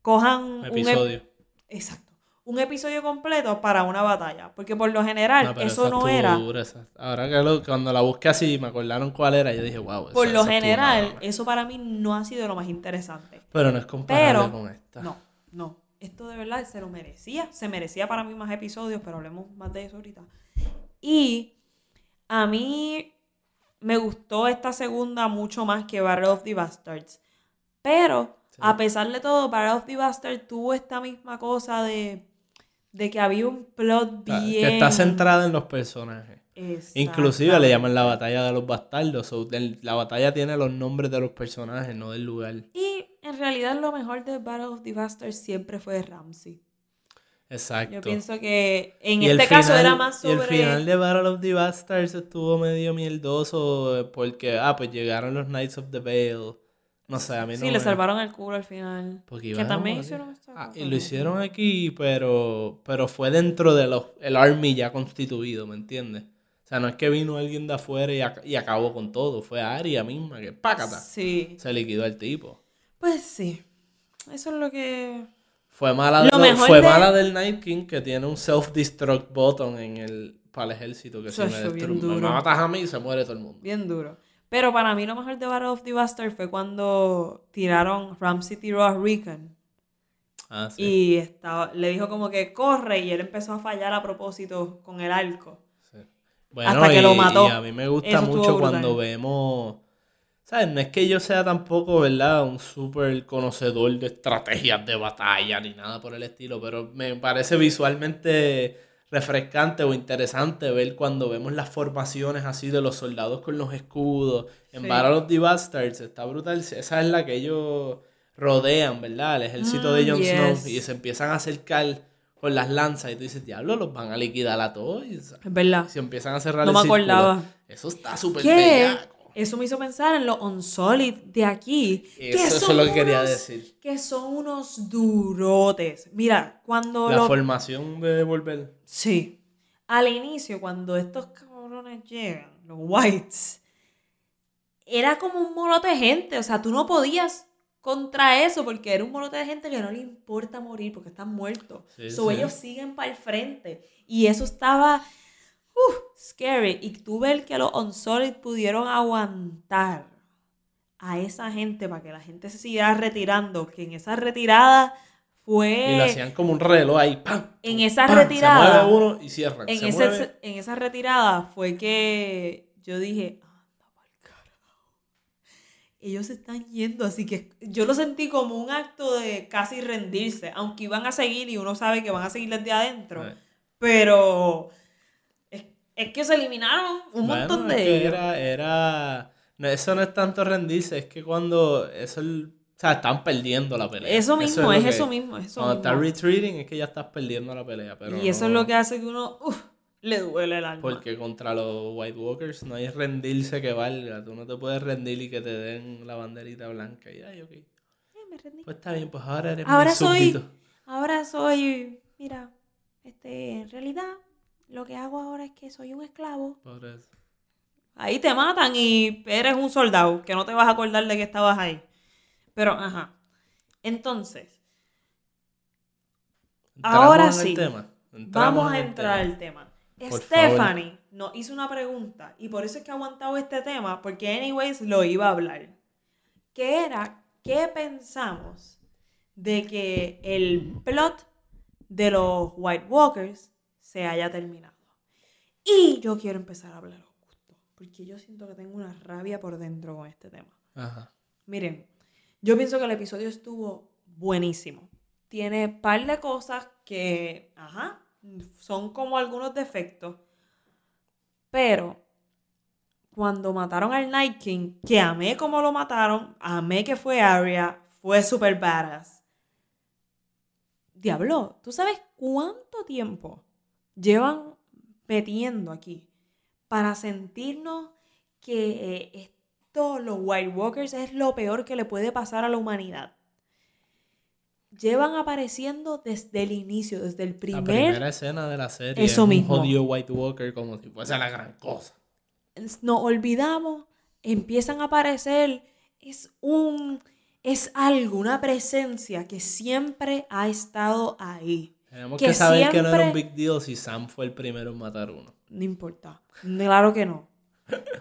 cojan 0.02 0.42
un 0.42 0.64
ep- 0.64 0.68
episodio. 0.68 1.22
exacto, 1.68 2.05
un 2.47 2.59
episodio 2.61 3.03
completo 3.03 3.61
para 3.61 3.82
una 3.82 4.03
batalla, 4.03 4.53
porque 4.55 4.74
por 4.76 4.90
lo 4.92 5.05
general 5.05 5.53
No, 5.55 5.61
eso 5.61 5.90
no 5.90 6.07
era, 6.09 6.36
dura, 6.36 6.62
esa. 6.62 6.86
Ahora 6.97 7.28
que 7.28 7.42
lo- 7.42 7.62
cuando 7.62 7.92
la 7.92 8.01
busqué 8.01 8.28
así 8.28 8.57
me 8.59 8.68
acordaron 8.68 9.11
cuál 9.11 9.34
era, 9.34 9.53
yo 9.53 9.62
dije, 9.62 9.78
wow. 9.78 10.11
por 10.12 10.26
esa- 10.26 10.32
lo 10.32 10.40
esa 10.42 10.53
estuvo 10.53 10.53
general 10.53 11.16
eso 11.20 11.44
para 11.44 11.64
mí 11.64 11.76
no 11.76 12.14
ha 12.14 12.24
sido 12.24 12.47
lo 12.49 12.55
más 12.55 12.68
interesante. 12.68 13.42
Pero 13.53 13.70
no 13.72 13.78
es 13.78 13.86
comparable 13.86 14.26
Pero, 14.49 14.53
con 14.53 14.70
esta. 14.70 15.03
no, 15.03 15.16
no. 15.53 15.76
Esto 15.99 16.28
de 16.28 16.36
verdad 16.36 16.64
se 16.66 16.80
lo 16.80 16.88
merecía. 16.88 17.49
Se 17.53 17.68
merecía 17.68 18.07
para 18.07 18.22
mí 18.22 18.34
más 18.34 18.51
episodios, 18.53 19.01
pero 19.05 19.16
hablemos 19.16 19.51
más 19.57 19.72
de 19.72 19.84
eso 19.86 19.97
ahorita. 19.97 20.22
Y 21.01 21.55
a 22.28 22.47
mí 22.47 23.12
me 23.80 23.97
gustó 23.97 24.47
esta 24.47 24.72
segunda 24.72 25.26
mucho 25.28 25.64
más 25.64 25.84
que 25.86 26.01
Battle 26.01 26.28
of 26.28 26.42
the 26.44 26.55
Bastards. 26.55 27.20
Pero, 27.82 28.36
a 28.61 28.76
pesar 28.76 29.11
de 29.11 29.20
todo, 29.20 29.49
Battle 29.49 29.72
of 29.78 29.86
the 29.86 29.97
Bastard 29.97 30.47
tuvo 30.47 30.74
esta 30.74 31.01
misma 31.01 31.38
cosa 31.38 31.82
de, 31.82 32.26
de 32.97 33.11
que 33.11 33.20
había 33.20 33.47
un 33.47 33.64
plot 33.64 34.24
bien... 34.24 34.64
Que 34.64 34.74
está 34.74 34.90
centrada 34.90 35.47
en 35.47 35.53
los 35.53 35.64
personajes. 35.64 36.40
Inclusive 36.94 37.61
le 37.61 37.68
llaman 37.68 37.94
la 37.94 38.05
batalla 38.05 38.44
de 38.44 38.53
los 38.53 38.66
bastardos. 38.66 39.26
so, 39.26 39.47
la 39.82 39.94
batalla 39.94 40.32
tiene 40.32 40.57
los 40.57 40.70
nombres 40.70 41.11
de 41.11 41.20
los 41.20 41.32
personajes, 41.32 41.94
no 41.94 42.11
del 42.12 42.24
lugar. 42.24 42.55
Y 42.72 43.05
en 43.22 43.38
realidad 43.38 43.78
lo 43.78 43.92
mejor 43.92 44.24
de 44.24 44.38
Battle 44.38 44.66
of 44.66 44.82
the 44.82 44.94
Bastard 44.94 45.32
siempre 45.32 45.78
fue 45.78 46.03
Ramsey. 46.03 46.62
Exacto. 47.49 47.94
Yo 47.97 48.01
pienso 48.01 48.40
que 48.40 48.97
en 49.03 49.22
Y 49.22 49.28
este 49.30 49.47
caso 49.47 49.68
final- 49.68 49.80
era 49.86 49.94
más 49.94 50.24
Y 50.24 50.28
el 50.30 50.38
sobre... 50.38 50.57
final 50.57 50.84
de 50.86 50.97
Battle 50.97 51.28
of 51.28 51.40
the 51.40 51.53
Bastards 51.53 52.14
estuvo 52.14 52.59
medio 52.59 52.92
mierdoso 52.94 54.01
eh, 54.01 54.05
porque, 54.05 54.59
ah, 54.59 54.74
pues 54.74 54.90
llegaron 54.90 55.34
los 55.34 55.47
Knights 55.47 55.78
of 55.78 55.90
the 55.90 56.01
Vale. 56.01 56.57
No 57.09 57.20
sé, 57.20 57.36
a 57.36 57.46
mí 57.46 57.54
no 57.54 57.61
Sí, 57.61 57.70
le 57.70 57.78
salvaron 57.78 58.18
el 58.18 58.32
culo 58.32 58.57
al 58.57 58.64
final. 58.64 59.22
Porque 59.26 59.52
que 59.52 59.61
a 59.61 59.66
también 59.68 59.98
hicieron 60.00 60.34
Ah, 60.57 60.72
y 60.74 60.84
lo 60.84 60.96
hicieron 60.96 61.40
aquí, 61.40 61.92
pero, 61.92 62.80
pero 62.84 63.07
fue 63.07 63.30
dentro 63.30 63.74
de 63.74 63.86
los, 63.86 64.07
el 64.20 64.34
army 64.36 64.74
ya 64.74 64.90
constituido, 64.92 65.66
¿me 65.68 65.76
entiendes? 65.76 66.24
O 66.24 66.68
sea, 66.68 66.80
no 66.80 66.88
es 66.88 66.96
que 66.96 67.09
vino 67.09 67.36
alguien 67.36 67.68
de 67.68 67.74
afuera 67.74 68.12
y, 68.12 68.18
ac- 68.18 68.44
y 68.44 68.57
acabó 68.57 68.92
con 68.92 69.12
todo. 69.12 69.40
Fue 69.40 69.61
Aria 69.61 70.02
misma 70.02 70.40
que 70.40 70.52
pácata. 70.52 70.98
Sí. 70.98 71.54
Se 71.61 71.72
liquidó 71.72 72.02
al 72.04 72.16
tipo. 72.18 72.64
Pues 72.98 73.22
sí. 73.22 73.62
Eso 74.32 74.50
es 74.50 74.57
lo 74.57 74.68
que... 74.72 75.26
Fue 75.68 75.94
mala, 75.94 76.22
de- 76.22 76.30
Lo 76.30 76.57
fue 76.57 76.78
de- 76.78 76.82
mala 76.88 77.12
del 77.12 77.32
Night 77.34 77.62
King 77.62 77.86
que 77.86 78.00
tiene 78.00 78.26
un 78.26 78.36
self-destruct 78.36 79.30
button 79.32 79.78
en 79.78 79.98
el, 79.98 80.40
para 80.50 80.64
el 80.66 80.72
ejército 80.72 81.22
que 81.22 81.30
si 81.30 81.40
me, 81.42 81.50
Chacho, 81.50 81.70
bien 81.72 82.00
destru- 82.00 82.14
me 82.14 82.20
matas 82.20 82.59
a 82.59 82.66
mí 82.66 82.84
se 82.86 82.98
muere 82.98 83.22
todo 83.22 83.34
el 83.34 83.38
mundo. 83.40 83.59
Bien 83.62 83.86
duro. 83.86 84.18
Pero 84.49 84.72
para 84.72 84.94
mí 84.94 85.07
lo 85.07 85.16
mejor 85.16 85.38
de 85.38 85.47
Battle 85.47 85.68
of 85.68 85.82
the 85.82 85.92
Bastard 85.92 86.32
fue 86.32 86.49
cuando 86.49 87.47
tiraron, 87.51 88.16
Ramsey 88.20 88.57
tiró 88.57 88.84
a 88.84 88.97
Rickon. 88.97 89.57
Ah, 90.49 90.70
sí. 90.70 90.82
Y 90.82 91.16
estaba, 91.16 91.72
le 91.74 91.90
dijo 91.90 92.09
como 92.09 92.30
que 92.30 92.53
corre 92.53 93.01
y 93.01 93.11
él 93.11 93.20
empezó 93.20 93.55
a 93.55 93.59
fallar 93.59 93.92
a 93.92 94.03
propósito 94.03 94.80
con 94.82 95.01
el 95.01 95.11
arco. 95.11 95.59
sí. 95.90 95.99
Bueno, 96.51 96.70
hasta 96.70 96.88
que 96.88 96.99
y, 96.99 97.03
lo 97.03 97.14
mató. 97.14 97.49
y 97.49 97.51
a 97.51 97.61
mí 97.61 97.72
me 97.72 97.88
gusta 97.88 98.09
Eso 98.09 98.22
mucho 98.22 98.59
cuando 98.59 98.97
vemos... 98.97 99.76
¿Sabes? 100.44 100.68
No 100.68 100.78
es 100.78 100.90
que 100.90 101.09
yo 101.09 101.18
sea 101.18 101.42
tampoco, 101.42 101.99
¿verdad? 101.99 102.44
Un 102.44 102.61
súper 102.61 103.26
conocedor 103.26 103.99
de 103.99 104.07
estrategias 104.07 104.86
de 104.86 104.94
batalla 104.94 105.61
ni 105.61 105.74
nada 105.74 106.01
por 106.01 106.14
el 106.14 106.22
estilo, 106.22 106.61
pero 106.61 106.92
me 106.94 107.16
parece 107.16 107.57
visualmente 107.57 108.86
refrescante 109.11 109.84
o 109.84 109.94
interesante 109.94 110.70
ver 110.70 110.96
cuando 110.96 111.28
vemos 111.28 111.52
las 111.52 111.68
formaciones 111.70 112.44
así 112.44 112.70
de 112.70 112.80
los 112.80 112.96
soldados 112.96 113.40
con 113.40 113.57
los 113.59 113.72
escudos. 113.72 114.46
En 114.72 114.82
Sí. 114.82 114.88
Battle 114.88 115.12
of 115.16 115.26
the 115.28 115.38
Bastards 115.38 116.00
está 116.00 116.24
brutal. 116.24 116.59
Esa 116.61 117.00
es 117.00 117.07
la 117.07 117.24
que 117.24 117.34
ellos 117.34 117.98
rodean, 118.36 119.00
¿verdad? 119.00 119.36
El 119.36 119.42
ejército 119.42 119.92
de 119.94 120.04
Mm, 120.04 120.09
Jon 120.11 120.18
yes. 120.18 120.30
Snow 120.61 120.68
y 120.68 120.80
se 120.80 120.92
empiezan 120.92 121.30
a 121.30 121.34
acercar 121.36 122.02
con 122.34 122.54
las 122.54 122.68
lanzas 122.68 123.12
y 123.12 123.14
tú 123.16 123.22
dices, 123.22 123.46
diablo, 123.46 123.76
los 123.76 123.92
van 123.94 124.12
a 124.12 124.16
liquidar 124.16 124.61
a 124.61 124.72
todos. 124.74 125.04
Es 125.04 125.34
verdad. 125.44 125.88
se 125.88 125.98
empiezan 126.00 126.34
a 126.34 126.40
cerrar 126.40 126.66
No 126.66 126.72
el 126.72 126.74
me 126.76 126.82
círculo. 126.82 127.14
acordaba. 127.14 127.42
Eso 127.68 127.88
está 127.88 128.16
súper. 128.16 128.42
Eso 129.37 129.57
me 129.57 129.64
hizo 129.66 129.78
pensar 129.78 130.14
en 130.14 130.26
los 130.26 130.41
Unsolid 130.41 131.14
de 131.14 131.45
aquí. 131.45 132.05
que 132.16 132.30
Eso- 132.32 132.57
eso 132.57 132.70
es 132.72 132.76
lo 132.76 132.84
que 132.87 132.93
quería 132.95 133.18
unos- 133.20 133.30
decir. 133.30 133.78
Que 133.80 133.99
son 133.99 134.37
unos 134.37 134.89
durotes. 134.89 136.11
Mira, 136.12 136.61
cuando 136.64 137.11
La 137.11 137.26
formación 137.26 138.01
de 138.01 138.22
volver. 138.22 138.74
Sí. 138.84 139.41
Al 139.87 140.09
inicio, 140.09 140.61
cuando 140.61 140.97
estos 140.97 141.26
cabrones 141.26 142.03
llegan, 142.05 142.51
los 142.66 142.78
whites, 142.80 143.61
era 144.84 145.18
como 145.18 145.41
un 145.41 145.55
molote 145.55 145.89
de 145.89 145.97
gente. 145.97 146.39
O 146.39 146.43
sea, 146.43 146.62
tú 146.62 146.70
no 146.70 146.87
podías 146.87 147.47
contra 147.80 148.43
eso 148.45 148.64
porque 148.64 148.93
era 148.95 149.05
un 149.05 149.12
molote 149.12 149.37
de 149.37 149.45
gente 149.47 149.70
que 149.70 149.80
no 149.80 149.91
le 149.93 150.01
importa 150.01 150.59
morir 150.61 150.93
porque 150.93 151.09
están 151.11 151.28
muertos. 151.34 151.84
Sí, 151.95 152.11
so, 152.11 152.28
sí. 152.30 152.37
ellos 152.37 152.53
siguen 152.53 152.95
para 152.97 153.11
el 153.11 153.16
frente. 153.16 153.89
Y 154.09 154.26
eso 154.26 154.45
estaba 154.45 155.05
uf, 155.88 155.96
scary. 156.18 156.78
Y 156.82 156.90
tú 156.90 157.20
ves 157.20 157.44
que 157.44 157.58
los 157.58 157.72
Unsolid 157.74 158.32
pudieron 158.34 158.88
aguantar 158.88 160.06
a 160.98 161.18
esa 161.18 161.52
gente 161.52 161.88
para 161.88 162.02
que 162.02 162.10
la 162.12 162.20
gente 162.20 162.48
se 162.50 162.58
siguiera 162.58 162.94
retirando. 162.94 163.66
Que 163.66 163.84
en 163.84 163.92
esa 163.92 164.16
retirada 164.16 164.94
fue... 165.44 165.92
Y 165.92 165.98
lo 165.98 166.04
hacían 166.04 166.32
como 166.32 166.52
un 166.52 166.60
reloj 166.60 166.98
ahí. 166.98 167.16
¡pam! 167.16 167.46
En 167.62 167.80
esa 167.80 168.06
¡pam! 168.06 168.16
retirada. 168.16 168.80
Se 168.80 168.86
mueve 168.86 168.96
uno 168.96 169.22
y 169.22 169.28
cierran. 169.28 169.68
en, 169.68 169.78
se 169.78 169.88
ese- 169.88 170.08
mueve. 170.08 170.38
en 170.42 170.58
esa 170.58 170.74
retirada 170.74 171.42
fue 171.54 171.76
que 171.76 172.72
yo 172.82 172.98
dije, 172.98 173.40
anda 173.42 173.84
pa'l 173.94 174.10
carajo. 174.22 174.94
Ellos 176.00 176.26
se 176.26 176.32
están 176.34 176.64
yendo, 176.66 177.04
así 177.04 177.26
que 177.26 177.50
yo 177.60 177.84
lo 177.84 177.94
sentí 177.94 178.28
como 178.28 178.54
un 178.56 178.70
acto 178.70 179.18
de 179.18 179.48
casi 179.48 179.80
rendirse, 179.80 180.52
aunque 180.54 180.84
iban 180.84 181.04
a 181.06 181.12
seguir 181.12 181.48
y 181.48 181.58
uno 181.58 181.74
sabe 181.74 182.02
que 182.02 182.10
van 182.10 182.22
a 182.24 182.30
seguir 182.30 182.48
desde 182.50 182.72
adentro. 182.72 183.24
Pero 183.78 184.70
es, 185.97 186.12
que 186.12 186.24
se 186.24 186.34
eliminaron 186.34 187.01
un 187.12 187.26
Bueno, 187.26 187.49
montón 187.49 187.68
de 187.68 187.97
ellos. 187.97 188.12
Era, 188.14 188.38
era... 188.38 189.30
no, 189.59 189.68
eso 189.68 189.94
no 189.94 190.03
es 190.03 190.14
tanto 190.14 190.44
rendirse, 190.44 190.99
es 190.99 191.05
que 191.07 191.24
cuando 191.24 191.88
eso... 191.90 192.20
el- 192.20 192.53
O 192.76 192.78
sea, 192.78 192.92
están 192.92 193.24
perdiendo 193.24 193.78
la 193.78 193.90
pelea. 193.90 194.11
Eso 194.14 194.36
mismo, 194.36 194.70
es, 194.72 194.84
eso 194.84 195.07
mismo, 195.07 195.38
es 195.38 195.47
eso 195.47 195.61
Cuando 195.62 195.76
estás 195.76 195.99
retreating 195.99 196.57
es 196.57 196.66
que 196.66 196.76
ya 196.76 196.84
estás 196.84 197.07
perdiendo 197.07 197.55
la 197.55 197.64
pelea. 197.64 197.99
Pero 197.99 198.22
y 198.22 198.28
eso 198.28 198.42
no- 198.42 198.47
es 198.49 198.53
lo 198.53 198.66
que 198.66 198.74
hace 198.74 199.01
que 199.01 199.07
uno 199.07 199.38
uf, 199.40 199.64
le 200.03 200.20
duele 200.20 200.59
el 200.59 200.64
alma. 200.66 200.82
Porque 200.82 201.16
contra 201.16 201.55
los 201.55 201.94
White 201.97 202.18
Walkers 202.18 202.62
no 202.64 202.74
hay 202.74 202.88
rendirse 202.88 203.62
que 203.62 203.72
valga. 203.72 204.22
Tú 204.22 204.34
no 204.34 204.47
te 204.47 204.57
puedes 204.59 204.82
rendir 204.82 205.22
y 205.22 205.30
que 205.30 205.40
te 205.40 205.53
den 205.55 206.07
la 206.07 206.16
banderita 206.16 206.68
blanca. 206.68 207.11
Y 207.11 207.22
ay, 207.22 207.40
ok. 207.40 207.51
Eh, 207.53 207.64
me 208.30 208.36
rendí. 208.36 208.62
Pues 208.62 208.76
está 208.76 208.92
bien, 208.92 209.09
pues 209.09 209.24
ahora 209.24 209.53
eres 209.53 209.64
Ahora 209.66 209.90
mi 209.92 209.97
soy, 209.97 210.18
súbdito. 210.32 210.51
ahora 210.84 211.24
soy, 211.24 211.99
mira, 212.18 212.51
este, 213.05 213.53
en 213.62 213.70
realidad, 213.70 214.12
lo 214.68 214.84
que 214.84 214.96
hago 214.96 215.20
ahora 215.20 215.44
es 215.44 215.52
que 215.52 215.70
soy 215.70 215.92
un 215.92 216.02
esclavo. 216.02 216.58
Por 216.62 216.84
eso. 216.84 217.10
Ahí 217.94 218.18
te 218.18 218.34
matan 218.34 218.74
y 218.76 219.22
eres 219.26 219.54
un 219.54 219.70
soldado, 219.70 220.22
que 220.22 220.34
no 220.34 220.44
te 220.44 220.52
vas 220.52 220.68
a 220.68 220.72
acordar 220.72 221.06
de 221.06 221.16
que 221.16 221.22
estabas 221.22 221.58
ahí. 221.58 221.82
Pero, 222.54 222.72
ajá. 222.72 223.14
Entonces, 223.82 224.56
Ahora 226.82 227.32
sí. 227.32 227.54
tema. 227.54 227.86
Vamos 228.12 228.70
a 228.70 228.78
entrar 228.78 229.20
tema. 229.20 229.32
al 229.32 229.38
tema. 229.38 229.72
Por 230.10 230.20
Stephanie 230.20 230.98
nos 231.10 231.34
hizo 231.34 231.54
una 231.54 231.68
pregunta 231.68 232.34
y 232.38 232.48
por 232.48 232.64
eso 232.64 232.78
es 232.78 232.84
que 232.84 232.90
ha 232.90 232.94
aguantado 232.94 233.36
este 233.36 233.62
tema, 233.62 234.02
porque 234.02 234.28
anyways 234.36 234.82
lo 234.82 235.04
iba 235.04 235.26
a 235.26 235.30
hablar. 235.30 235.68
Que 236.52 236.84
era, 236.84 237.24
¿qué 237.42 237.68
pensamos 237.72 238.78
de 239.34 239.66
que 239.66 240.20
el 240.22 240.80
plot 240.84 241.26
de 241.88 242.10
los 242.10 242.52
White 242.56 242.86
Walkers 242.88 243.50
se 243.97 244.07
haya 244.07 244.30
terminado? 244.30 244.76
Y 245.64 246.01
yo 246.01 246.18
quiero 246.18 246.38
empezar 246.38 246.70
a 246.72 246.76
hablar 246.76 247.01
justo, 247.01 247.57
porque 247.74 248.05
yo 248.05 248.18
siento 248.18 248.47
que 248.47 248.55
tengo 248.55 248.74
una 248.74 248.92
rabia 248.92 249.40
por 249.40 249.57
dentro 249.57 249.97
con 249.97 250.07
este 250.07 250.28
tema. 250.28 250.55
Ajá. 250.74 251.14
Miren, 251.47 251.86
yo 252.42 252.59
pienso 252.59 252.78
que 252.78 252.84
el 252.84 252.90
episodio 252.90 253.26
estuvo 253.26 253.90
buenísimo. 254.05 254.90
Tiene 255.28 255.70
par 255.70 256.07
de 256.07 256.20
cosas 256.20 256.68
que, 256.84 257.55
ajá, 257.57 258.05
son 258.61 258.92
como 258.92 259.16
algunos 259.16 259.55
defectos. 259.55 260.16
Pero 261.49 262.05
cuando 263.12 263.55
mataron 263.55 263.94
al 263.94 264.11
Night 264.11 264.36
King, 264.36 264.74
que 264.86 265.01
amé 265.01 265.38
como 265.38 265.62
lo 265.62 265.72
mataron, 265.72 266.36
amé 266.38 266.84
que 266.84 266.97
fue 266.97 267.22
Arya, 267.22 267.80
fue 268.03 268.22
super 268.22 268.61
badass. 268.61 269.22
Diablo, 270.92 271.61
¿tú 271.62 271.72
sabes 271.72 271.99
cuánto 272.14 272.84
tiempo 272.84 273.45
llevan 273.97 274.55
metiendo 275.09 275.72
aquí 275.72 276.07
para 276.68 276.94
sentirnos 276.94 277.90
que 278.40 278.70
eh, 278.70 279.11
esto, 279.66 279.99
los 279.99 280.18
White 280.20 280.49
Walkers, 280.49 280.94
es 280.94 281.12
lo 281.12 281.34
peor 281.34 281.64
que 281.64 281.76
le 281.76 281.84
puede 281.84 282.12
pasar 282.12 282.44
a 282.44 282.49
la 282.49 282.57
humanidad? 282.57 283.16
Llevan 284.78 285.14
apareciendo 285.14 286.03
desde 286.05 286.42
el 286.42 286.53
inicio, 286.53 287.01
desde 287.03 287.22
el 287.22 287.30
La 287.30 287.38
primer 287.38 287.64
primera 287.64 288.09
escena 288.09 288.49
de 288.49 288.57
la 288.59 288.68
serie 288.68 289.05
Eso 289.05 289.22
es 289.22 289.28
mismo. 289.28 289.55
un 289.55 289.61
jodido 289.61 289.82
White 289.84 290.12
Walker 290.12 290.53
como 290.53 290.78
si 290.78 290.90
fuese 290.90 291.16
la 291.18 291.30
gran 291.30 291.53
cosa. 291.59 291.94
nos 292.82 293.01
olvidamos, 293.01 293.84
empiezan 294.22 294.80
a 294.80 294.84
aparecer, 294.84 295.62
es 296.01 296.30
un, 296.40 297.03
es 297.42 297.70
algo, 297.74 298.18
una 298.18 298.40
presencia 298.40 299.26
que 299.26 299.40
siempre 299.40 300.26
ha 300.30 300.49
estado 300.49 301.16
ahí. 301.20 301.75
Tenemos 301.97 302.18
Que 302.18 302.26
que, 302.26 302.34
saber 302.34 302.68
que 302.68 302.82
no 302.82 302.94
era 302.94 303.07
un 303.07 303.12
big 303.14 303.32
deal 303.32 303.59
si 303.59 303.74
Sam 303.74 304.07
fue 304.07 304.26
el 304.26 304.34
primero 304.34 304.70
en 304.70 304.76
matar 304.76 305.11
uno. 305.11 305.32
No 305.49 305.64
importa, 305.64 306.20
claro 306.42 306.92
que 306.92 307.07
no. 307.07 307.26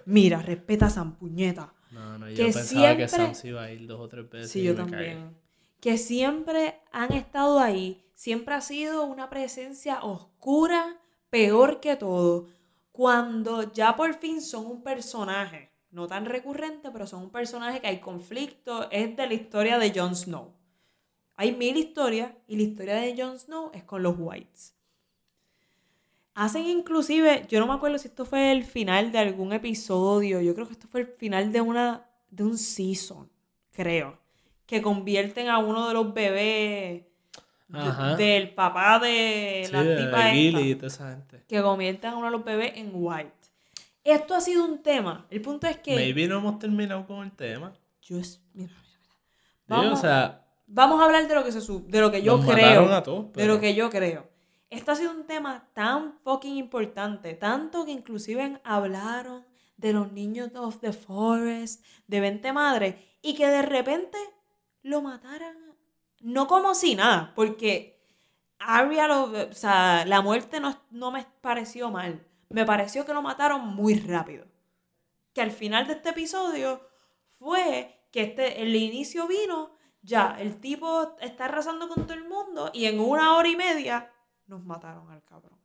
Mira, 0.05 0.41
respeta 0.41 0.87
a 0.87 0.89
San 0.89 1.15
Puñeta. 1.15 1.73
No, 1.91 2.17
no, 2.17 2.29
yo 2.29 2.35
Que 2.35 2.51
pensaba 2.51 2.97
que 2.97 3.07
siempre- 3.07 3.25
Sam 3.27 3.35
se 3.35 3.47
iba 3.47 3.63
a 3.63 3.71
ir 3.71 3.87
dos 3.87 4.01
o 4.01 4.09
tres 4.09 4.29
veces. 4.29 4.51
Sí, 4.51 4.63
yo 4.63 4.73
me 4.73 4.79
cagué. 4.79 4.89
también. 4.89 5.37
Que 5.79 5.97
siempre 5.97 6.81
han 6.91 7.13
estado 7.13 7.57
ahí, 7.61 8.05
siempre 8.13 8.55
ha 8.55 8.59
sido 8.59 9.05
una 9.05 9.29
presencia 9.29 10.03
oscura, 10.03 10.97
peor 11.29 11.79
que 11.79 11.95
todo. 11.95 12.47
Cuando 12.91 13.71
ya 13.71 13.95
por 13.95 14.13
fin 14.15 14.41
son 14.41 14.65
un 14.65 14.83
personaje, 14.83 15.71
no 15.91 16.05
tan 16.07 16.25
recurrente, 16.25 16.91
pero 16.91 17.07
son 17.07 17.23
un 17.23 17.29
personaje 17.31 17.79
que 17.79 17.87
hay 17.87 18.01
conflicto, 18.01 18.91
es 18.91 19.15
de 19.15 19.25
la 19.25 19.33
historia 19.35 19.79
de 19.79 19.97
Jon 19.97 20.17
Snow. 20.17 20.53
Hay 21.37 21.53
mil 21.55 21.75
historias 21.77 22.31
y 22.47 22.55
la 22.55 22.63
historia 22.63 22.95
de 22.95 23.15
Jon 23.21 23.37
Snow 23.39 23.71
es 23.73 23.83
con 23.83 24.03
los 24.03 24.15
Whites. 24.17 24.73
Hacen 26.33 26.63
inclusive, 26.67 27.45
yo 27.49 27.59
no 27.59 27.67
me 27.67 27.73
acuerdo 27.73 27.97
si 27.97 28.07
esto 28.09 28.25
fue 28.25 28.51
el 28.51 28.65
final 28.65 29.11
de 29.11 29.19
algún 29.19 29.53
episodio, 29.53 30.41
yo 30.41 30.53
creo 30.53 30.67
que 30.67 30.73
esto 30.73 30.87
fue 30.89 31.01
el 31.01 31.07
final 31.07 31.51
de 31.51 31.61
una 31.61 32.05
de 32.29 32.43
un 32.43 32.57
season, 32.57 33.29
creo, 33.71 34.17
que 34.65 34.81
convierten 34.81 35.47
a 35.47 35.59
uno 35.59 35.87
de 35.87 35.93
los 35.93 36.13
bebés 36.13 37.03
de- 37.67 38.15
del 38.17 38.53
papá 38.53 38.99
de 38.99 39.63
Sí, 39.65 39.71
la 39.71 39.83
de 39.83 39.95
tipa 39.95 40.21
Gilly 40.31 40.47
esta 40.47 40.61
y 40.61 40.75
toda 40.75 40.87
esa 40.87 41.09
gente. 41.11 41.43
que 41.47 41.61
convierten 41.61 42.09
a 42.11 42.17
uno 42.17 42.25
de 42.25 42.31
los 42.33 42.43
bebés 42.43 42.73
en 42.75 42.91
white. 42.93 43.31
Esto 44.03 44.35
ha 44.35 44.41
sido 44.41 44.65
un 44.65 44.83
tema. 44.83 45.25
El 45.29 45.41
punto 45.41 45.67
es 45.67 45.77
que 45.77 45.95
Maybe 45.95 46.27
no 46.27 46.37
hemos 46.39 46.59
terminado 46.59 47.07
con 47.07 47.23
el 47.25 47.31
tema. 47.31 47.73
yo 48.01 48.19
es- 48.19 48.41
mira, 48.53 48.69
mira, 48.73 48.99
mira. 48.99 49.15
Vamos, 49.67 49.99
o 49.99 50.01
sea, 50.01 50.44
vamos 50.67 51.01
a 51.01 51.05
hablar 51.05 51.27
de 51.27 51.35
lo 51.35 51.43
que 51.43 51.51
se 51.51 51.61
su- 51.61 51.85
de 51.87 52.01
lo 52.01 52.11
que 52.11 52.21
yo 52.21 52.37
nos 52.37 52.45
creo, 52.45 52.91
a 52.93 53.03
todos. 53.03 53.33
de 53.33 53.45
lo 53.45 53.59
que 53.59 53.73
yo 53.75 53.89
creo. 53.89 54.27
Esto 54.69 54.91
ha 54.91 54.95
sido 54.95 55.11
un 55.11 55.25
tema 55.25 55.69
tan 55.73 56.17
fucking 56.23 56.57
importante, 56.57 57.33
tanto 57.35 57.85
que 57.85 57.91
inclusive 57.91 58.59
hablaron 58.63 59.45
de 59.77 59.93
los 59.93 60.11
niños 60.11 60.51
of 60.55 60.79
the 60.79 60.91
forest, 60.93 61.85
de 62.07 62.19
20 62.19 62.51
madres, 62.53 62.95
y 63.21 63.35
que 63.35 63.47
de 63.47 63.61
repente 63.61 64.17
lo 64.81 65.01
mataran. 65.01 65.55
No 66.21 66.47
como 66.47 66.73
si 66.75 66.95
nada, 66.95 67.33
porque 67.35 68.01
Arya, 68.57 69.07
lo, 69.07 69.23
o 69.25 69.53
sea, 69.53 70.05
la 70.05 70.21
muerte 70.21 70.59
no, 70.59 70.79
no 70.89 71.11
me 71.11 71.25
pareció 71.41 71.91
mal. 71.91 72.25
Me 72.49 72.65
pareció 72.65 73.05
que 73.05 73.13
lo 73.13 73.21
mataron 73.21 73.67
muy 73.75 73.95
rápido. 73.99 74.45
Que 75.33 75.41
al 75.41 75.51
final 75.51 75.85
de 75.87 75.93
este 75.93 76.09
episodio 76.09 76.81
fue 77.37 77.99
que 78.11 78.21
este, 78.21 78.61
el 78.61 78.75
inicio 78.75 79.27
vino, 79.27 79.74
ya, 80.05 80.37
el 80.39 80.59
tipo 80.59 81.15
está 81.21 81.45
arrasando 81.45 81.87
con 81.87 82.05
todo 82.05 82.13
el 82.13 82.27
mundo 82.27 82.69
y 82.73 82.85
en 82.85 82.99
una 82.99 83.35
hora 83.35 83.49
y 83.49 83.55
media 83.55 84.11
nos 84.47 84.63
mataron 84.63 85.09
al 85.11 85.23
cabrón. 85.23 85.57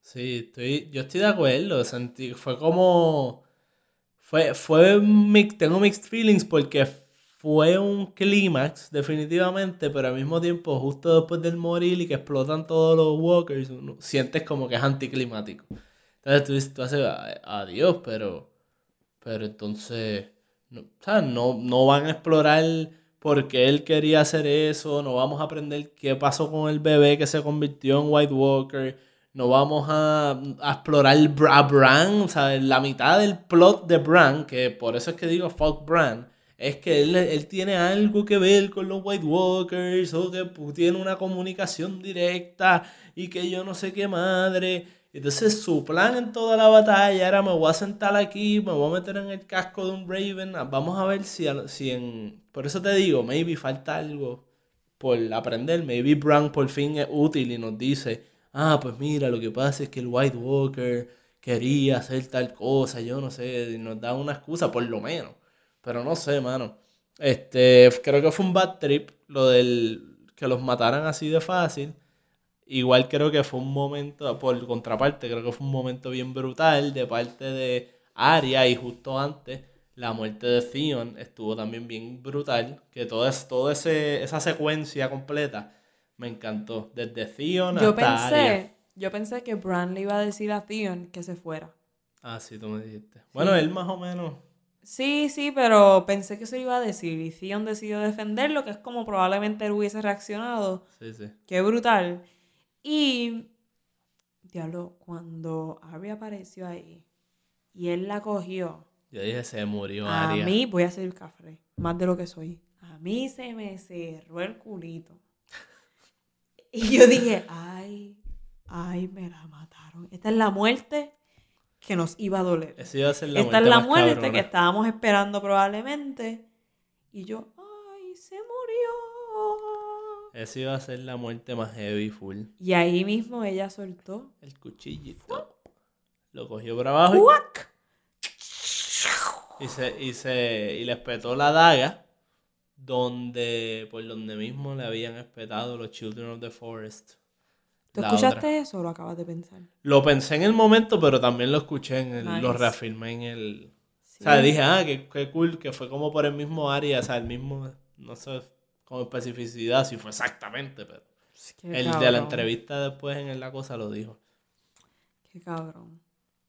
Sí, 0.00 0.44
estoy, 0.46 0.90
yo 0.90 1.02
estoy 1.02 1.20
de 1.20 1.26
acuerdo. 1.26 1.84
Sentí, 1.84 2.34
fue 2.34 2.58
como. 2.58 3.42
Fue, 4.18 4.54
fue 4.54 5.00
tengo 5.58 5.78
mixed 5.80 6.04
feelings 6.04 6.44
porque 6.44 6.86
fue 7.38 7.78
un 7.78 8.06
clímax, 8.12 8.90
definitivamente, 8.90 9.90
pero 9.90 10.08
al 10.08 10.14
mismo 10.14 10.40
tiempo, 10.40 10.78
justo 10.80 11.20
después 11.20 11.42
del 11.42 11.56
morir 11.56 12.00
y 12.00 12.06
que 12.08 12.14
explotan 12.14 12.66
todos 12.66 12.96
los 12.96 13.18
walkers, 13.20 13.70
sientes 13.98 14.42
como 14.44 14.68
que 14.68 14.76
es 14.76 14.82
anticlimático. 14.82 15.64
Entonces 16.24 16.68
tú, 16.68 16.74
tú 16.76 16.82
haces 16.82 17.00
"A- 17.04 17.40
adiós, 17.62 17.98
pero. 18.04 18.50
Pero 19.24 19.44
entonces. 19.44 20.26
No, 20.70 20.84
¿sabes? 21.00 21.24
No, 21.30 21.54
no 21.58 21.86
van 21.86 22.06
a 22.06 22.10
explorar 22.12 22.64
por 23.22 23.46
qué 23.46 23.68
él 23.68 23.84
quería 23.84 24.20
hacer 24.20 24.48
eso, 24.48 25.00
no 25.02 25.14
vamos 25.14 25.40
a 25.40 25.44
aprender 25.44 25.92
qué 25.94 26.16
pasó 26.16 26.50
con 26.50 26.68
el 26.68 26.80
bebé 26.80 27.16
que 27.16 27.28
se 27.28 27.40
convirtió 27.40 28.00
en 28.00 28.06
White 28.10 28.34
Walker, 28.34 28.98
no 29.32 29.48
vamos 29.48 29.86
a, 29.88 30.32
a 30.60 30.72
explorar 30.72 31.16
a 31.48 31.62
Bran, 31.62 32.22
o 32.22 32.28
sea, 32.28 32.58
la 32.60 32.80
mitad 32.80 33.20
del 33.20 33.38
plot 33.38 33.86
de 33.86 33.98
Bran, 33.98 34.44
que 34.44 34.70
por 34.70 34.96
eso 34.96 35.12
es 35.12 35.16
que 35.16 35.28
digo 35.28 35.48
fuck 35.50 35.86
Bran, 35.86 36.28
es 36.58 36.76
que 36.76 37.02
él, 37.02 37.14
él 37.14 37.46
tiene 37.46 37.76
algo 37.76 38.24
que 38.24 38.38
ver 38.38 38.70
con 38.70 38.88
los 38.88 39.00
White 39.04 39.24
Walkers, 39.24 40.14
o 40.14 40.30
que 40.32 40.44
tiene 40.74 41.00
una 41.00 41.16
comunicación 41.16 42.02
directa, 42.02 42.82
y 43.14 43.28
que 43.28 43.48
yo 43.48 43.62
no 43.64 43.74
sé 43.74 43.92
qué 43.92 44.08
madre. 44.08 44.86
Entonces 45.12 45.62
su 45.62 45.84
plan 45.84 46.16
en 46.16 46.32
toda 46.32 46.56
la 46.56 46.68
batalla 46.68 47.28
era 47.28 47.42
me 47.42 47.52
voy 47.52 47.70
a 47.70 47.74
sentar 47.74 48.16
aquí, 48.16 48.60
me 48.60 48.72
voy 48.72 48.90
a 48.90 49.00
meter 49.00 49.16
en 49.18 49.28
el 49.30 49.46
casco 49.46 49.86
de 49.86 49.92
un 49.92 50.08
Raven, 50.08 50.56
ah, 50.56 50.64
vamos 50.64 50.98
a 50.98 51.04
ver 51.04 51.24
si, 51.24 51.46
si 51.66 51.90
en... 51.90 52.42
Por 52.52 52.66
eso 52.66 52.80
te 52.80 52.94
digo, 52.94 53.22
maybe 53.22 53.56
falta 53.56 53.96
algo 53.96 54.44
por 54.98 55.18
aprender, 55.34 55.84
maybe 55.84 56.14
Bran 56.14 56.52
por 56.52 56.68
fin 56.68 56.98
es 56.98 57.08
útil 57.10 57.52
y 57.52 57.58
nos 57.58 57.76
dice, 57.76 58.24
ah, 58.52 58.78
pues 58.80 58.98
mira, 58.98 59.28
lo 59.28 59.40
que 59.40 59.50
pasa 59.50 59.84
es 59.84 59.88
que 59.90 60.00
el 60.00 60.06
White 60.08 60.36
Walker 60.36 61.08
quería 61.40 61.98
hacer 61.98 62.26
tal 62.28 62.54
cosa, 62.54 63.00
yo 63.00 63.20
no 63.20 63.30
sé, 63.30 63.72
y 63.72 63.78
nos 63.78 64.00
da 64.00 64.14
una 64.14 64.32
excusa 64.32 64.70
por 64.72 64.84
lo 64.84 65.00
menos, 65.00 65.32
pero 65.82 66.04
no 66.04 66.16
sé, 66.16 66.40
mano. 66.40 66.78
Este, 67.18 67.90
creo 68.02 68.22
que 68.22 68.32
fue 68.32 68.46
un 68.46 68.52
bad 68.54 68.78
trip 68.78 69.10
lo 69.28 69.48
del 69.48 70.16
que 70.36 70.48
los 70.48 70.62
mataran 70.62 71.06
así 71.06 71.28
de 71.28 71.40
fácil. 71.40 71.94
Igual 72.74 73.06
creo 73.06 73.30
que 73.30 73.44
fue 73.44 73.60
un 73.60 73.70
momento, 73.70 74.38
por 74.38 74.66
contraparte, 74.66 75.28
creo 75.28 75.44
que 75.44 75.52
fue 75.52 75.66
un 75.66 75.70
momento 75.70 76.08
bien 76.08 76.32
brutal 76.32 76.94
de 76.94 77.06
parte 77.06 77.44
de 77.44 77.90
Arya 78.14 78.66
y 78.66 78.76
justo 78.76 79.18
antes 79.18 79.60
la 79.94 80.14
muerte 80.14 80.46
de 80.46 80.62
Theon 80.62 81.18
estuvo 81.18 81.54
también 81.54 81.86
bien 81.86 82.22
brutal, 82.22 82.80
que 82.90 83.04
toda 83.04 83.30
todo 83.46 83.70
ese, 83.70 84.22
esa 84.22 84.40
secuencia 84.40 85.10
completa 85.10 85.74
me 86.16 86.28
encantó, 86.28 86.90
desde 86.94 87.26
Theon 87.26 87.78
Yo 87.78 87.90
hasta 87.90 87.94
pensé, 88.06 88.74
yo 88.94 89.10
pensé 89.10 89.42
que 89.42 89.54
Bran 89.54 89.92
le 89.92 90.00
iba 90.00 90.16
a 90.16 90.24
decir 90.24 90.50
a 90.50 90.64
Theon 90.64 91.08
que 91.08 91.22
se 91.22 91.36
fuera. 91.36 91.74
Ah, 92.22 92.40
sí, 92.40 92.58
tú 92.58 92.68
me 92.70 92.82
dijiste. 92.82 93.20
Bueno, 93.34 93.54
él 93.54 93.68
más 93.68 93.86
o 93.86 93.98
menos, 93.98 94.32
Sí, 94.82 95.28
sí, 95.28 95.52
pero 95.54 96.06
pensé 96.06 96.38
que 96.38 96.46
se 96.46 96.58
iba 96.58 96.78
a 96.78 96.80
decir 96.80 97.20
y 97.20 97.30
Theon 97.30 97.66
decidió 97.66 98.00
defenderlo, 98.00 98.64
que 98.64 98.70
es 98.70 98.78
como 98.78 99.04
probablemente 99.04 99.66
él 99.66 99.72
hubiese 99.72 100.00
reaccionado. 100.00 100.86
sí, 100.98 101.12
sí. 101.12 101.30
Qué 101.46 101.60
brutal. 101.60 102.22
Y, 102.82 103.46
diablo, 104.42 104.96
cuando 104.98 105.80
Arya 105.82 106.14
apareció 106.14 106.66
ahí 106.66 107.04
y 107.72 107.88
él 107.88 108.08
la 108.08 108.20
cogió, 108.20 108.86
Yo 109.10 109.22
dije, 109.22 109.44
se 109.44 109.64
murió 109.64 110.06
a 110.08 110.30
Arya. 110.30 110.44
mí, 110.44 110.66
voy 110.66 110.82
a 110.82 110.90
ser 110.90 111.12
café, 111.14 111.58
más 111.76 111.96
de 111.98 112.06
lo 112.06 112.16
que 112.16 112.26
soy. 112.26 112.60
A 112.80 112.98
mí 112.98 113.28
se 113.28 113.54
me 113.54 113.78
cerró 113.78 114.40
el 114.40 114.58
culito. 114.58 115.18
Y 116.72 116.96
yo 116.96 117.06
dije, 117.06 117.44
ay, 117.48 118.16
ay, 118.66 119.06
me 119.08 119.28
la 119.28 119.46
mataron. 119.46 120.08
Esta 120.10 120.30
es 120.30 120.36
la 120.36 120.50
muerte 120.50 121.12
que 121.80 121.96
nos 121.96 122.14
iba 122.18 122.40
a 122.40 122.42
doler. 122.42 122.74
Esa 122.78 122.98
iba 122.98 123.10
a 123.10 123.14
ser 123.14 123.28
la 123.28 123.40
Esta 123.40 123.58
es 123.58 123.66
la 123.66 123.80
muerte 123.80 124.14
cabrona. 124.14 124.32
que 124.32 124.38
estábamos 124.38 124.86
esperando 124.86 125.42
probablemente. 125.42 126.48
Y 127.12 127.24
yo. 127.24 127.52
Esa 130.32 130.60
iba 130.60 130.74
a 130.74 130.80
ser 130.80 131.00
la 131.00 131.16
muerte 131.16 131.54
más 131.54 131.74
heavy, 131.74 132.08
full. 132.10 132.44
Y 132.58 132.72
ahí 132.72 133.04
mismo 133.04 133.44
ella 133.44 133.68
soltó. 133.68 134.32
El 134.40 134.58
cuchillito. 134.58 135.56
Lo 136.32 136.48
cogió 136.48 136.74
por 136.74 136.88
abajo 136.88 137.16
y- 137.16 137.20
¡Cuac! 137.20 137.72
y, 139.60 139.68
se, 139.68 140.02
y, 140.02 140.14
se, 140.14 140.76
y 140.80 140.84
le 140.84 140.92
espetó 140.92 141.36
la 141.36 141.52
daga 141.52 142.06
donde, 142.76 143.86
por 143.90 144.06
donde 144.06 144.34
mismo 144.36 144.74
le 144.74 144.84
habían 144.84 145.16
espetado 145.16 145.76
los 145.76 145.90
Children 145.90 146.30
of 146.30 146.40
the 146.40 146.50
Forest. 146.50 147.14
¿Tú 147.92 148.00
escuchaste 148.00 148.38
otra. 148.38 148.58
eso 148.58 148.80
o 148.80 148.82
lo 148.82 148.88
acabas 148.88 149.18
de 149.18 149.24
pensar? 149.26 149.60
Lo 149.82 150.02
pensé 150.02 150.36
en 150.36 150.42
el 150.42 150.54
momento, 150.54 150.98
pero 150.98 151.20
también 151.20 151.52
lo 151.52 151.58
escuché 151.58 152.00
en 152.00 152.14
el, 152.14 152.40
lo 152.40 152.54
reafirmé 152.54 153.12
en 153.12 153.22
el... 153.22 153.72
Sí. 154.02 154.18
O 154.20 154.24
sea, 154.24 154.38
dije, 154.38 154.62
ah, 154.62 154.82
qué, 154.84 155.08
qué 155.12 155.30
cool, 155.30 155.58
que 155.58 155.72
fue 155.72 155.90
como 155.90 156.10
por 156.10 156.24
el 156.24 156.32
mismo 156.32 156.70
área, 156.72 157.00
o 157.00 157.02
sea, 157.02 157.18
el 157.18 157.24
mismo, 157.24 157.70
no 157.98 158.16
sé, 158.16 158.40
con 158.92 159.00
especificidad 159.00 159.86
si 159.86 159.96
fue 159.96 160.10
exactamente, 160.10 160.84
pero 160.84 161.02
Qué 161.56 161.80
el 161.80 161.98
de 161.98 162.12
la 162.12 162.18
entrevista 162.18 162.90
después 162.90 163.16
en 163.16 163.40
la 163.40 163.50
cosa 163.50 163.78
lo 163.78 163.90
dijo. 163.90 164.18
Qué 165.30 165.40
cabrón. 165.40 165.98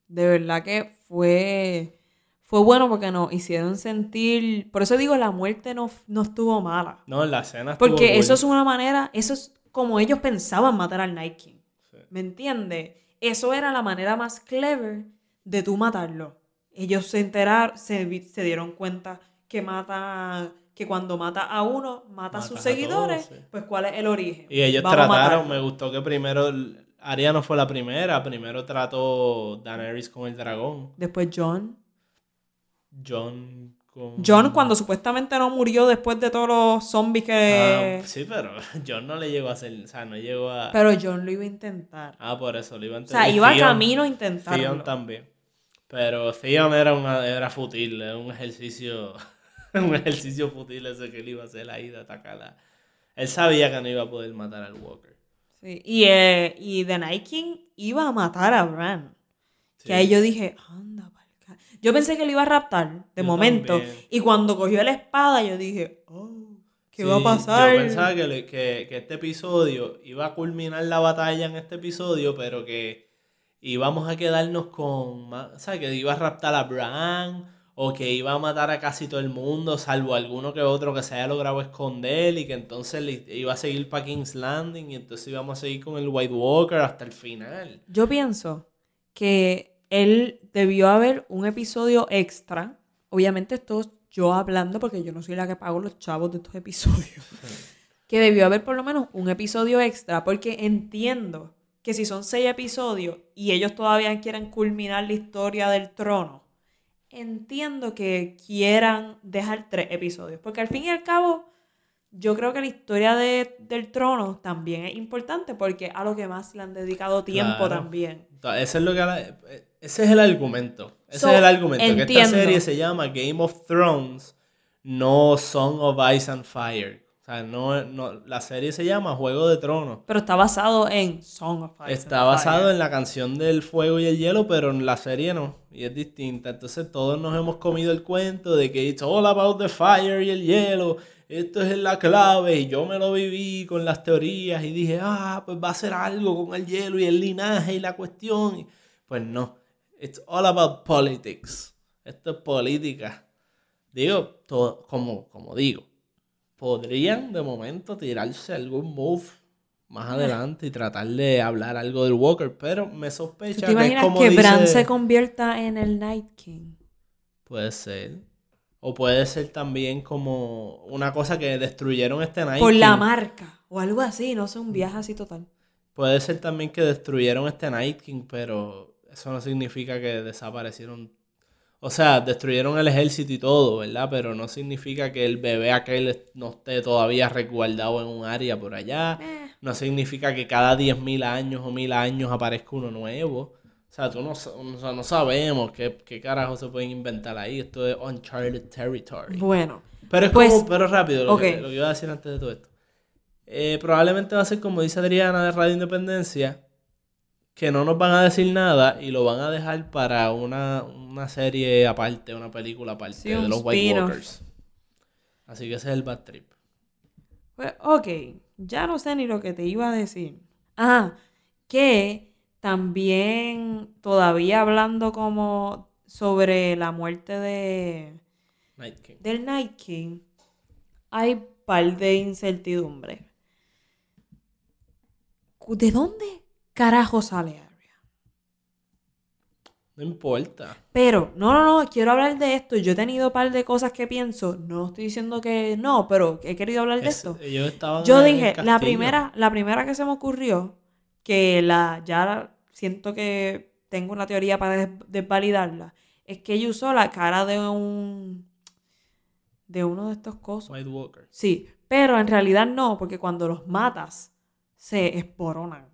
De 0.09 0.27
verdad 0.27 0.61
que 0.61 0.93
fue, 1.07 2.01
fue 2.41 2.59
bueno 2.59 2.89
porque 2.89 3.11
nos 3.11 3.31
hicieron 3.31 3.77
sentir. 3.77 4.69
Por 4.71 4.81
eso 4.81 4.97
digo, 4.97 5.15
la 5.15 5.31
muerte 5.31 5.73
no, 5.73 5.89
no 6.07 6.23
estuvo 6.23 6.59
mala. 6.59 6.99
No, 7.07 7.23
la 7.23 7.39
escena 7.39 7.71
estuvo 7.71 7.87
Porque 7.87 8.17
eso 8.17 8.33
es 8.33 8.43
una 8.43 8.65
manera, 8.65 9.09
eso 9.13 9.31
es 9.31 9.53
como 9.71 10.01
ellos 10.01 10.19
pensaban 10.19 10.75
matar 10.75 10.99
al 10.99 11.15
Night 11.15 11.37
King. 11.37 11.59
Sí. 11.89 11.97
¿Me 12.09 12.19
entiendes? 12.19 12.91
Eso 13.21 13.53
era 13.53 13.71
la 13.71 13.81
manera 13.81 14.17
más 14.17 14.41
clever 14.41 15.05
de 15.45 15.63
tú 15.63 15.77
matarlo. 15.77 16.35
Ellos 16.73 17.07
se 17.07 17.21
enteraron, 17.21 17.77
se, 17.77 18.21
se 18.25 18.43
dieron 18.43 18.73
cuenta 18.73 19.21
que 19.47 19.61
mata, 19.61 20.51
que 20.74 20.88
cuando 20.88 21.17
mata 21.17 21.41
a 21.41 21.61
uno, 21.61 22.05
mata 22.09 22.39
a 22.39 22.41
sus 22.41 22.59
a 22.59 22.61
seguidores, 22.61 23.28
todos, 23.28 23.39
sí. 23.39 23.45
pues 23.51 23.63
cuál 23.63 23.86
es 23.86 23.93
el 23.93 24.07
origen. 24.07 24.47
Y 24.49 24.61
ellos 24.61 24.82
Vamos 24.84 25.07
trataron, 25.07 25.47
me 25.47 25.59
gustó 25.59 25.91
que 25.91 26.01
primero, 26.01 26.51
Arya 26.99 27.32
no 27.34 27.43
fue 27.43 27.57
la 27.57 27.67
primera, 27.67 28.24
primero 28.24 28.65
trató 28.65 29.57
Daenerys 29.57 30.09
con 30.09 30.28
el 30.28 30.36
dragón, 30.36 30.93
Después 30.97 31.30
John. 31.34 31.78
John 33.07 33.76
con... 33.93 34.24
John 34.26 34.51
cuando 34.51 34.76
supuestamente 34.76 35.38
no 35.38 35.49
murió 35.49 35.86
después 35.86 36.19
de 36.19 36.30
todos 36.32 36.47
los 36.47 36.89
zombies 36.89 37.26
que... 37.26 37.99
Ah, 38.01 38.07
sí, 38.07 38.26
pero 38.28 38.51
John 38.88 39.05
no 39.05 39.15
le 39.15 39.30
llegó 39.30 39.49
a 39.49 39.53
hacer, 39.53 39.74
o 39.84 39.88
sea, 39.88 40.05
no 40.05 40.15
llegó 40.17 40.49
a... 40.49 40.71
Pero 40.71 40.91
John 40.99 41.26
lo 41.26 41.32
iba 41.32 41.43
a 41.43 41.47
intentar. 41.47 42.15
Ah, 42.19 42.38
por 42.38 42.55
eso 42.55 42.78
lo 42.78 42.86
iba 42.86 42.97
a 42.97 43.01
O 43.01 43.07
sea, 43.07 43.30
intentar. 43.30 43.36
Iba 43.36 43.53
Theon- 43.53 43.67
camino 43.67 44.03
a 44.03 44.07
intentarlo. 44.07 44.63
Theon 44.63 44.84
también. 44.84 45.30
Pero 45.88 46.34
Theon 46.34 46.74
era, 46.74 46.93
una, 46.95 47.26
era 47.28 47.51
fútil, 47.51 48.01
era 48.01 48.17
un 48.17 48.32
ejercicio, 48.32 49.13
un 49.88 49.95
ejercicio 49.95 50.49
fútil 50.51 50.86
ese 50.86 51.09
que 51.11 51.19
él 51.19 51.30
iba 51.30 51.43
a 51.43 51.45
hacer 51.45 51.69
ahí 51.69 51.89
de 51.89 51.97
atacar 51.99 52.41
a... 52.41 52.57
Él 53.15 53.28
sabía 53.28 53.71
que 53.71 53.82
no 53.82 53.88
iba 53.89 54.01
a 54.03 54.09
poder 54.09 54.34
matar 54.34 54.63
al 54.63 54.74
Walker. 54.74 55.15
Sí, 55.61 55.82
Y, 55.86 56.03
eh, 56.05 56.55
y 56.59 56.84
The 56.86 56.97
Night 56.97 57.28
King 57.28 57.55
iba 57.76 58.07
a 58.07 58.11
matar 58.11 58.53
a 58.53 58.63
Bran. 58.65 59.15
Sí. 59.78 59.88
Que 59.88 59.93
ahí 59.93 60.07
yo 60.09 60.19
dije, 60.21 60.55
anda, 60.69 61.09
pa'l 61.11 61.28
ca-". 61.45 61.57
Yo 61.82 61.93
pensé 61.93 62.17
que 62.17 62.26
lo 62.26 62.32
iba 62.32 62.41
a 62.41 62.45
raptar, 62.45 63.05
de 63.15 63.21
Yo 63.21 63.24
momento. 63.24 63.78
también. 63.78 63.97
Y 64.09 64.19
cuando 64.19 64.57
cogió 64.57 64.84
la 64.84 64.91
espada, 64.91 65.43
yo 65.43 65.57
dije, 65.57 66.03
oh, 66.07 66.57
¿qué 66.91 67.03
Sí, 67.03 67.07
va 67.07 67.17
a 67.17 67.24
pasar? 67.24 67.74
Yo 67.74 67.80
pensaba 67.82 68.15
que, 68.15 68.28
le- 68.28 68.45
que, 68.45 68.86
que 68.89 68.97
este 68.97 69.13
episodio 69.15 69.99
iba 70.03 70.26
a 70.26 70.34
culminar 70.36 70.84
la 70.86 70.99
batalla 70.99 71.45
en 71.45 71.55
este 71.55 71.76
episodio, 71.76 72.36
pero 72.36 72.65
que 72.65 73.09
íbamos 73.61 74.09
a 74.09 74.15
quedarnos 74.17 74.67
con 74.67 75.30
más. 75.30 75.51
O 75.55 75.59
sea, 75.59 75.80
que 75.80 75.93
iba 75.93 76.13
a 76.13 76.17
raptar 76.17 76.55
a 76.55 76.63
Bran 76.63 77.45
o 77.76 77.93
que 77.93 78.11
iba 78.13 78.32
a 78.32 78.39
matar 78.39 78.69
a 78.69 78.80
casi 78.80 79.07
todo 79.07 79.19
el 79.19 79.30
mundo, 79.30 79.78
salvo 79.78 80.13
alguno 80.15 80.53
que 80.53 80.61
otro 80.61 80.93
que 80.93 81.01
se 81.03 81.15
haya 81.15 81.28
logrado 81.28 81.59
esconder 81.61 82.38
y 82.38 82.45
que 82.45 82.53
entonces 82.53 83.01
le- 83.01 83.26
iba 83.36 83.53
a 83.53 83.57
seguir 83.57 83.89
para 83.89 84.05
King's 84.05 84.36
Landing 84.36 84.91
y 84.91 84.95
entonces 84.95 85.28
íbamos 85.28 85.57
a 85.57 85.61
seguir 85.61 85.84
con 85.84 85.97
el 85.97 86.07
White 86.07 86.34
Walker 86.34 86.78
hasta 86.80 87.03
el 87.05 87.11
final. 87.11 87.82
Yo 87.88 88.07
pienso 88.07 88.69
que 89.13 89.76
él 89.89 90.39
debió 90.53 90.89
haber 90.89 91.26
un 91.30 91.45
episodio 91.45 92.07
extra. 92.09 92.80
Obviamente 93.09 93.55
esto 93.55 93.82
es 93.82 93.89
yo 94.11 94.34
hablando 94.34 94.80
porque 94.80 95.03
yo 95.03 95.11
no 95.11 95.24
soy 95.24 95.36
la 95.36 95.47
que 95.47 95.55
pago 95.55 95.80
los 95.80 95.97
chavos 95.97 96.32
de 96.32 96.38
estos 96.38 96.53
episodios. 96.55 97.26
que 98.07 98.19
debió 98.19 98.45
haber 98.45 98.63
por 98.63 98.76
lo 98.76 98.84
menos 98.84 99.07
un 99.13 99.30
episodio 99.30 99.82
extra 99.82 100.24
porque 100.24 100.57
entiendo 100.61 101.55
que 101.82 101.93
si 101.95 102.05
son 102.05 102.24
seis 102.24 102.45
episodios 102.45 103.17
y 103.36 103.51
ellos 103.51 103.74
todavía 103.76 104.21
quieren 104.21 104.51
culminar 104.51 105.03
la 105.05 105.13
historia 105.13 105.67
del 105.69 105.89
trono, 105.91 106.42
entiendo 107.14 107.95
que 107.95 108.36
quieran 108.45 109.18
dejar 109.24 109.68
tres 109.70 109.88
episodios. 109.91 110.39
Porque 110.41 110.61
al 110.61 110.68
fin 110.68 110.84
y 110.84 110.89
al 110.89 111.03
cabo, 111.03 111.51
yo 112.11 112.36
creo 112.36 112.53
que 112.53 112.61
la 112.61 112.68
historia 112.68 113.16
de- 113.16 113.55
del 113.59 113.91
trono 113.91 114.39
también 114.43 114.86
es 114.86 114.95
importante 114.95 115.55
porque 115.55 115.91
a 115.93 116.03
lo 116.03 116.16
que 116.16 116.28
más 116.28 116.53
le 116.55 116.64
han 116.64 116.74
dedicado 116.74 117.24
tiempo 117.24 117.57
Claro. 117.57 117.76
también. 117.76 118.28
Entonces, 118.32 118.64
Ese 118.64 118.78
es, 118.80 118.84
lo 118.84 118.91
que 118.93 118.99
la- 118.99 119.20
ese 119.82 120.03
es 120.03 120.09
el 120.11 120.20
argumento. 120.20 120.97
Ese 121.07 121.20
So, 121.20 121.30
es 121.30 121.38
el 121.38 121.45
argumento. 121.45 121.95
Que 121.95 122.01
esta 122.03 122.26
serie 122.26 122.59
se 122.61 122.76
llama 122.76 123.07
Game 123.07 123.36
of 123.41 123.66
Thrones, 123.66 124.36
no 124.84 125.38
Song 125.38 125.78
of 125.80 125.97
Ice 126.14 126.30
and 126.30 126.43
Fire. 126.43 127.02
O 127.24 127.26
sea, 127.26 127.41
no, 127.41 127.86
no, 127.86 128.19
la 128.26 128.41
serie 128.41 128.74
se 128.74 128.84
llama 128.84 129.15
Juego 129.15 129.47
de 129.47 129.55
Tronos. 129.55 129.99
Pero 130.05 130.19
está 130.19 130.36
basado 130.36 130.89
en 130.89 131.24
Song 131.24 131.63
of 131.63 131.71
Ice 131.86 131.93
Está 131.93 132.24
and 132.24 132.32
basado 132.32 132.69
en 132.69 132.78
la 132.78 132.89
canción 132.89 133.38
del 133.38 133.63
fuego 133.63 133.97
y 133.97 134.07
el 134.07 134.17
hielo, 134.17 134.45
pero 134.45 134.71
en 134.71 134.86
la 134.86 134.97
serie 134.97 135.34
no. 135.34 135.55
Y 135.71 135.86
es 135.86 135.95
distinta. 135.95 136.49
Entonces 136.49 136.91
todos 136.91 137.17
nos 137.17 137.34
hemos 137.34 137.55
comido 137.55 137.93
el 137.93 138.03
cuento 138.03 138.57
de 138.57 138.74
que 138.74 138.84
it's 138.84 139.01
all 139.01 139.26
about 139.26 139.57
the 139.57 139.69
fire 139.69 140.21
y 140.21 140.32
el 140.32 140.43
hielo. 140.43 140.97
Esto 141.30 141.61
es 141.61 141.78
la 141.78 141.97
clave. 141.97 142.59
Y 142.59 142.67
yo 142.67 142.86
me 142.86 142.99
lo 142.99 143.13
viví 143.13 143.65
con 143.67 143.86
las 143.86 144.03
teorías 144.03 144.61
y 144.61 144.74
dije, 144.74 144.99
ah, 145.01 145.43
pues 145.45 145.57
va 145.63 145.69
a 145.69 145.76
ser 145.76 145.93
algo 145.93 146.45
con 146.47 146.55
el 146.55 146.65
hielo 146.65 146.99
y 146.99 147.05
el 147.05 147.21
linaje 147.21 147.76
y 147.76 147.80
la 147.80 147.95
cuestión. 147.95 148.67
Pues 149.05 149.21
no. 149.21 149.55
It's 149.97 150.21
all 150.28 150.45
about 150.45 150.84
politics. 150.84 151.74
Esto 152.03 152.32
es 152.32 152.38
política. 152.39 153.26
Digo, 153.93 154.41
todo, 154.45 154.86
como, 154.88 155.30
como 155.30 155.55
digo, 155.55 155.84
podrían 156.64 157.34
de 157.34 157.41
momento 157.41 157.97
tirarse 157.97 158.53
algún 158.53 158.95
move 158.95 159.26
más 159.89 160.11
adelante 160.11 160.68
y 160.68 160.72
tratar 160.72 161.05
de 161.05 161.41
hablar 161.41 161.76
algo 161.76 162.05
del 162.05 162.14
Walker, 162.14 162.57
pero 162.57 162.88
me 162.88 163.09
¿Tú 163.09 163.18
sospecha 163.18 163.68
te 163.68 163.76
que 163.76 163.88
es 163.88 164.01
como 164.01 164.18
que 164.18 164.30
dice... 164.30 164.41
Bran 164.41 164.66
se 164.66 164.86
convierta 164.86 165.61
en 165.61 165.78
el 165.78 165.99
Night 165.99 166.36
King? 166.36 166.76
Puede 167.43 167.70
ser. 167.74 168.22
O 168.80 168.93
puede 168.93 169.26
ser 169.26 169.49
también 169.49 169.99
como 169.99 170.86
una 170.86 171.11
cosa 171.11 171.38
que 171.38 171.57
destruyeron 171.57 172.24
este 172.24 172.45
Night 172.45 172.61
Por 172.61 172.74
la 172.74 172.93
King. 172.93 172.99
marca 172.99 173.59
o 173.68 173.82
algo 173.82 173.99
así, 173.99 174.34
no 174.34 174.47
sé, 174.47 174.59
un 174.59 174.72
viaje 174.72 174.95
así 174.95 175.16
total. 175.16 175.45
Puede 175.91 176.22
ser 176.22 176.39
también 176.39 176.70
que 176.70 176.82
destruyeron 176.82 177.45
este 177.45 177.70
Night 177.70 177.99
King, 177.99 178.24
pero 178.26 178.95
eso 179.11 179.34
no 179.34 179.41
significa 179.41 179.99
que 179.99 180.22
desaparecieron. 180.22 181.11
O 181.86 181.89
sea, 181.89 182.21
destruyeron 182.21 182.79
el 182.79 182.88
ejército 182.88 183.34
y 183.34 183.38
todo, 183.38 183.79
¿verdad? 183.79 184.07
Pero 184.09 184.34
no 184.34 184.47
significa 184.47 185.11
que 185.11 185.25
el 185.25 185.36
bebé 185.36 185.73
aquel 185.73 186.17
no 186.34 186.51
esté 186.51 186.81
todavía 186.81 187.27
resguardado 187.27 188.01
en 188.01 188.07
un 188.07 188.23
área 188.23 188.57
por 188.57 188.73
allá. 188.73 189.19
Eh. 189.21 189.51
No 189.59 189.73
significa 189.73 190.34
que 190.34 190.47
cada 190.47 190.77
10.000 190.77 191.25
años 191.25 191.61
o 191.61 191.71
1.000 191.71 191.91
años 191.93 192.31
aparezca 192.31 192.69
uno 192.71 192.89
nuevo. 192.89 193.39
O 193.39 193.55
sea, 193.89 194.09
tú 194.09 194.21
no, 194.21 194.31
o 194.31 194.36
sea, 194.79 194.93
no 194.93 195.03
sabemos 195.03 195.73
qué, 195.73 195.97
qué 196.05 196.21
carajo 196.21 196.55
se 196.55 196.69
pueden 196.69 196.89
inventar 196.89 197.38
ahí. 197.38 197.59
Esto 197.59 197.86
es 197.86 197.97
uncharted 198.01 198.69
territory. 198.69 199.36
Bueno, 199.36 199.81
Pero 200.09 200.27
es 200.27 200.31
Pues, 200.31 200.53
como, 200.53 200.65
pero 200.65 200.88
rápido, 200.88 201.25
lo, 201.25 201.38
que, 201.38 201.59
lo 201.59 201.67
que 201.67 201.75
iba 201.75 201.88
a 201.88 201.89
decir 201.89 202.09
antes 202.09 202.31
de 202.31 202.39
todo 202.39 202.51
esto. 202.51 202.69
Eh, 203.45 203.77
probablemente 203.81 204.36
va 204.36 204.41
a 204.41 204.45
ser 204.45 204.61
como 204.61 204.81
dice 204.81 205.01
Adriana 205.01 205.43
de 205.43 205.51
Radio 205.51 205.73
Independencia, 205.73 206.62
que 207.55 207.71
no 207.71 207.85
nos 207.85 207.97
van 207.97 208.11
a 208.11 208.23
decir 208.23 208.51
nada 208.53 209.01
y 209.01 209.11
lo 209.11 209.23
van 209.25 209.39
a 209.39 209.51
dejar 209.51 209.89
para 209.91 210.31
una, 210.31 210.83
una 210.83 211.29
serie 211.29 211.87
aparte, 211.87 212.33
una 212.35 212.51
película 212.51 212.93
aparte 212.93 213.29
Sí, 213.29 213.29
de 213.29 213.47
los 213.47 213.61
White. 213.63 213.93
Walkers. 213.93 214.41
Así 215.45 215.69
que 215.69 215.75
ese 215.75 215.87
es 215.89 215.93
el 215.93 216.03
bad 216.03 216.23
trip. 216.25 216.51
pues, 217.55 217.73
ok, 217.79 218.07
ya 218.57 218.87
no 218.87 218.99
sé 218.99 219.15
ni 219.15 219.27
lo 219.27 219.39
que 219.39 219.53
te 219.53 219.65
iba 219.65 219.89
a 219.89 219.95
decir. 219.95 220.39
Ah, 220.77 221.15
que 221.67 222.33
también 222.59 223.93
todavía 224.01 224.61
hablando 224.61 225.11
como 225.11 225.89
sobre 226.05 226.75
la 226.75 226.91
muerte 226.91 227.39
de 227.39 228.19
Night 228.77 228.99
King. 229.01 229.17
del 229.19 229.45
Night 229.45 229.75
King, 229.75 230.19
hay 231.11 231.35
par 231.65 231.97
de 231.97 232.15
incertidumbre. 232.15 233.29
¿De 235.67 235.91
dónde 235.91 236.42
carajo 236.74 237.21
sale 237.21 237.59
Arya? 237.59 237.69
No 239.95 240.03
importa. 240.03 240.76
Pero, 240.91 241.32
no, 241.36 241.53
no, 241.53 241.84
no, 241.84 241.89
quiero 241.89 242.11
hablar 242.11 242.39
de 242.39 242.55
esto. 242.55 242.76
Yo 242.78 242.93
he 242.93 242.95
tenido 242.95 243.32
par 243.32 243.51
de 243.51 243.63
cosas 243.63 243.91
que 243.91 244.07
pienso. 244.07 244.55
No 244.55 244.88
estoy 244.88 245.03
diciendo 245.05 245.39
que 245.39 245.78
no, 245.78 246.07
pero 246.07 246.39
he 246.43 246.55
querido 246.55 246.82
hablar 246.82 247.01
de 247.01 247.09
Es- 247.09 247.17
esto. 247.17 247.38
Yo 248.03 248.19
en 248.21 248.26
el 248.26 248.34
dije, 248.34 248.53
la 248.63 248.80
primera, 248.80 249.32
la 249.36 249.51
primera 249.51 249.86
que 249.86 249.93
se 249.93 250.03
me 250.03 250.11
ocurrió, 250.11 250.80
que 251.21 251.61
la 251.61 252.01
ya 252.03 252.55
siento 252.71 253.13
que 253.13 253.76
tengo 253.89 254.13
una 254.13 254.26
teoría 254.26 254.57
para 254.57 254.78
des- 254.78 254.99
desvalidarla, 255.07 255.93
es 256.26 256.39
que 256.39 256.53
ella 256.55 256.69
usó 256.69 256.91
la 256.93 257.11
cara 257.11 257.45
de 257.45 257.59
un 257.59 258.51
de 259.67 259.84
uno 259.84 260.07
de 260.07 260.13
estos 260.13 260.36
cosas. 260.36 260.71
White 260.71 260.89
Walker. 260.89 261.28
Sí, 261.30 261.67
pero 261.88 262.19
en 262.19 262.28
realidad 262.28 262.65
no, 262.65 262.97
porque 262.97 263.19
cuando 263.19 263.47
los 263.47 263.67
matas 263.67 264.34
se 264.76 265.17
esporonan. 265.17 265.92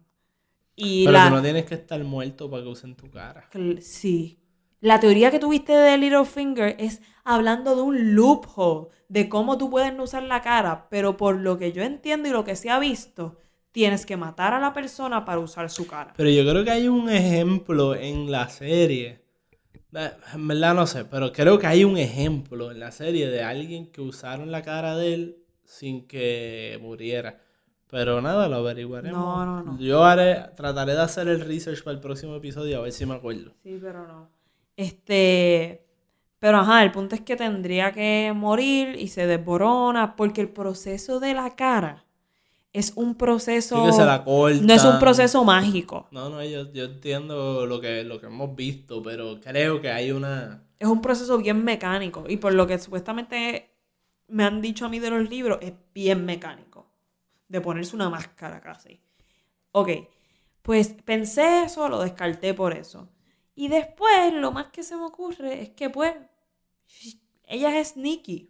Y 0.80 1.04
Pero 1.06 1.12
la 1.12 1.28
tú 1.28 1.36
no 1.36 1.42
tienes 1.42 1.66
que 1.66 1.76
estar 1.76 2.02
muerto 2.04 2.50
para 2.50 2.64
que 2.64 2.70
usen 2.70 2.96
tu 2.96 3.10
cara. 3.12 3.50
Sí. 3.82 4.40
La 4.80 5.02
teoría 5.02 5.30
que 5.30 5.40
tuviste 5.40 5.74
de 5.74 5.98
Littlefinger 5.98 6.78
es 6.80 7.02
hablando 7.26 7.76
de 7.76 7.82
un 7.82 8.16
loophole, 8.16 8.88
de 9.10 9.28
cómo 9.28 9.58
tú 9.58 9.70
puedes 9.70 9.94
no 9.94 10.04
usar 10.04 10.24
la 10.24 10.42
cara, 10.42 10.88
pero 10.90 11.18
por 11.18 11.36
lo 11.36 11.58
que 11.58 11.74
yo 11.74 11.84
entiendo 11.84 12.30
y 12.30 12.32
lo 12.32 12.46
que 12.46 12.56
se 12.56 12.70
ha 12.70 12.80
visto, 12.80 13.38
tienes 13.74 14.06
que 14.06 14.16
matar 14.16 14.54
a 14.54 14.60
la 14.60 14.74
persona 14.74 15.26
para 15.26 15.40
usar 15.40 15.70
su 15.70 15.86
cara. 15.86 16.14
Pero 16.16 16.30
yo 16.30 16.50
creo 16.50 16.64
que 16.64 16.72
hay 16.72 16.88
un 16.88 17.10
ejemplo 17.10 17.94
en 17.94 18.32
la 18.32 18.48
serie. 18.48 19.22
En 20.34 20.48
verdad 20.48 20.76
no 20.76 20.88
sé, 20.88 21.04
pero 21.04 21.34
creo 21.34 21.60
que 21.60 21.68
hay 21.68 21.84
un 21.84 21.98
ejemplo 21.98 22.72
en 22.72 22.80
la 22.80 22.92
serie 22.92 23.28
de 23.28 23.44
alguien 23.44 23.92
que 23.92 24.00
usaron 24.00 24.50
la 24.50 24.62
cara 24.62 24.96
de 24.96 25.14
él 25.14 25.44
sin 25.66 26.08
que 26.08 26.80
muriera. 26.82 27.42
Pero 27.90 28.22
nada, 28.22 28.48
lo 28.48 28.58
averiguaremos. 28.58 29.20
No, 29.20 29.46
no, 29.46 29.64
no. 29.64 29.80
Yo 29.80 30.04
haré, 30.04 30.52
trataré 30.56 30.94
de 30.94 31.02
hacer 31.02 31.28
el 31.28 31.42
research 31.42 31.84
para 31.84 31.96
el 31.96 32.02
próximo 32.02 32.36
episodio 32.36 32.78
a 32.78 32.82
ver 32.82 32.92
si 32.92 33.06
me 33.06 33.16
acuerdo. 33.16 33.54
Sí, 33.64 33.80
pero 33.82 34.08
no. 34.08 34.30
Este. 34.76 35.86
Pero 36.38 36.60
ajá, 36.60 36.84
el 36.84 36.92
punto 36.92 37.16
es 37.16 37.22
que 37.22 37.36
tendría 37.36 37.92
que 37.92 38.32
morir 38.36 38.96
y 38.98 39.08
se 39.08 39.28
desborona, 39.28 40.16
porque 40.16 40.42
el 40.42 40.50
proceso 40.50 41.20
de 41.20 41.34
la 41.34 41.56
cara 41.56 42.06
es 42.72 42.94
un 42.96 43.16
proceso. 43.16 43.78
Sí 43.78 43.88
que 43.88 43.94
se 43.94 44.06
la 44.06 44.24
cortan. 44.24 44.66
no 44.66 44.74
es 44.74 44.86
un 44.86 45.00
proceso 45.00 45.44
mágico. 45.44 46.08
No, 46.12 46.30
no, 46.30 46.44
yo, 46.44 46.72
yo 46.72 46.86
entiendo 46.86 47.66
lo 47.66 47.82
que, 47.82 48.04
lo 48.04 48.20
que 48.20 48.28
hemos 48.28 48.56
visto, 48.56 49.02
pero 49.02 49.40
creo 49.42 49.82
que 49.82 49.92
hay 49.92 50.12
una... 50.12 50.64
Es 50.78 50.88
un 50.88 51.02
proceso 51.02 51.38
bien 51.40 51.64
mecánico. 51.64 52.24
Y 52.30 52.38
por 52.38 52.54
lo 52.54 52.68
que 52.68 52.78
supuestamente 52.78 53.72
me 54.28 54.44
han 54.44 54.62
dicho 54.62 54.86
a 54.86 54.90
mí 54.90 55.00
de 55.00 55.10
los 55.10 55.30
libros, 55.30 55.58
es 55.62 55.74
bien 55.94 56.26
mecánico. 56.26 56.69
De 57.50 57.60
ponerse 57.60 57.96
una 57.96 58.10
máscara 58.10 58.62
casi. 58.62 59.02
Ok. 59.74 59.90
Pues 60.62 60.96
pensé 61.04 61.64
eso, 61.64 61.90
lo 61.90 62.00
descarté 62.02 62.54
por 62.54 62.74
eso. 62.74 63.10
Y 63.56 63.68
después, 63.68 64.34
lo 64.34 64.52
más 64.54 64.68
que 64.68 64.84
se 64.84 64.96
me 64.96 65.04
ocurre 65.04 65.62
es 65.62 65.70
que, 65.72 65.90
pues, 65.90 66.14
ella 67.46 67.78
es 67.80 67.90
sneaky. 67.90 68.50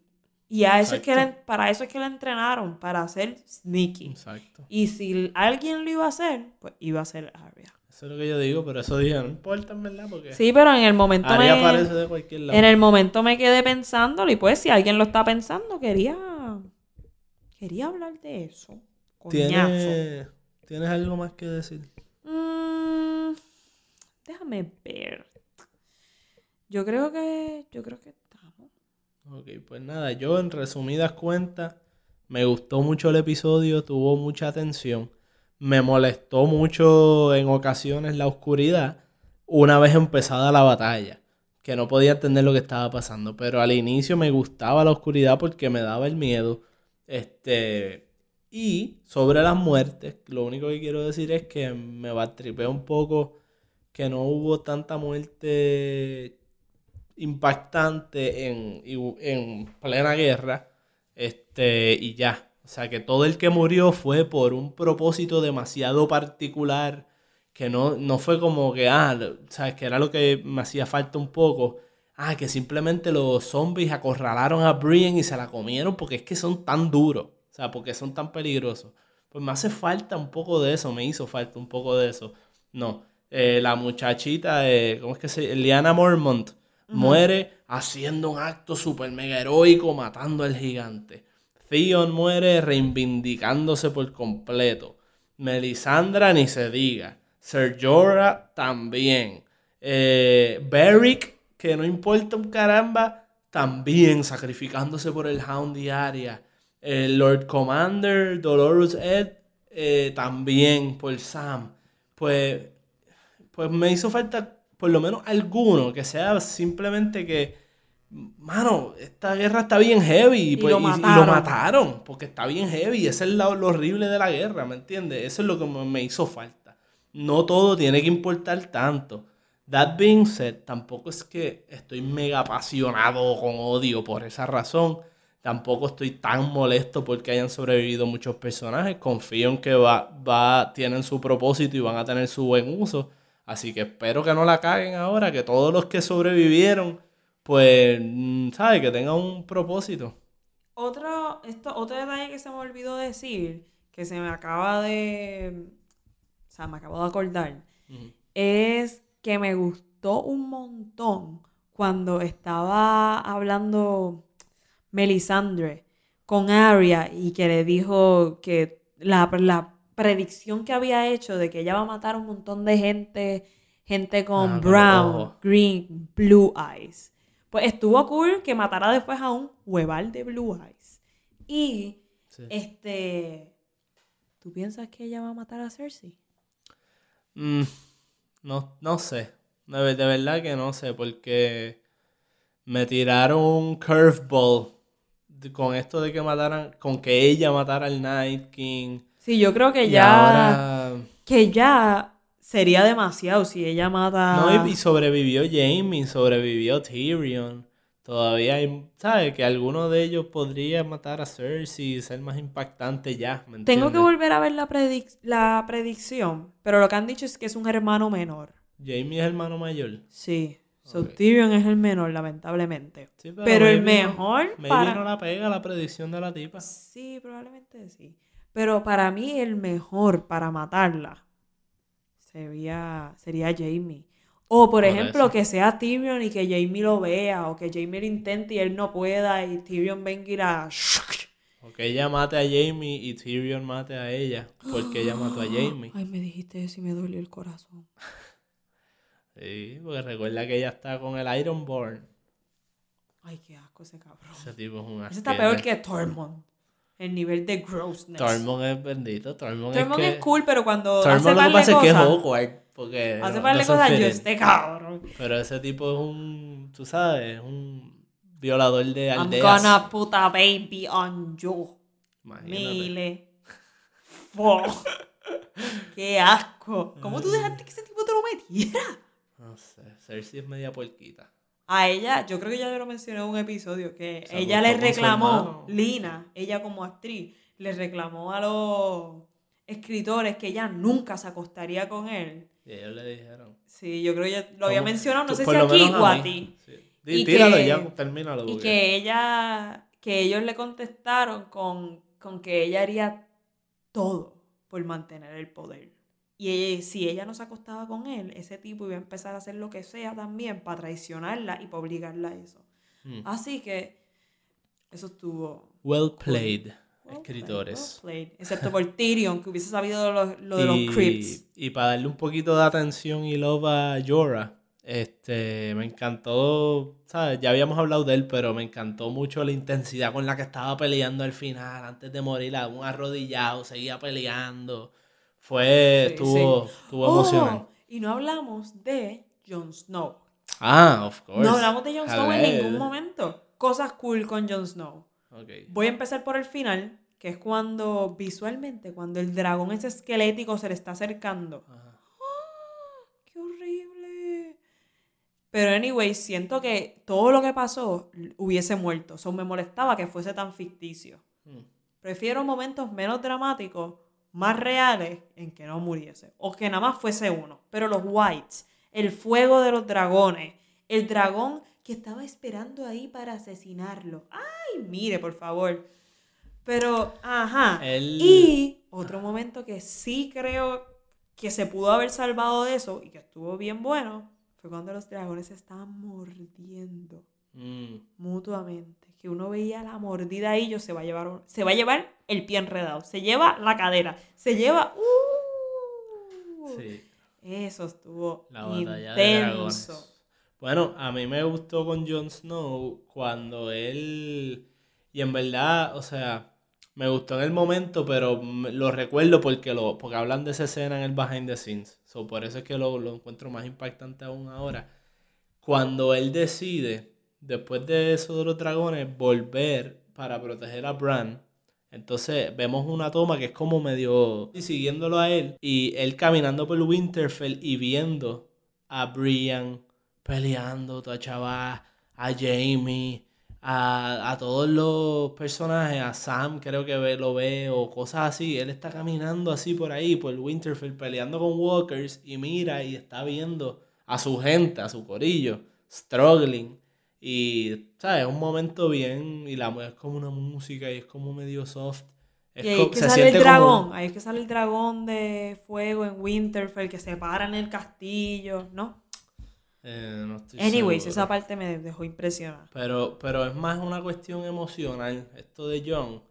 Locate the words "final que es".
346.45-347.37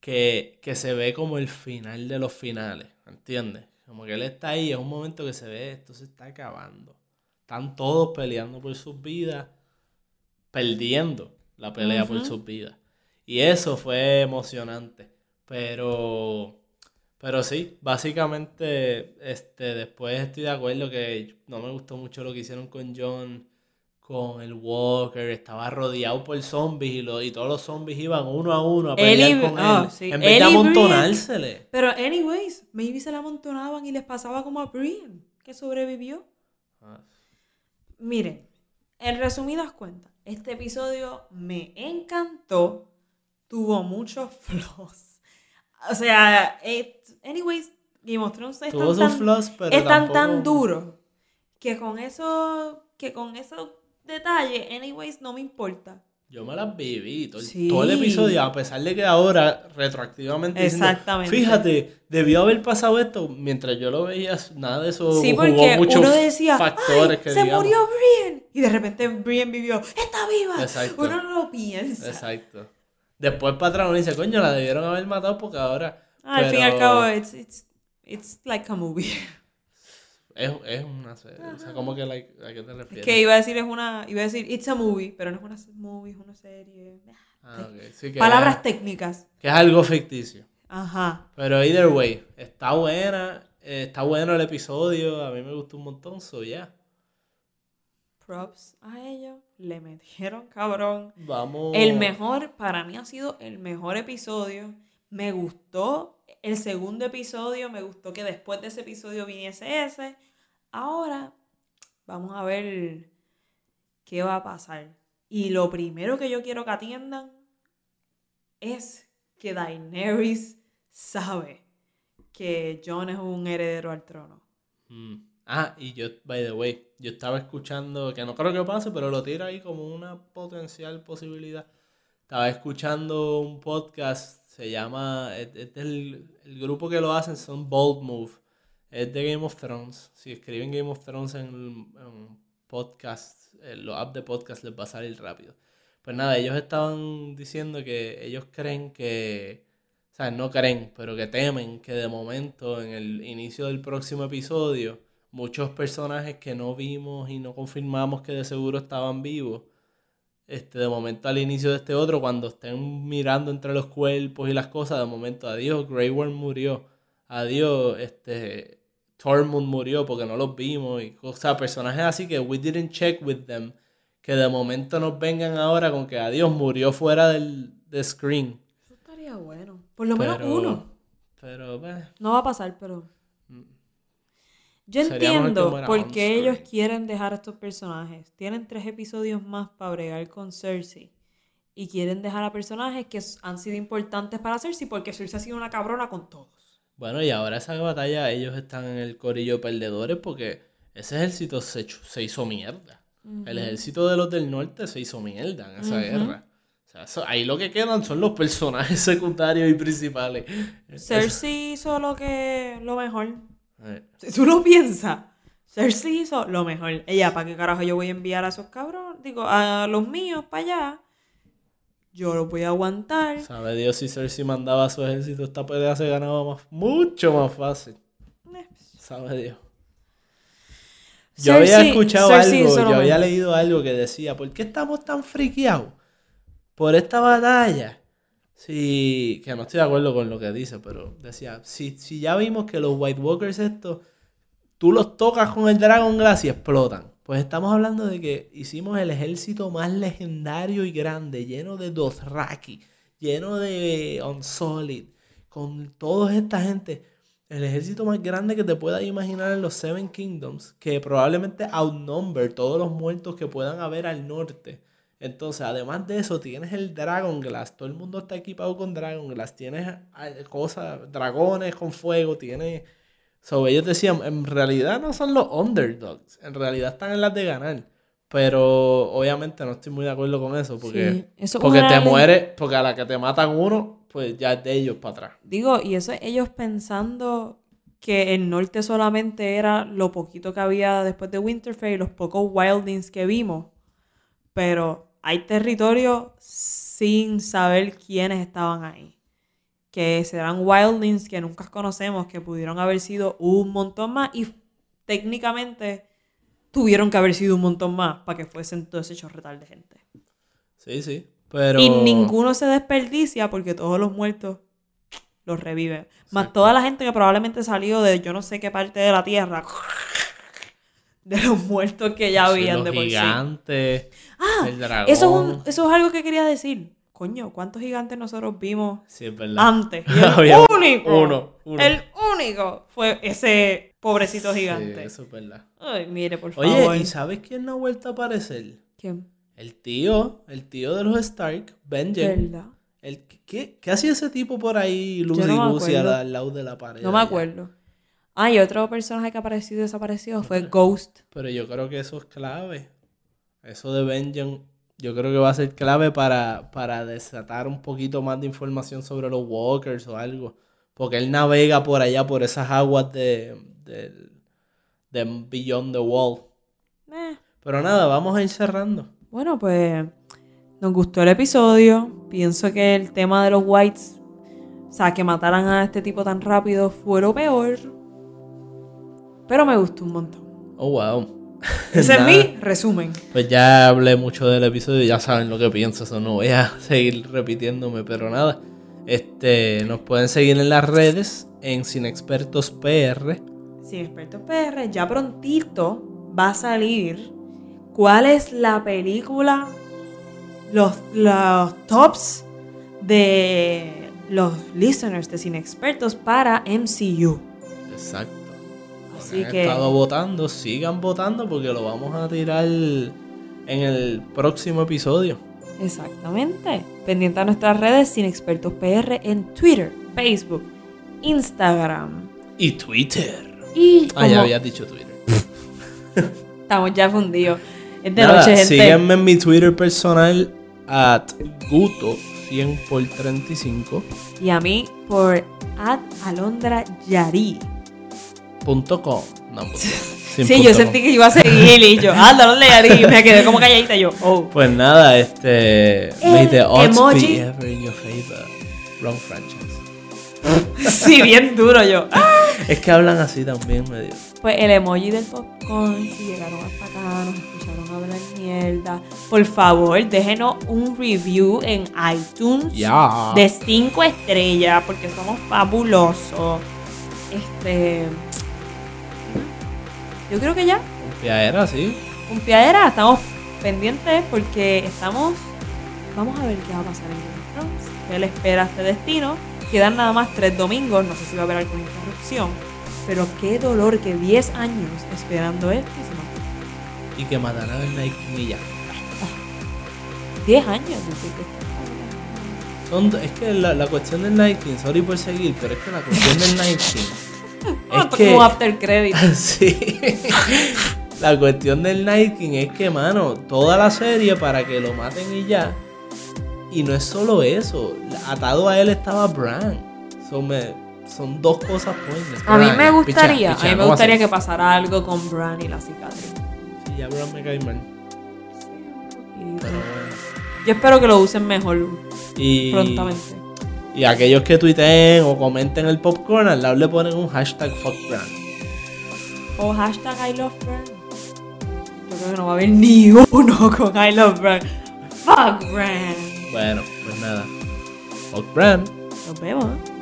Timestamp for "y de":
68.52-68.68